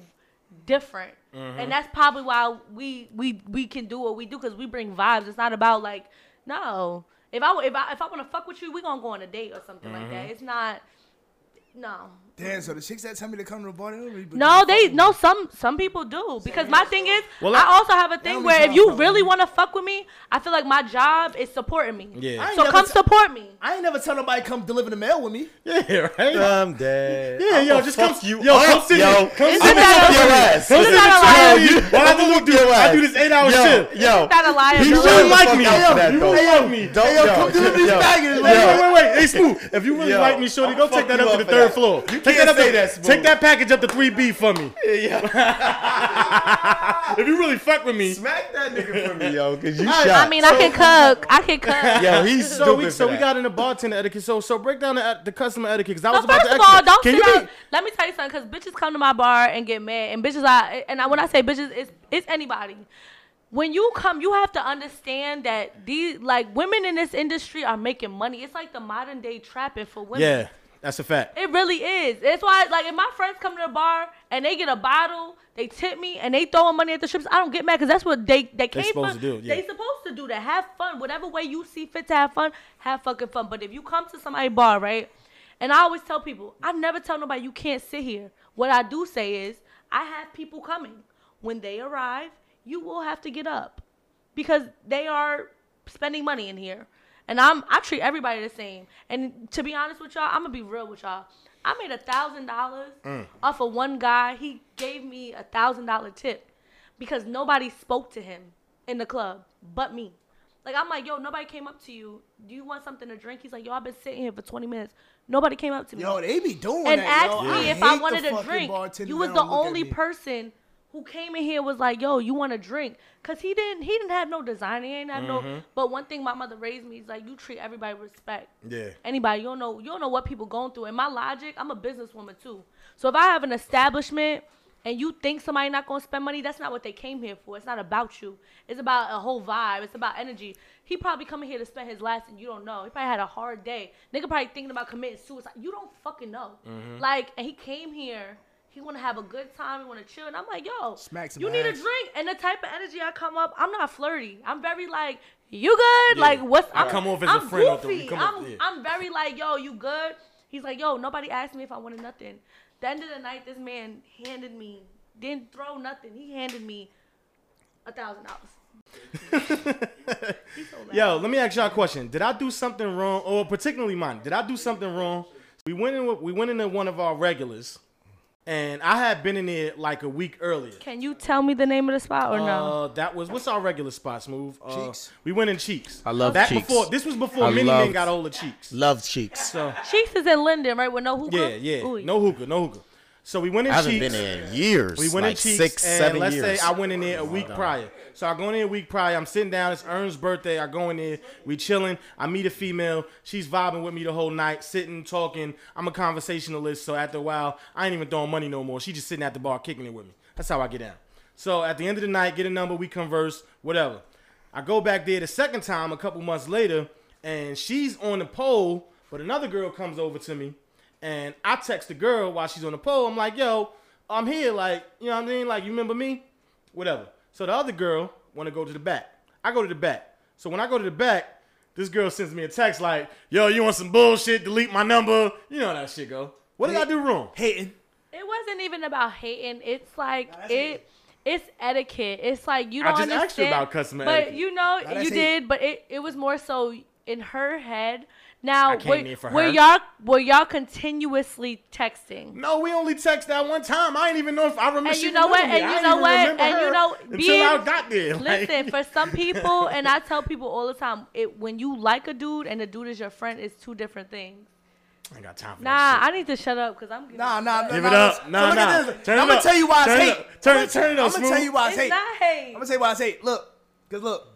[0.66, 1.70] different, and mm-hmm.
[1.70, 5.28] that's probably why we we we can do what we do because we bring vibes.
[5.28, 6.06] It's not about like
[6.46, 7.04] no.
[7.32, 9.22] If I if I if I want to fuck with you, we gonna go on
[9.22, 10.24] a date or something like that.
[10.24, 10.32] Mm-hmm.
[10.32, 10.82] It's not.
[11.74, 14.06] No, Damn, so the chicks that tell me to come to the bar, they don't
[14.14, 15.12] really no, they no.
[15.12, 18.42] Some some people do because my thing is, Well, I I- also have a thing
[18.42, 21.36] where if you to really want to fuck with me, I feel like my job
[21.36, 22.08] is supporting me.
[22.14, 22.48] Yeah.
[22.54, 23.50] So come t- support me.
[23.60, 25.48] I ain't never tell nobody come deliver the mail with me.
[25.64, 26.36] Yeah, right.
[26.36, 27.40] I'm dead.
[27.42, 29.28] Yeah, yo, just come, you yo, come sit yo.
[29.36, 30.22] Come Isn't sit that here.
[30.22, 30.68] your ass.
[30.68, 31.80] Come Isn't sit that a here.
[31.80, 31.80] lie?
[31.80, 33.96] You- I do, Whoop do, I do this eight hour Yo, shift.
[33.96, 34.26] yo.
[34.28, 34.78] That a liar.
[34.78, 35.06] He You Billy.
[35.06, 35.64] really like me.
[35.64, 36.32] fuck up for that, You though.
[36.32, 36.86] really like me.
[36.88, 39.18] Don't, Hey, yo, yo, come deliver these yo, Wait, wait, wait, wait.
[39.20, 39.68] Hey, Smooth.
[39.72, 42.02] If you really like me, Shorty, go take that up to the third floor.
[42.32, 43.06] You take that up say to- that, Smooth.
[43.06, 44.72] Take that package up to 3B for me.
[44.84, 46.16] Yeah.
[47.18, 48.12] If you really fuck with me.
[48.12, 50.26] Smack that nigga for me, yo, cause you Alright, shot.
[50.26, 51.26] I mean, I can cook.
[51.28, 52.02] I can cook.
[52.02, 53.20] yo, he's So stupid we, so for we that.
[53.20, 54.22] got into bartender etiquette.
[54.22, 56.54] So so break down the, the customer etiquette because I So was about first to
[56.56, 58.92] of all, don't Can sit you be, Let me tell you something, because bitches come
[58.92, 61.70] to my bar and get mad, and bitches, I and I, when I say bitches,
[61.74, 62.76] it's it's anybody.
[63.50, 67.76] When you come, you have to understand that these like women in this industry are
[67.76, 68.44] making money.
[68.44, 70.20] It's like the modern day trapping for women.
[70.20, 70.48] Yeah,
[70.80, 71.38] that's a fact.
[71.38, 72.18] It really is.
[72.22, 75.36] It's why, like, if my friends come to the bar and they get a bottle,
[75.56, 77.88] they tip me, and they throwing money at the strips, I don't get mad because
[77.88, 79.20] that's what they they came They supposed from.
[79.20, 79.54] to do, yeah.
[79.56, 80.40] They supposed to do that.
[80.42, 82.52] Have fun, whatever way you see fit to have fun.
[82.78, 83.48] Have fucking fun.
[83.50, 85.10] But if you come to somebody's bar, right,
[85.60, 88.30] and I always tell people, I never tell nobody you can't sit here.
[88.54, 89.56] What I do say is,
[89.92, 90.94] I have people coming.
[91.42, 92.30] When they arrive,
[92.64, 93.82] you will have to get up
[94.34, 95.48] because they are
[95.86, 96.86] spending money in here.
[97.30, 98.88] And I'm I treat everybody the same.
[99.08, 101.26] And to be honest with y'all, I'm gonna be real with y'all.
[101.64, 103.24] I made a thousand dollars mm.
[103.40, 104.34] off of one guy.
[104.34, 106.50] He gave me a thousand dollar tip
[106.98, 108.42] because nobody spoke to him
[108.88, 110.12] in the club but me.
[110.64, 112.20] Like I'm like, yo, nobody came up to you.
[112.48, 113.42] Do you want something to drink?
[113.42, 114.94] He's like, yo, I've been sitting here for 20 minutes.
[115.28, 117.28] Nobody came up to me Yo, they be doing and that.
[117.30, 117.54] asked yo.
[117.54, 118.72] me if I wanted a drink.
[119.06, 120.50] You was the only person
[120.92, 123.82] who came in here was like, "Yo, you want a drink?" Cause he didn't.
[123.82, 124.82] He didn't have no design.
[124.82, 125.46] He ain't have Mm-hmm.
[125.46, 125.62] no.
[125.74, 128.48] But one thing my mother raised me is like, you treat everybody with respect.
[128.68, 128.90] Yeah.
[129.04, 129.78] Anybody, you don't know.
[129.78, 130.86] You don't know what people going through.
[130.86, 132.62] And my logic, I'm a businesswoman too.
[132.96, 134.44] So if I have an establishment.
[134.82, 136.40] And you think somebody not gonna spend money?
[136.40, 137.58] That's not what they came here for.
[137.58, 138.38] It's not about you.
[138.66, 139.82] It's about a whole vibe.
[139.82, 140.56] It's about energy.
[140.84, 142.84] He probably coming here to spend his last, and you don't know.
[142.84, 143.92] He probably had a hard day.
[144.14, 145.52] Nigga probably thinking about committing suicide.
[145.60, 146.52] You don't fucking know.
[146.66, 146.98] Mm-hmm.
[146.98, 148.38] Like, and he came here.
[148.70, 149.80] He want to have a good time.
[149.80, 150.26] He want to chill.
[150.26, 152.10] And I'm like, yo, Smack you need a drink.
[152.16, 154.38] And the type of energy I come up, I'm not flirty.
[154.46, 155.18] I'm very like,
[155.50, 156.18] you good?
[156.18, 158.14] Like, what's I I'm, come off as a I'm friend off the- Goofy.
[158.14, 158.56] I'm, yeah.
[158.60, 160.14] I'm very like, yo, you good?
[160.48, 162.36] He's like, yo, nobody asked me if I wanted nothing.
[162.80, 164.82] The end of the night, this man handed me,
[165.20, 166.12] didn't throw nothing.
[166.14, 166.90] He handed me
[167.86, 168.50] a thousand dollars.
[170.56, 170.94] He's so loud.
[170.94, 172.08] Yo, let me ask y'all a question.
[172.08, 174.20] Did I do something wrong, or particularly mine?
[174.22, 175.24] Did I do something wrong?
[175.66, 176.20] We went in.
[176.22, 177.78] We went into one of our regulars,
[178.50, 180.72] and I had been in there like a week earlier.
[180.72, 182.66] Can you tell me the name of the spot or no?
[182.66, 184.58] Uh, that was what's our regular spot, Smooth?
[184.64, 185.12] Uh, Cheeks.
[185.22, 186.02] We went in Cheeks.
[186.04, 186.66] I love that Cheeks.
[186.66, 186.86] before.
[186.86, 188.72] This was before I Mini Men got hold of Cheeks.
[188.72, 189.52] Love cheeks.
[189.52, 190.92] So Cheeks is in Linden, right?
[190.92, 191.36] With no hookah.
[191.36, 192.02] yeah, yeah, Ooh.
[192.02, 192.80] no hookah, no hookah.
[193.22, 194.12] So we went in I haven't Cheeks.
[194.12, 194.98] been in years.
[194.98, 196.60] We went like in Cheeks, six, and seven let's years.
[196.60, 197.88] say I went in there a week prior.
[198.14, 199.16] So I go in there a week prior.
[199.16, 199.72] I'm sitting down.
[199.72, 200.58] It's Earn's birthday.
[200.58, 201.18] I go in there.
[201.44, 201.98] We chilling.
[202.18, 203.04] I meet a female.
[203.22, 205.54] She's vibing with me the whole night, sitting, talking.
[205.74, 206.84] I'm a conversationalist.
[206.84, 208.80] So after a while, I ain't even throwing money no more.
[208.80, 210.12] She just sitting at the bar kicking it with me.
[210.36, 210.94] That's how I get down.
[211.36, 212.74] So at the end of the night, get a number.
[212.74, 213.42] We converse.
[213.62, 214.02] Whatever.
[214.52, 216.88] I go back there the second time a couple months later,
[217.22, 220.54] and she's on the pole, but another girl comes over to me,
[221.00, 223.06] and I text the girl while she's on the pole.
[223.06, 223.70] I'm like, yo,
[224.08, 224.50] I'm here.
[224.50, 225.46] Like, you know what I mean?
[225.46, 226.24] Like, you remember me?
[226.72, 227.06] Whatever.
[227.32, 229.06] So the other girl want to go to the back.
[229.42, 230.16] I go to the back.
[230.36, 231.40] So when I go to the back,
[231.74, 234.44] this girl sends me a text like, yo, you want some bullshit?
[234.44, 235.32] Delete my number.
[235.48, 236.34] You know how that shit go.
[236.56, 237.30] What did I do wrong?
[237.34, 237.72] Hating.
[238.12, 239.62] It wasn't even about hating.
[239.64, 240.90] It's like that's it.
[241.24, 242.20] It's etiquette.
[242.22, 243.48] It's like you don't I just asked you understand.
[243.48, 244.34] about customer but etiquette.
[244.38, 245.14] you know that's you hate.
[245.14, 245.48] did.
[245.48, 246.74] But it, it was more so
[247.06, 248.06] in her head.
[248.42, 252.34] Now I came were, in for were y'all were y'all continuously texting?
[252.34, 253.96] No, we only text that one time.
[253.96, 254.88] I ain't even know if I remember.
[254.90, 255.44] And she you know what?
[255.44, 256.10] And I you ain't know what?
[256.28, 258.16] And you her know, until I got there.
[258.16, 261.76] Like- Listen, for some people, and I tell people all the time, it when you
[261.76, 264.48] like a dude and the dude is your friend, it's two different things.
[265.12, 267.02] I ain't got time for Nah, that I need to shut up because I'm.
[267.02, 267.68] Getting Nah, nah, nah.
[267.68, 268.14] Give nah, it up.
[268.24, 268.92] So Nah, nah.
[269.02, 270.16] Turn I'm gonna tell you why Turn I hate.
[270.40, 271.88] Turn I'm it- turn it up, I'm gonna tell you why I It's hate.
[271.90, 272.46] not hate.
[272.46, 273.24] I'm gonna tell you why I hate.
[273.24, 273.52] look,
[273.90, 274.28] cause look,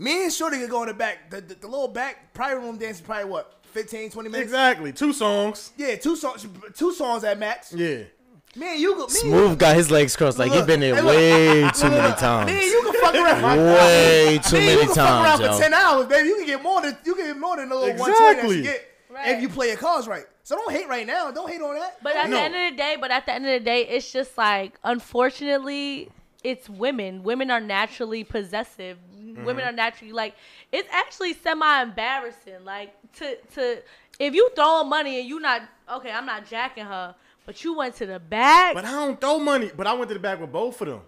[0.00, 2.78] me and Shorty could go in the back, the, the, the little back private room
[2.78, 4.42] dance is probably what, 15, 20 minutes.
[4.50, 4.92] Exactly.
[4.92, 5.72] Two songs.
[5.76, 7.72] Yeah, two songs, two songs at max.
[7.72, 8.04] Yeah.
[8.56, 10.80] Me and you could, me and Smooth got his legs crossed like he Look, been
[10.80, 12.46] there hey, look, way look, too many look, times.
[12.50, 13.58] Me and you can fuck around.
[13.58, 16.28] Way too Me and many you can fuck around times, for ten hours, baby.
[16.28, 18.32] You can get more than you can get more than the little one twenty that
[18.32, 18.56] Exactly.
[18.56, 19.28] you get Right.
[19.36, 20.24] if you play your cards right.
[20.42, 21.30] So don't hate right now.
[21.30, 21.98] Don't hate on that.
[22.02, 22.36] But at No.
[22.36, 24.78] the end of the day, but at the end of the day, it's just like
[24.82, 26.10] unfortunately,
[26.42, 27.22] it's women.
[27.22, 28.98] Women are naturally possessive.
[29.14, 29.44] Mm-hmm.
[29.44, 30.34] Women are naturally like
[30.72, 32.64] it's actually semi embarrassing.
[32.64, 33.82] Like to to
[34.18, 35.62] if you throw money and you not
[35.92, 37.14] okay, I'm not jacking her,
[37.46, 38.74] but you went to the back.
[38.74, 39.70] But I don't throw money.
[39.76, 41.00] But I went to the back with both of them.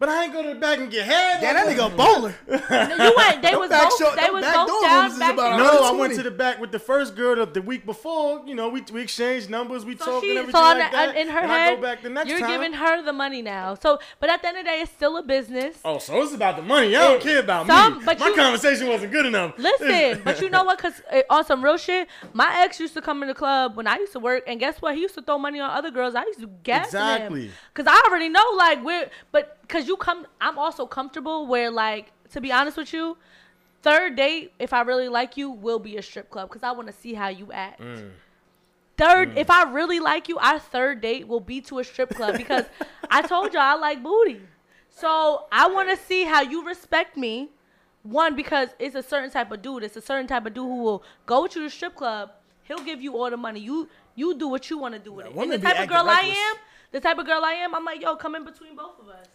[0.00, 1.40] But I ain't go to the back and get head.
[1.40, 2.32] Damn, that nigga a bowler.
[2.46, 3.42] you went.
[3.42, 3.98] They Them was back both.
[3.98, 5.58] short- they was back both door down rooms is back about.
[5.58, 8.42] No, I went to the back with the first girl the, the week before.
[8.46, 10.90] You know, we, we exchanged numbers, we So talked she, and so everything on like
[10.92, 11.16] the, that.
[11.16, 12.50] in her and head, I go back the next you're time.
[12.50, 13.74] giving her the money now.
[13.74, 15.78] So, but at the end of the day, it's still a business.
[15.84, 16.92] Oh, so it's about the money.
[16.92, 18.04] Y'all don't care about some- me.
[18.04, 19.54] but My you- conversation wasn't good enough.
[19.58, 20.78] Listen, but you know what?
[20.78, 23.88] Cause uh, on some real shit, my ex used to come in the club when
[23.88, 24.94] I used to work, and guess what?
[24.94, 26.14] He used to throw money on other girls.
[26.14, 27.46] I used to gas Exactly.
[27.46, 27.52] him.
[27.74, 32.12] Cause I already know, like, we're, but cause you come, I'm also comfortable where, like,
[32.30, 33.16] to be honest with you,
[33.82, 36.88] third date, if I really like you, will be a strip club, cause I want
[36.88, 37.80] to see how you act.
[37.80, 38.10] Mm.
[38.98, 42.36] Third, if I really like you, our third date will be to a strip club
[42.36, 42.64] because
[43.10, 44.40] I told y'all I like booty.
[44.90, 47.50] So I want to see how you respect me.
[48.02, 49.84] One, because it's a certain type of dude.
[49.84, 52.32] It's a certain type of dude who will go to the strip club.
[52.64, 53.60] He'll give you all the money.
[53.60, 55.34] You you do what you want to do with it.
[55.34, 56.36] And the type of girl reckless.
[56.36, 56.56] I am,
[56.90, 59.26] the type of girl I am, I'm like, yo, come in between both of us.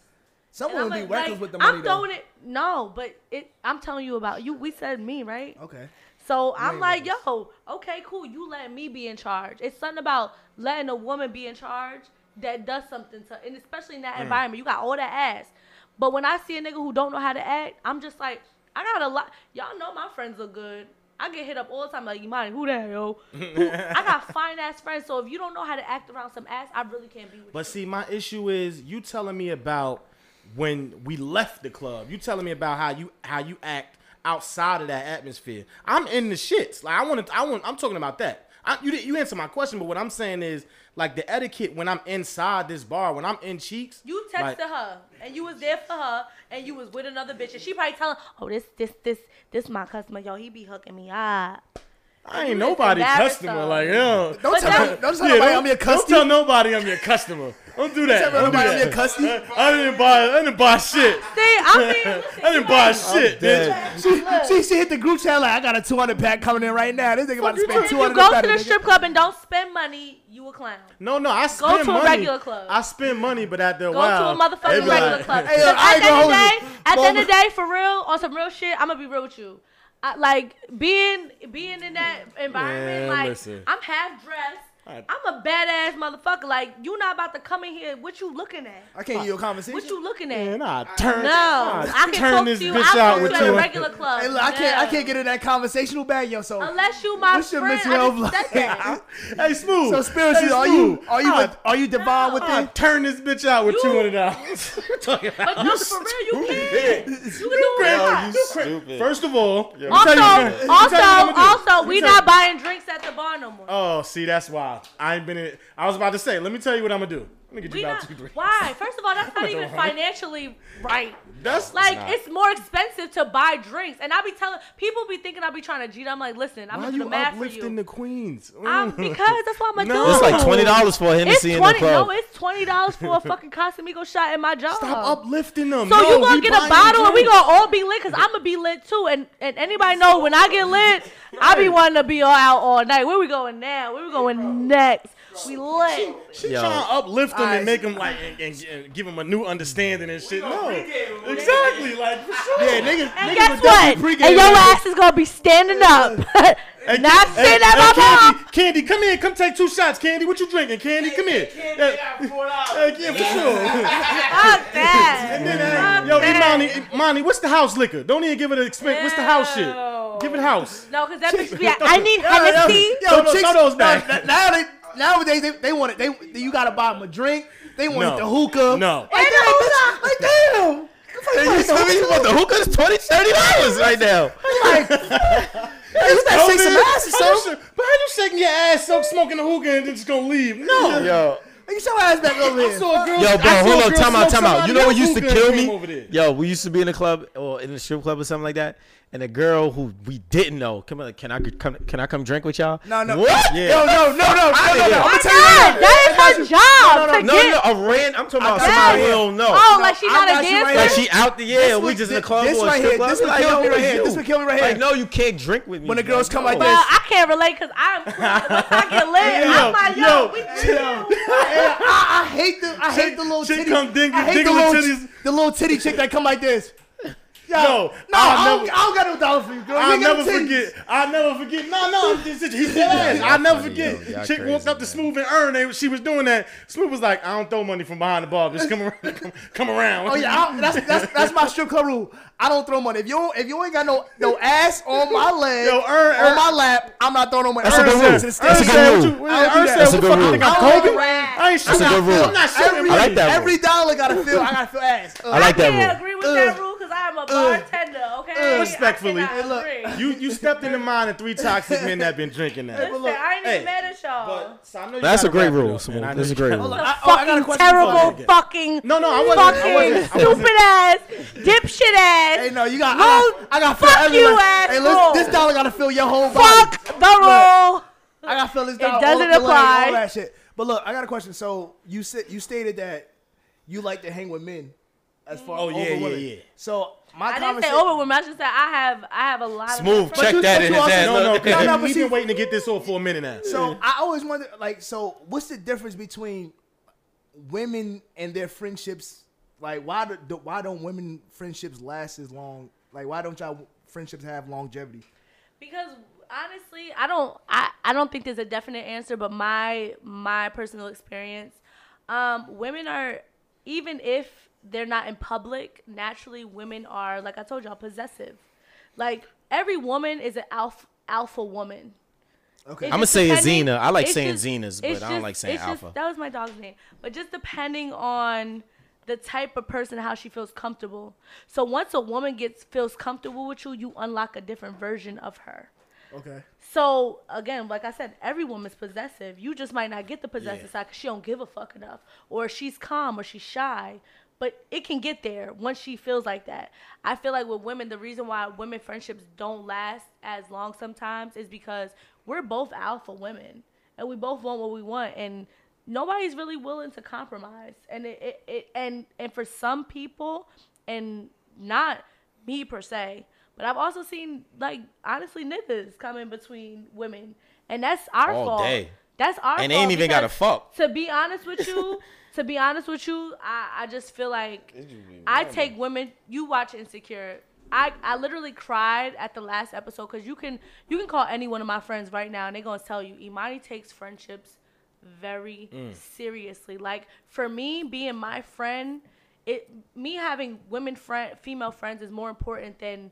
[0.54, 1.96] Someone will be reckless like, with the money I'm though.
[1.96, 2.26] throwing it.
[2.44, 3.50] No, but it.
[3.64, 4.54] I'm telling you about you.
[4.54, 5.56] We said me, right?
[5.60, 5.88] Okay.
[6.28, 8.24] So I'm like, yo, okay, cool.
[8.24, 9.58] You letting me be in charge.
[9.60, 12.02] It's something about letting a woman be in charge
[12.36, 14.22] that does something to, and especially in that mm.
[14.22, 15.46] environment, you got all that ass.
[15.98, 18.40] But when I see a nigga who don't know how to act, I'm just like,
[18.76, 19.32] I got a lot.
[19.54, 20.86] Y'all know my friends are good.
[21.18, 23.18] I get hit up all the time like, Imani, who that yo?
[23.32, 25.06] Who- I got fine ass friends.
[25.06, 27.38] So if you don't know how to act around some ass, I really can't be
[27.38, 27.64] with But you.
[27.64, 30.06] But see, my issue is you telling me about
[30.54, 32.10] when we left the club.
[32.10, 35.64] You telling me about how you how you act outside of that atmosphere.
[35.84, 36.82] I'm in the shits.
[36.82, 37.34] Like I want to.
[37.36, 37.62] I want.
[37.66, 38.48] I'm talking about that.
[38.66, 40.64] I, you didn't- you answer my question, but what I'm saying is
[40.96, 44.00] like the etiquette when I'm inside this bar, when I'm in cheeks.
[44.06, 47.34] You like- texted her and you was there for her and you was with another
[47.34, 49.18] bitch and she probably telling, oh this this this
[49.50, 51.78] this my customer, yo, he be hooking me up.
[52.24, 53.52] I ain't nobody customer.
[53.52, 53.66] her.
[53.66, 54.32] Like yo.
[54.40, 56.16] Don't But tell, that- me, don't tell Yeah, nobody don't, I'm your don't customer.
[56.16, 57.54] tell nobody I'm your customer.
[57.76, 58.20] Don't do that.
[58.20, 58.84] Tell Don't do nobody I'm that.
[58.84, 59.42] your customer.
[59.56, 60.22] I didn't buy.
[60.28, 61.16] I didn't buy shit.
[61.34, 64.46] See, I mean, listen, I didn't buy shit, bitch.
[64.48, 66.94] She, she hit the group chat like, I got a 200 pack coming in right
[66.94, 67.14] now.
[67.16, 69.02] This nigga about to you spend talking- if 200 you go to the strip club
[69.02, 70.78] and don't spend money, you a clown.
[71.00, 71.84] No, no, I spend money.
[71.84, 72.66] Go to a regular club.
[72.70, 75.46] I spend money, but after a Go while, to a motherfucking regular like- club.
[75.46, 77.70] Hey, yo, at the end of the day, at the end of the day, for
[77.70, 79.60] real, on some real shit, I'm gonna be real with you.
[80.02, 83.62] I, like being being in that environment, Man, like listen.
[83.66, 84.58] I'm half dressed.
[84.86, 86.44] I- I'm a badass motherfucker.
[86.44, 87.96] Like you not about to come in here.
[87.96, 88.82] What you looking at?
[88.94, 89.72] I can't hear your conversation.
[89.74, 90.44] What you looking at?
[90.44, 91.22] Man, I turn.
[91.24, 92.72] no, I I can turn talk this to you.
[92.74, 94.20] bitch I'll out with to you at a regular club.
[94.22, 96.42] Hey, look, I can't, I can't get in that conversational bag, yo.
[96.42, 98.18] So, Unless you my What's your friend, mental I health
[98.52, 99.02] like?
[99.38, 99.94] Hey, smooth.
[99.94, 102.34] so spiritually, Hey, are you, are you, I, with, are you divine No.
[102.34, 102.74] with I it?
[102.74, 104.78] turn this bitch out with You- two hundred dollars.
[105.00, 105.54] talking about?
[105.56, 107.10] But no, for real, you can.
[107.10, 108.26] You can do it.
[108.26, 108.98] You You stupid.
[108.98, 111.70] First of all, Also, tell you- let me tell you also, what I'ma do.
[111.72, 113.66] also, we not buying drinks at the bar no more.
[113.68, 115.56] Oh, see, that's why I ain't been in.
[115.76, 116.38] I was about to say.
[116.38, 117.28] Let me tell you what I'm gonna do.
[117.54, 118.34] Let me get We you not, two drinks.
[118.34, 118.74] why?
[118.76, 121.14] First of all, that's not even financially right.
[121.42, 122.10] That's Like not.
[122.10, 125.60] it's more expensive to buy drinks, and I be telling people be thinking I be
[125.60, 126.08] trying to cheat.
[126.08, 127.76] I'm like, listen, I'm why gonna do you the math for uplifting you.
[127.76, 128.52] the queens?
[128.66, 128.96] I'm, Mm.
[128.96, 130.04] because that's what I'm gonna No.
[130.06, 130.10] do.
[130.12, 131.78] It's like twenty dollars for him to It's see in the twenty.
[131.78, 132.06] club.
[132.08, 134.74] No, it's twenty dollars for a fucking Casamigo shot in my job.
[134.76, 135.88] Stop uplifting them.
[135.88, 138.02] So No, you gonna get a bottle and we gonna all be lit?
[138.02, 139.06] Cause I'm gonna be lit too.
[139.10, 141.04] And and anybody know when I get lit,
[141.40, 143.04] I be wanting to be all out all night.
[143.04, 143.94] Where we going now?
[143.94, 145.13] Where we going next?
[145.46, 146.14] We lit.
[146.32, 146.60] She Yo.
[146.60, 147.56] trying to uplift them Alright.
[147.58, 150.42] and make them like and, and, and give them a new understanding and shit.
[150.42, 151.94] No, exactly.
[151.96, 152.64] Like for sure.
[152.64, 153.62] Yeah, niggas, And niggas guess what?
[153.62, 156.18] definitely pregame And your ass is gonna be standing up,
[156.86, 158.44] Hey, not hey, sitting at my Candy, mom.
[158.52, 159.16] Candy, come here.
[159.16, 159.98] Come take two shots.
[159.98, 160.80] Candy, what you drinking?
[160.80, 161.48] Candy, come here.
[161.56, 161.96] Yeah, yeah,
[162.98, 163.56] yeah, for sure.
[163.56, 165.28] Fuck that.
[165.32, 166.36] And then, hey, Fuck yo, that.
[166.36, 168.02] Imani, Imani, what's the house liquor?
[168.02, 169.02] Don't even give it an expense.
[169.02, 169.74] What's the house shit?
[170.20, 170.86] Give it house.
[170.92, 172.94] No, cause that bitch be I need Yo, yo, Hennessy.
[173.00, 174.08] yo, Throw those- chicks- throw those no, back.
[174.10, 174.62] n- Now they
[174.96, 175.98] nowadays they, they want it.
[175.98, 177.46] They you gotta buy them a drink.
[177.76, 178.16] They want No.
[178.18, 178.76] the hookah.
[178.78, 179.08] No.
[179.12, 180.88] Like, And damn, the bitch, like damn.
[181.34, 182.54] Hey, you tell me you want the hookah?
[182.58, 182.98] It's 20
[183.32, 184.30] dollars right now.
[184.64, 187.64] Like, hey, you better shake some ass or something.
[187.76, 190.56] But how you shaking your ass, so smoking the hookah, and then just gonna leave?
[190.58, 190.98] No.
[191.00, 191.38] Yo,
[191.68, 192.78] Get your ass back over here.
[192.78, 193.20] saw a girl.
[193.20, 194.66] Yo, bro, hold on, time out, time out.
[194.68, 196.06] You know what used to kill me?
[196.10, 198.42] Yo, we used to be in a club or in a strip club or something
[198.44, 198.78] like that,
[199.14, 201.76] and a girl who we didn't know, come on, can I come?
[201.86, 202.80] Can I come drink with y'all?
[202.84, 203.16] No, no.
[203.16, 203.54] What?
[203.54, 203.68] Yeah.
[203.68, 204.52] Yo, no, no, no, no, no, no.
[204.52, 204.94] Outta here.
[204.96, 205.80] I'm gonna tell you not?
[205.80, 207.64] That is her job No, no, to No, get.
[207.64, 208.16] no, a ran.
[208.16, 209.04] I'm talking about got somebody you.
[209.06, 209.46] we don't know.
[209.50, 210.76] Oh, No, like she's not a got right dancer.
[210.80, 213.36] Like she out the yeah, we just in the club this right here, this would
[213.38, 214.02] kill me right here.
[214.04, 214.78] This would kill me right Like, here.
[214.78, 215.88] no, you can't drink with me.
[215.88, 216.66] When the girls come like this.
[216.68, 222.24] I can't relate because I'm I get lit, I'm like, yo, yo, we Yeah, I,
[222.26, 223.64] I hate the I hate the little titty.
[223.70, 225.08] come ding- I hate the little, titties.
[225.22, 226.72] the little titty chick that come like this.
[227.46, 229.76] Yo, Yo, no, I'll I, don't, never- I don't got no dollar for you, girl.
[229.78, 230.74] I'll never forget.
[230.88, 231.68] I'll never forget.
[231.68, 233.22] No, no, he's dead ass.
[233.22, 234.08] I'll never forget.
[234.08, 234.24] yo.
[234.24, 234.86] Chick crazy, walked up to.
[234.86, 235.52] Smooth and Earn.
[235.54, 236.48] They, she was doing that.
[236.68, 238.50] Smooth was like, I don't throw money from behind the bar.
[238.50, 238.92] Just come around.
[239.02, 240.08] Come, come around.
[240.08, 242.12] Oh yeah, I, that's that's that's my strip club rule.
[242.40, 243.00] I don't throw money.
[243.00, 246.24] If you if you ain't got no no ass on my leg, Yo, Earn- on
[246.32, 247.68] Earn- my lap, I'm not throwing no money.
[247.68, 248.18] That's a good rule.
[248.32, 249.20] to That's a good rule.
[249.22, 249.68] what you- I don't Earn that.
[249.68, 250.30] said, a what the good fuck you rule.
[250.32, 250.88] think I'm I Kobe?
[250.88, 251.38] like rap.
[251.38, 251.78] I ain't shooting.
[251.78, 252.24] That's a good rule.
[252.24, 252.78] I'm not shooting.
[252.78, 254.40] Every, I like that every dollar gotta feel.
[254.40, 255.14] I gotta feel ass.
[255.24, 255.96] I like I that can't rule.
[255.96, 258.60] agree with that rule because I am a bartender, okay?
[258.60, 259.22] Respectfully.
[259.22, 259.94] I Hey, look, agree.
[260.04, 262.92] You you stepped in the mind of three toxic men that been drinking that.
[262.92, 264.58] Listen, I ain't hey, even mad at y'all.
[264.62, 266.00] so I know you That's a great rule, Simone.
[266.02, 266.10] man.
[266.10, 266.60] I know That's a great rule.
[266.60, 270.06] Hold oh, I- oh, I fucking terrible, fucking, No, no, I wasn't- I fucking wasn't-
[270.10, 270.98] stupid ass,
[271.34, 272.38] dipshit ass.
[272.38, 272.96] Hey, no, you got.
[272.98, 273.48] No, I got.
[273.52, 276.32] I got to feel fuck you, last- Hey, listen, this dollar gotta feel your whole
[276.32, 276.70] body.
[276.76, 277.84] Fuck the rule.
[278.26, 278.94] I gotta feel this It dollar.
[278.94, 279.86] all doesn't up your leg, apply.
[279.86, 280.34] All that shit.
[280.56, 281.32] But look, I got a question.
[281.32, 283.10] So you said you stated that
[283.66, 284.72] you like to hang with men,
[285.26, 286.36] as far Oh, as yeah, yeah, yeah.
[286.56, 287.76] So my I didn't say conversation.
[287.76, 288.12] over women.
[288.16, 290.62] I just said I have I have a lot of Smooth, of check you- that
[290.62, 291.06] in you his also- ass.
[291.06, 292.84] No, no, Look, because No, no, but we've see- been waiting to get this off
[292.86, 293.38] for a minute now.
[293.42, 296.52] So I always wonder, like, so what's the difference between
[297.50, 299.24] women and their friendships?
[299.60, 302.70] Like, why do, do why don't women friendships last as long?
[302.92, 305.02] Like, why don't y'all friendships have longevity?
[305.60, 305.88] because
[306.30, 310.88] honestly, I don't I, I don't think there's a definite answer, but my my personal
[310.88, 311.54] experience,
[312.08, 313.20] um, women are
[313.64, 314.26] even if
[314.70, 318.36] they're not in public, naturally women are like I told y'all possessive.
[318.96, 321.94] Like every woman is an alpha alpha woman.
[322.66, 322.86] Okay.
[322.86, 323.78] It's I'ma say depending- Azina.
[323.78, 325.94] I like saying just- Zenas, but I don't just- like saying it's just- Alpha.
[325.94, 326.74] that was my dog's name.
[327.02, 328.64] But just depending on
[329.06, 331.14] the type of person, how she feels comfortable.
[331.46, 335.36] So once a woman gets feels comfortable with you, you unlock a different version of
[335.38, 335.70] her.
[336.14, 336.42] Okay.
[336.58, 339.38] So again, like I said, every woman's possessive.
[339.38, 342.00] You just might not get the possessive side because she don't give a fuck enough,
[342.30, 344.00] or she's calm, or she's shy.
[344.38, 346.72] But it can get there once she feels like that.
[347.04, 351.36] I feel like with women, the reason why women friendships don't last as long sometimes
[351.36, 351.90] is because
[352.26, 353.62] we're both alpha women,
[353.96, 355.46] and we both want what we want, and
[355.86, 357.74] nobody's really willing to compromise.
[357.88, 360.48] And it, it, it and and for some people,
[360.88, 361.28] and
[361.58, 362.04] not
[362.46, 367.34] me per se, but I've also seen like honestly niggas come in between women,
[367.68, 368.62] and that's our All fault.
[368.62, 368.90] day.
[369.16, 370.74] That's our And they ain't even gotta fuck.
[370.76, 372.00] To be honest with you,
[372.34, 374.74] to be honest with you, I, I just feel like
[375.26, 376.12] I take women.
[376.28, 377.40] You watch Insecure.
[377.72, 380.58] I, I literally cried at the last episode because you can
[380.88, 383.16] you can call any one of my friends right now and they're gonna tell you
[383.18, 384.58] Imani takes friendships
[385.02, 385.94] very mm.
[385.94, 386.76] seriously.
[386.76, 389.00] Like for me, being my friend,
[389.46, 393.10] it me having women friend female friends is more important than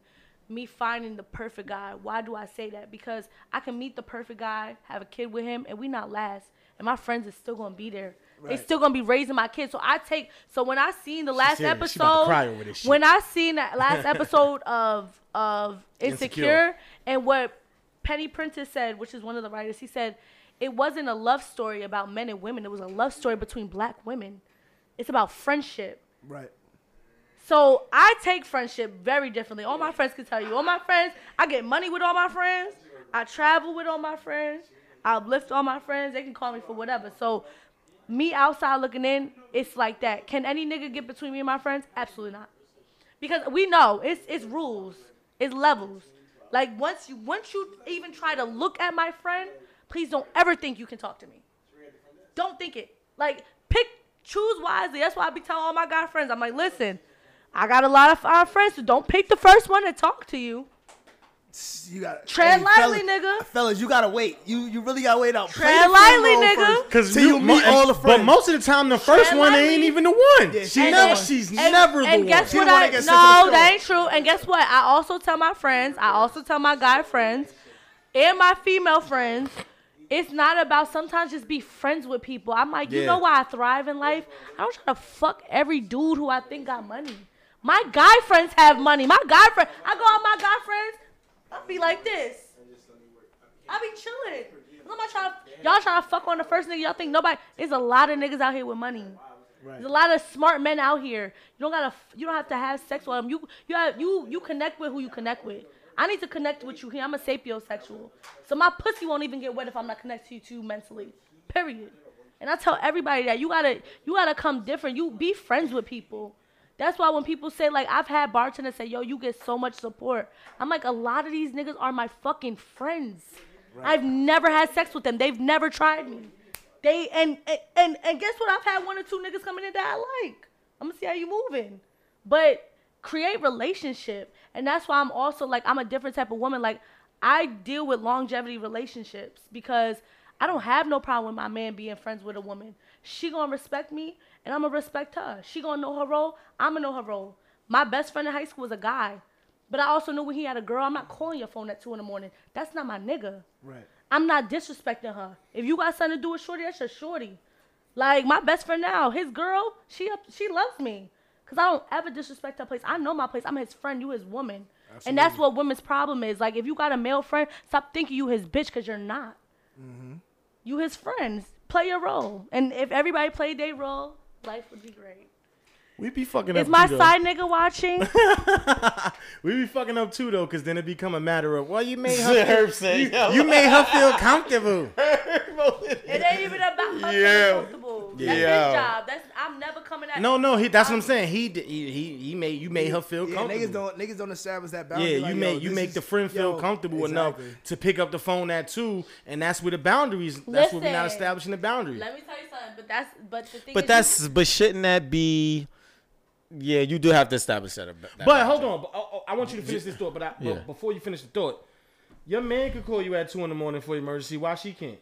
[0.52, 1.94] me finding the perfect guy.
[2.00, 2.90] Why do I say that?
[2.90, 6.10] Because I can meet the perfect guy, have a kid with him, and we not
[6.10, 6.46] last.
[6.78, 8.16] And my friends is still gonna be there.
[8.44, 9.70] They still gonna be raising my kids.
[9.72, 11.92] So I take so when I seen the last serious.
[11.92, 15.84] She about to episode, cry over this when I seen that last episode of of
[16.00, 16.76] Insecure, Insecure.
[17.06, 17.58] and what
[18.02, 20.16] Penny Prentice said, which is one of the writers, he said
[20.60, 22.64] it wasn't a love story about men and women.
[22.64, 24.40] It was a love story between black women.
[24.98, 26.00] It's about friendship.
[26.26, 26.50] Right.
[27.52, 29.64] So I take friendship very differently.
[29.64, 30.56] All my friends can tell you.
[30.56, 32.72] All my friends, I get money with all my friends.
[33.12, 34.68] I travel with all my friends.
[35.04, 36.14] I uplift all my friends.
[36.14, 37.12] They can call me for whatever.
[37.18, 37.44] So
[38.08, 40.26] me outside looking in, it's like that.
[40.26, 41.84] Can any nigga get between me and my friends?
[41.94, 42.48] Absolutely not.
[43.20, 44.96] Because we know it's it's rules,
[45.38, 46.04] it's levels.
[46.52, 49.50] Like once you once you even try to look at my friend,
[49.90, 51.42] please don't ever think you can talk to me.
[52.34, 52.96] Don't think it.
[53.18, 53.88] Like pick,
[54.24, 55.00] choose wisely.
[55.00, 56.30] That's why I be telling all my guy friends.
[56.30, 56.98] I'm like, listen,
[57.54, 60.26] I got a lot of our friends, so don't pick the first one to talk
[60.28, 60.66] to you.
[61.90, 63.44] You got Tread lightly, nigga.
[63.44, 64.38] Fellas, you gotta wait.
[64.46, 65.50] You you really gotta wait out.
[65.50, 66.84] Play Tread lightly, nigga.
[66.84, 68.20] Because till you meet all the friends.
[68.20, 69.74] But most of the time, the first Tread one lightly.
[69.74, 70.52] ain't even the one.
[70.54, 71.10] Yeah, she she never.
[71.10, 71.18] ain't.
[71.18, 72.26] She's And- never the and one.
[72.28, 72.68] guess what?
[72.68, 73.06] I, no, sick of
[73.46, 74.06] the that ain't true.
[74.06, 74.66] And guess what?
[74.66, 75.98] I also tell my friends.
[76.00, 77.52] I also tell my guy friends,
[78.14, 79.50] and my female friends.
[80.08, 82.52] It's not about sometimes just be friends with people.
[82.52, 84.26] I'm like, you know why I thrive in life?
[84.58, 87.16] I don't try to fuck every dude who I think got money.
[87.62, 89.06] My guy friends have money.
[89.06, 90.96] My guy friend, I go out my guy friends.
[91.50, 92.36] I'll be like this.
[93.68, 94.44] I be chilling.
[95.10, 95.32] Trying
[95.64, 96.82] y'all trying to fuck on the first nigga.
[96.82, 97.38] Y'all think nobody.
[97.56, 99.06] There's a lot of niggas out here with money.
[99.64, 101.32] There's a lot of smart men out here.
[101.58, 101.94] You don't gotta.
[102.14, 103.30] You don't have to have sex with them.
[103.30, 105.64] You you have you you connect with who you connect with.
[105.96, 107.02] I need to connect with you here.
[107.02, 108.10] I'm a sapiosexual,
[108.46, 111.12] so my pussy won't even get wet if I'm not connected to you too mentally.
[111.48, 111.90] Period.
[112.40, 114.96] And I tell everybody that you gotta you gotta come different.
[114.96, 116.34] You be friends with people.
[116.78, 119.74] That's why when people say like I've had bartenders say, "Yo, you get so much
[119.74, 123.24] support," I'm like, a lot of these niggas are my fucking friends.
[123.82, 125.18] I've never had sex with them.
[125.18, 126.28] They've never tried me.
[126.82, 128.50] They and and and, and guess what?
[128.50, 130.48] I've had one or two niggas coming in that I like.
[130.80, 131.80] I'm gonna see how you moving,
[132.26, 132.70] but
[133.02, 136.60] create relationship, and that's why I'm also like I'm a different type of woman.
[136.60, 136.80] Like
[137.22, 139.96] I deal with longevity relationships because
[140.40, 142.74] I don't have no problem with my man being friends with a woman.
[143.02, 145.40] She gonna respect me, and I'm gonna respect her.
[145.44, 146.36] She gonna know her role.
[146.58, 147.36] I'm gonna know her role.
[147.68, 149.20] My best friend in high school was a guy,
[149.70, 150.84] but I also knew when he had a girl.
[150.84, 152.30] I'm not calling your phone at two in the morning.
[152.54, 153.42] That's not my nigga.
[153.62, 153.86] Right.
[154.10, 155.36] I'm not disrespecting her.
[155.54, 157.38] If you got something to do with Shorty, that's your Shorty.
[157.94, 161.10] Like my best friend now, his girl, she up, she loves me,
[161.46, 162.80] cause I don't ever disrespect her place.
[162.84, 163.42] I know my place.
[163.46, 164.00] I'm his friend.
[164.00, 165.08] You his woman, Absolutely.
[165.08, 166.40] and that's what women's problem is.
[166.40, 169.36] Like if you got a male friend, stop thinking you his bitch, cause you're not.
[169.80, 170.14] Mm-hmm.
[170.64, 171.44] You his friends.
[171.68, 174.16] Play your role, and if everybody played their role,
[174.46, 175.28] life would be great.
[175.98, 176.98] We'd be fucking Is up my too, though.
[176.98, 178.00] side nigga watching?
[179.42, 181.96] We'd be fucking up too though, cause then it become a matter of well, you
[181.96, 182.44] made her.
[182.44, 183.30] Herb said, you, yo.
[183.30, 184.88] you made her feel comfortable.
[184.98, 187.62] it ain't even about her Yeah.
[188.18, 188.26] Feeling comfortable.
[188.26, 188.66] That's Yeah.
[188.66, 189.06] his job.
[189.06, 190.20] That's I'm never coming at.
[190.20, 190.68] No, no, he.
[190.68, 191.28] That's what I'm saying.
[191.28, 193.66] He, d- he, he, he made you made her feel Yeah, comfortable.
[193.66, 195.12] niggas don't niggas don't establish that boundary.
[195.14, 195.34] Yeah, boundary.
[195.34, 197.98] you like, make yo, you make is- the friend feel yo, comfortable enough to pick
[197.98, 200.40] up the phone at two, and that's where the boundaries.
[200.46, 202.00] That's where we're not establishing the boundaries.
[202.00, 203.74] Let me tell you something, but that's but the thing.
[203.74, 205.66] But is that's but shouldn't that be?
[206.54, 207.86] Yeah, you do have to establish that.
[207.86, 210.12] that But hold on, but, oh, oh, I want you to finish this thought.
[210.12, 210.52] But, I, Yeah.
[210.52, 211.66] but before you finish the thought,
[212.26, 214.36] your man could call you at two in the morning for emergency.
[214.36, 214.98] Why she can't?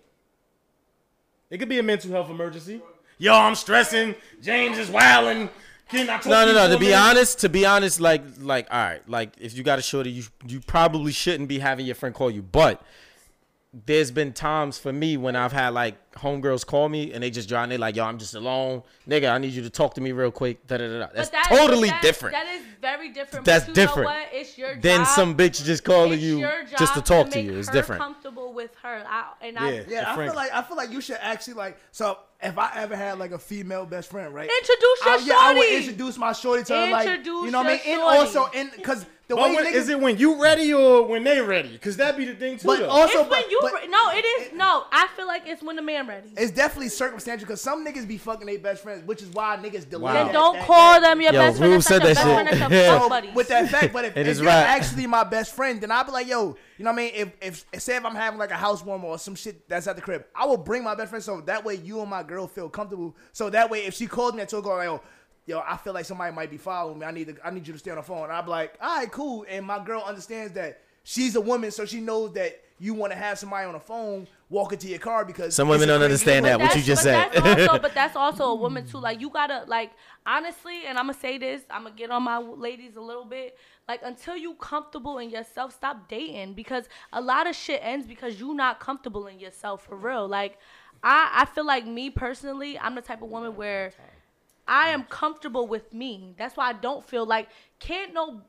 [1.50, 2.80] It could be a mental health emergency.
[3.20, 4.14] Yo, I'm stressing.
[4.40, 5.50] James is wilding.
[5.90, 6.68] Can I No, no, no.
[6.72, 9.82] To be honest, to be honest, like, like, all right, like, if you got a
[9.82, 12.40] shorty, you you probably shouldn't be having your friend call you.
[12.40, 12.82] But
[13.72, 17.48] there's been times for me when I've had like homegirls call me and they just
[17.48, 17.64] drive.
[17.64, 19.30] And they like, yo, I'm just alone, nigga.
[19.30, 20.66] I need you to talk to me real quick.
[20.66, 20.98] Da da da.
[20.98, 21.08] da.
[21.14, 22.34] That's that- totally that- different.
[22.34, 23.44] That is very different.
[23.46, 24.08] That's you different.
[24.08, 24.28] Know what?
[24.32, 24.82] It's your job.
[24.82, 26.40] Then some bitch just calling it's you
[26.76, 27.58] just to talk to make you.
[27.58, 28.02] It's her different.
[28.02, 29.60] Comfortable with her, I, and Yeah.
[29.62, 31.78] I Yeah, I feel like I feel like you should actually like.
[31.92, 34.50] So if I ever had like a female best friend, right?
[34.50, 37.66] introduce your I, yeah, I would introduce my shorty to her, like you know what
[37.66, 40.42] I mean, and also and because the But way when, niggas, is it when you
[40.42, 41.68] ready or when they ready?
[41.72, 42.66] Because that be the thing too.
[42.66, 42.88] but though.
[42.88, 44.84] also it's when you but re- no, it is no.
[44.92, 46.30] I feel like it's when the man ready.
[46.36, 49.88] it's definitely circumstantial because some niggas be fucking their best friends, which is why niggas
[49.88, 50.12] delay.
[50.12, 50.24] Wow.
[50.24, 51.72] Then don't that- call that- them your Yo, best friend.
[51.72, 52.58] Rube That's not said your that best shit.
[52.58, 52.72] friend.
[52.72, 53.28] Yeah.
[53.28, 54.66] So, with that fact, but if, It if is you're right.
[54.66, 57.12] actually my best friend, then I'll be like, yo, you know what I mean?
[57.14, 60.02] If, if say if I'm having like a housewarming or some shit that's at the
[60.02, 62.68] crib, I will bring my best friend so that way you and my girl feel
[62.68, 63.14] comfortable.
[63.32, 65.00] So that way, if she called me at told o'clock, like, yo,
[65.50, 67.06] yo, I feel like somebody might be following me.
[67.06, 68.24] I need to, I need you to stay on the phone.
[68.24, 69.44] And I'll be like, all right, cool.
[69.48, 73.18] And my girl understands that she's a woman, so she knows that you want to
[73.18, 76.58] have somebody on the phone walk into your car because Some women don't understand that,
[76.58, 77.44] what you just but said.
[77.44, 78.98] That's also, but that's also a woman too.
[78.98, 79.92] Like you gotta like
[80.24, 81.60] honestly, and I'm gonna say this.
[81.70, 83.58] I'm gonna get on my ladies a little bit.
[83.86, 88.40] Like until you comfortable in yourself, stop dating because a lot of shit ends because
[88.40, 90.26] you not comfortable in yourself for real.
[90.26, 90.58] Like
[91.02, 93.92] I, I feel like me personally, I'm the type of woman where
[94.70, 96.32] I am comfortable with me.
[96.38, 97.48] That's why I don't feel like
[97.80, 98.42] can't no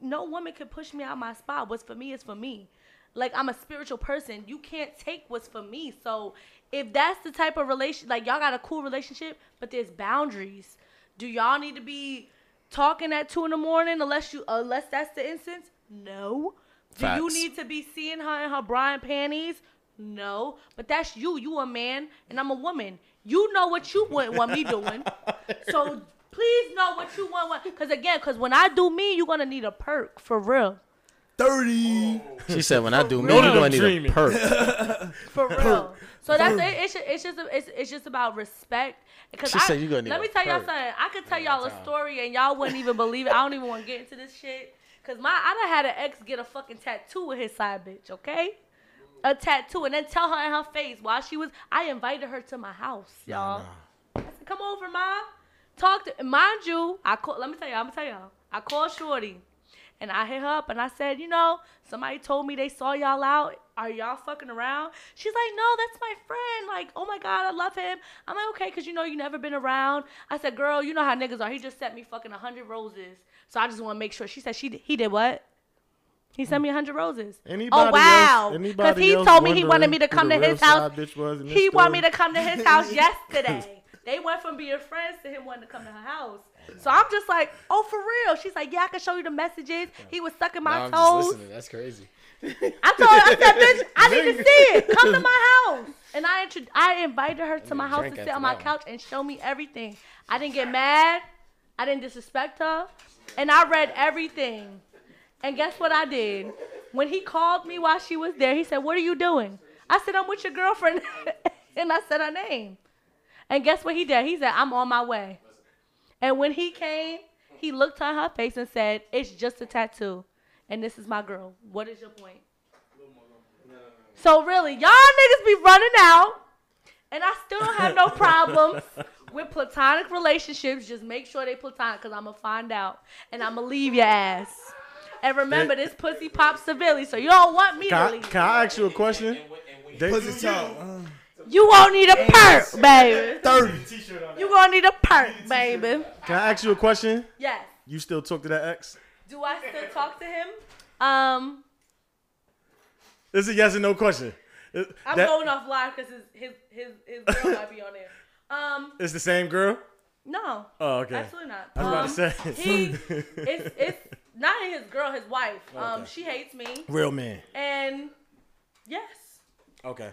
[0.00, 1.70] no woman can push me out my spot.
[1.70, 2.68] What's for me is for me.
[3.14, 4.42] Like I'm a spiritual person.
[4.48, 5.94] You can't take what's for me.
[6.02, 6.34] So
[6.72, 10.76] if that's the type of relation like y'all got a cool relationship, but there's boundaries.
[11.16, 12.28] Do y'all need to be
[12.70, 15.70] talking at two in the morning unless you unless that's the instance?
[15.88, 16.54] No.
[16.98, 19.62] Do you need to be seeing her in her bra and panties?
[19.96, 20.58] No.
[20.74, 21.38] But that's you.
[21.38, 22.98] You a man and I'm a woman.
[23.28, 25.02] You know what you wouldn't want me doing.
[25.70, 26.00] So
[26.30, 27.62] please know what you want.
[27.62, 30.78] Because again, because when I do me, you're gonna need a perk for real.
[31.36, 32.20] thirty.
[32.48, 34.32] She said, when I do me, you're gonna need a perk.
[35.30, 35.94] For real.
[36.22, 36.82] So that's it.
[36.82, 39.04] It's just, it's just it's, it's just about respect.
[39.30, 40.74] Because She I, said you're gonna need let a me tell y'all something.
[40.74, 43.32] I could tell y'all a story and y'all wouldn't even believe it.
[43.32, 44.74] I don't even want to get into this shit.
[45.04, 48.10] Cause my I done had an ex get a fucking tattoo with his side bitch.
[48.10, 48.52] Okay.
[49.24, 51.50] A tattoo and then tell her in her face while she was.
[51.72, 53.62] I invited her to my house, y'all.
[54.14, 55.22] I said, "Come over, mom.
[55.76, 57.38] Talk to." Mind you, I call.
[57.38, 58.30] Let me tell y'all, I'm gonna tell y'all.
[58.52, 59.40] I called Shorty,
[60.00, 62.92] and I hit her up and I said, "You know, somebody told me they saw
[62.92, 63.60] y'all out.
[63.76, 66.68] Are y'all fucking around?" She's like, "No, that's my friend.
[66.68, 69.38] Like, oh my god, I love him." I'm like, "Okay, cause you know you never
[69.38, 71.50] been around." I said, "Girl, you know how niggas are.
[71.50, 73.18] He just sent me fucking hundred roses,
[73.48, 75.44] so I just want to make sure." She said, "She he did what?"
[76.38, 77.40] He sent me a hundred roses.
[77.44, 78.56] Anybody oh wow!
[78.56, 80.92] Because he told me he wanted me to come to his house.
[80.92, 83.82] bitch was in this He wanted me to come to his house yesterday.
[84.04, 86.40] They went from being friends to him wanting to come to her house.
[86.78, 88.36] So I'm just like, oh, for real?
[88.36, 89.88] She's like, yeah, I can show you the messages.
[90.10, 91.26] He was sucking my Now I'm just toes.
[91.26, 91.48] listening.
[91.48, 92.08] That's crazy.
[92.40, 94.88] I told her, I said, bitch, I need to see it.
[94.88, 95.88] Come to my house.
[96.14, 98.84] And I intro- I invited her to my house to sit on my that couch
[98.86, 99.96] and show me everything.
[100.28, 101.22] I didn't get mad.
[101.78, 102.86] I didn't disrespect her.
[103.36, 104.80] And I read everything.
[105.42, 106.52] And guess what I did?
[106.92, 109.58] When he called me while she was there, he said, What are you doing?
[109.88, 111.00] I said, I'm with your girlfriend.
[111.76, 112.76] and I said her name.
[113.50, 114.26] And guess what he did?
[114.26, 115.40] He said, I'm on my way.
[116.20, 117.20] And when he came,
[117.58, 120.24] he looked on her face and said, It's just a tattoo.
[120.68, 121.54] And this is my girl.
[121.70, 122.40] What is your point?
[124.14, 126.32] So really, y'all niggas be running out.
[127.10, 128.82] And I still don't have no problems
[129.32, 130.86] with platonic relationships.
[130.86, 133.00] Just make sure they platonic, cause I'ma find out.
[133.32, 134.52] And I'ma leave your ass.
[135.22, 138.30] And remember, this pussy pops severely, so you don't want me Can to I, leave.
[138.30, 139.38] can I ask you a question?
[139.98, 140.76] They- Pussy talk.
[140.80, 140.98] Uh,
[141.50, 143.38] You won't need a perk, baby.
[143.42, 143.78] Thirty.
[144.38, 146.04] You gonna need a perk, baby.
[146.26, 147.24] Can I ask you a question?
[147.38, 147.64] Yes.
[147.86, 148.98] You still talk to that ex?
[149.30, 150.48] Do I still talk to him?
[151.00, 151.64] Um,
[153.32, 154.34] This is a yes or no question.
[154.74, 156.88] It- I'm that- going off live because his his his
[157.26, 158.10] his girl might be on there.
[158.50, 159.78] Um, It's the same girl.
[160.26, 160.66] no.
[160.78, 161.14] Oh, okay.
[161.16, 161.70] Absolutely not.
[161.76, 162.62] I was about to Um, say.
[162.62, 162.84] He,
[163.38, 163.98] it's it's
[164.38, 165.60] not his girl, his wife.
[165.76, 167.40] Um, she hates me, Real man.
[167.54, 168.10] and
[168.86, 169.40] yes,
[169.84, 170.10] Okay.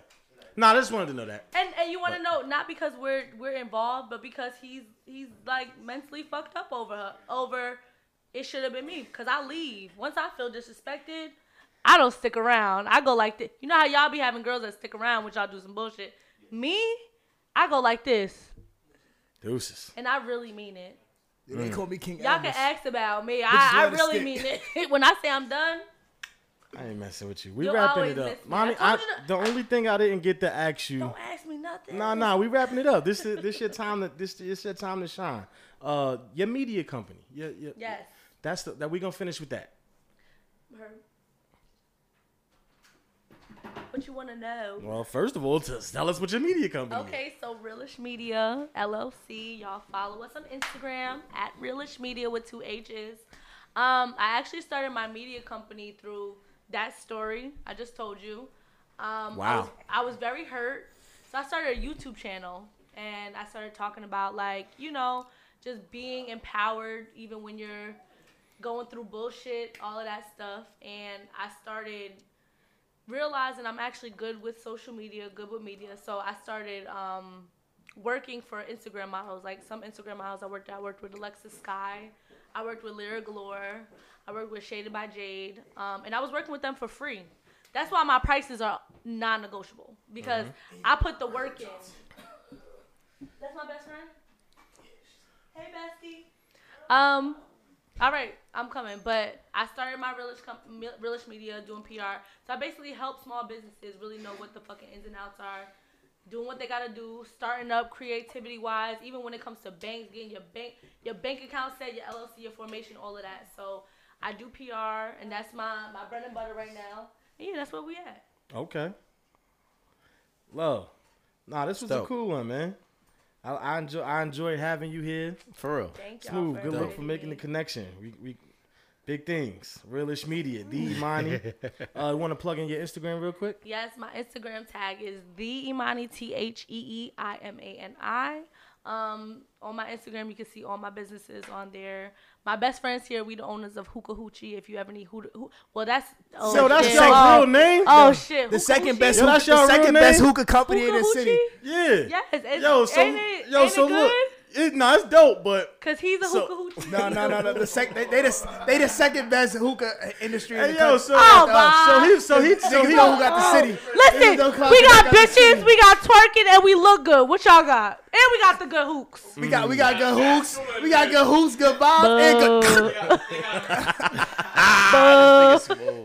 [0.57, 1.47] Nah, I just wanted to know that.
[1.53, 5.27] and and you want to know not because we're we're involved, but because he's he's
[5.45, 7.80] like mentally fucked up over her over.
[8.34, 11.30] It should have been me because I leave once I feel disrespected.
[11.85, 12.88] I don't stick around.
[12.88, 13.49] I go like this.
[13.61, 16.14] You know how y'all be having girls that stick around when y'all do some bullshit.
[16.52, 16.77] Me,
[17.56, 18.52] I go like this,
[19.41, 19.91] Deuces.
[19.97, 20.97] and I really mean it.
[21.48, 23.44] They call me King Y'all can ask about me.
[23.44, 24.62] I, I really mean it.
[24.90, 25.80] when I say I'm done,
[26.78, 27.54] I ain't messing with you.
[27.54, 28.48] We You'll wrapping it up.
[28.48, 28.76] mommy.
[28.80, 31.00] I I, to- the only thing I didn't get to ask you.
[31.00, 31.98] don't ask me nothing.
[31.98, 33.06] Nah, nah, we wrapping it up.
[33.06, 35.46] This is this your time to this this your time to shine.
[35.82, 37.20] Uh, your media company.
[37.34, 37.70] Yeah, yeah.
[37.78, 38.02] Yes.
[38.42, 39.74] That's the, that we gonna finish with that.
[40.78, 40.92] Her.
[43.96, 44.80] What you want to know?
[44.82, 47.00] Well, first of all, just tell us what your media company.
[47.00, 47.08] is.
[47.08, 49.62] Okay, so Realish Media LLC.
[49.62, 53.20] Y'all follow us on Instagram at Realish Media with two H's.
[53.78, 56.36] Um, I actually started my media company through
[56.72, 58.50] that story I just told you.
[59.00, 59.60] Um, I Wow.
[59.62, 60.90] was, I was very hurt,
[61.32, 62.68] so I started a YouTube channel
[62.98, 65.26] and I started talking about like you know
[65.64, 67.96] just being empowered even when you're
[68.60, 70.66] going through bullshit, all of that stuff.
[70.82, 72.12] And I started
[73.07, 75.98] realizing I'm actually good with social media, good with media.
[76.03, 77.48] So I started um,
[78.02, 79.44] working for Instagram models.
[79.44, 80.69] Like some Instagram models I worked.
[80.69, 82.10] I worked with Alexis Skyy.
[82.53, 83.82] I worked with Lira Galore.
[84.27, 85.61] I worked with Shaded by Jade.
[85.77, 87.22] Um, and I was working with them for free.
[87.73, 90.45] That's why my prices are non-negotiable because
[90.84, 91.68] I put the work in.
[93.41, 94.10] That's my best friend.
[95.53, 96.94] Hey, bestie.
[96.94, 97.36] Um,
[98.02, 99.00] all right, I'm coming.
[99.04, 102.20] But I started my realish, comp- me- realish media doing PR.
[102.46, 105.68] So I basically help small businesses really know what the fucking ins and outs are,
[106.30, 108.98] doing what they gotta do, starting up creativity wise.
[109.04, 110.74] Even when it comes to banks, getting your bank
[111.04, 113.48] your bank account set, your LLC, your formation, all of that.
[113.56, 113.84] So
[114.22, 117.10] I do PR, and that's my my bread and butter right now.
[117.40, 118.24] And yeah, that's where we at.
[118.54, 118.92] Okay.
[120.52, 120.88] Love.
[121.48, 122.76] Nah, this was a cool one, man.
[123.46, 125.38] I, I enjoy I enjoy having you here.
[125.54, 125.92] For real.
[125.96, 126.34] Thank y'all.
[126.34, 126.56] Smooth.
[126.58, 127.86] for Good luck for making the connection.
[128.02, 128.38] We, we
[129.06, 129.80] big things.
[129.90, 130.64] Realish Media.
[130.64, 131.40] D Imani.
[131.96, 133.62] uh, you want to plug in your Instagram real quick?
[133.64, 137.96] Yes, my Instagram tag is the Imani T H E E I M A N
[138.02, 138.42] I.
[138.86, 142.12] Um, on my Instagram, you can see all my businesses on there.
[142.45, 144.56] My best friends here, we the owners of Hookah Hoochie.
[144.56, 146.07] If you ever need hookah, hoo- well, that's
[146.38, 146.94] oh, Yo, that's shit.
[146.95, 147.84] your oh, real name?
[147.88, 148.99] Oh shit, The second Hoochie?
[148.99, 151.32] best, Yo, hookah, that's your the second real best hookah company in the city.
[151.32, 151.48] Hoochie?
[151.64, 151.95] Yeah.
[152.10, 154.28] Yes, it's, Yo, so ain't it, yo, ain't so it look, good?
[154.56, 156.91] It, nah, it's dope, but Cause he's a So- hookah hoochie.
[156.91, 157.53] No, no, no, no.
[157.53, 159.91] The sec- they, they, the, they the second best hookah
[160.22, 160.99] industry in the yo, country.
[160.99, 163.53] so Oh, uh, so he so he so he know who got the oh.
[163.60, 163.77] city.
[163.95, 167.27] Listen, Niggas know who we got got bitches, we got twerking, and we look good.
[167.30, 167.99] What y'all got?
[168.11, 169.23] And we got the good hooks.
[169.38, 170.60] We got we got good hooks.
[170.82, 173.19] We got good hooks, good vibes, and good.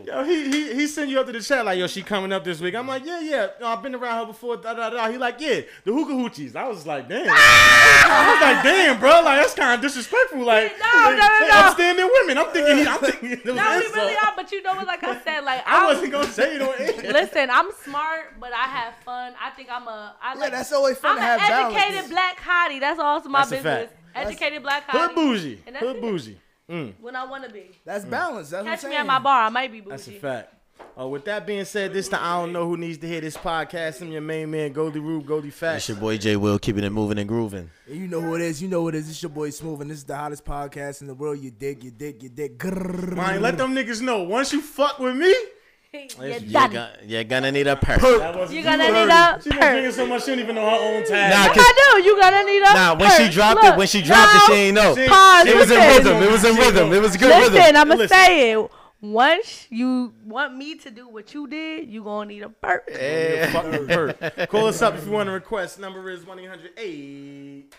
[0.11, 0.17] Boo.
[0.17, 2.43] Yo, he, he he sent you up to the chat like, yo, she coming up
[2.43, 2.75] this week.
[2.75, 3.47] I'm like, yeah, yeah.
[3.59, 4.57] No, I've been around her before.
[4.57, 5.09] Da, da, da.
[5.09, 6.55] He like, yeah, the hookah hoochies.
[6.55, 7.27] I was like, damn.
[7.29, 9.09] I was like, damn, bro.
[9.21, 10.43] Like that's kind of disrespectful.
[10.43, 11.55] Like, No, they, no, no, they no.
[11.55, 12.37] upstanding women.
[12.37, 14.87] I'm thinking, he, I'm thinking it was No, we really are, but you know what?
[14.87, 17.11] Like I said, like I I'm- wasn't gonna say it on air.
[17.13, 19.33] Listen, I'm smart, but I have fun.
[19.41, 20.15] I think I'm a.
[20.21, 20.51] I like.
[20.51, 22.09] that's always fun I'm to have an educated balance.
[22.09, 22.79] black hottie.
[22.79, 23.89] That's also my That's a business.
[23.89, 23.97] fact.
[24.13, 25.07] Educated black hottie.
[25.07, 25.63] Hood bougie.
[25.65, 26.01] And that's Hood it.
[26.71, 26.95] Bougie.
[27.01, 27.71] when I want to be.
[27.85, 28.49] That's balance.
[28.49, 29.43] That's what I'm Catch me at my bar.
[29.43, 29.89] I might be bougie.
[29.91, 30.55] That's a fact.
[30.99, 33.37] Uh, with that being said, this the I don't know who needs to hear this
[33.37, 34.01] podcast.
[34.01, 35.87] I'm your main man, Goldie Rube, Goldie It's Fat.
[35.87, 37.69] your boy J Will keeping it moving and grooving.
[37.87, 38.61] And you know who it is.
[38.61, 39.09] You know who it is.
[39.09, 41.39] It's your boy Smooth, and this is the hottest podcast in the world.
[41.39, 42.57] You dig, you dig, you dig.
[42.57, 43.15] Grrr.
[43.15, 44.23] Man, let them niggas know.
[44.23, 45.33] Once you fuck with me,
[45.93, 47.99] You're You're, gonna, you're gonna need a perk.
[47.99, 50.77] that You're gonna need a She been drinking so much she don't even know her
[50.77, 51.51] own Nah, tag.
[51.53, 52.03] Yes, I do.
[52.03, 54.53] You're gonna need a Nah, when she dropped Look, it, when she dropped it, she
[54.53, 54.95] ain't know.
[54.95, 55.47] She- Pause.
[55.47, 56.23] It was in rhythm.
[56.23, 56.93] It was in rhythm.
[56.93, 57.39] It was good rhythm.
[57.41, 57.75] Listen, rhythm.
[57.75, 58.17] I'm gonna Listen.
[58.17, 58.71] say it.
[59.01, 62.87] Once you want me to do what you did, you gonna need a perk.
[62.89, 63.51] Eh.
[63.51, 64.49] Fucking perk.
[64.49, 65.77] Call us up if you want to request.
[65.77, 67.75] Number is 1 800 8.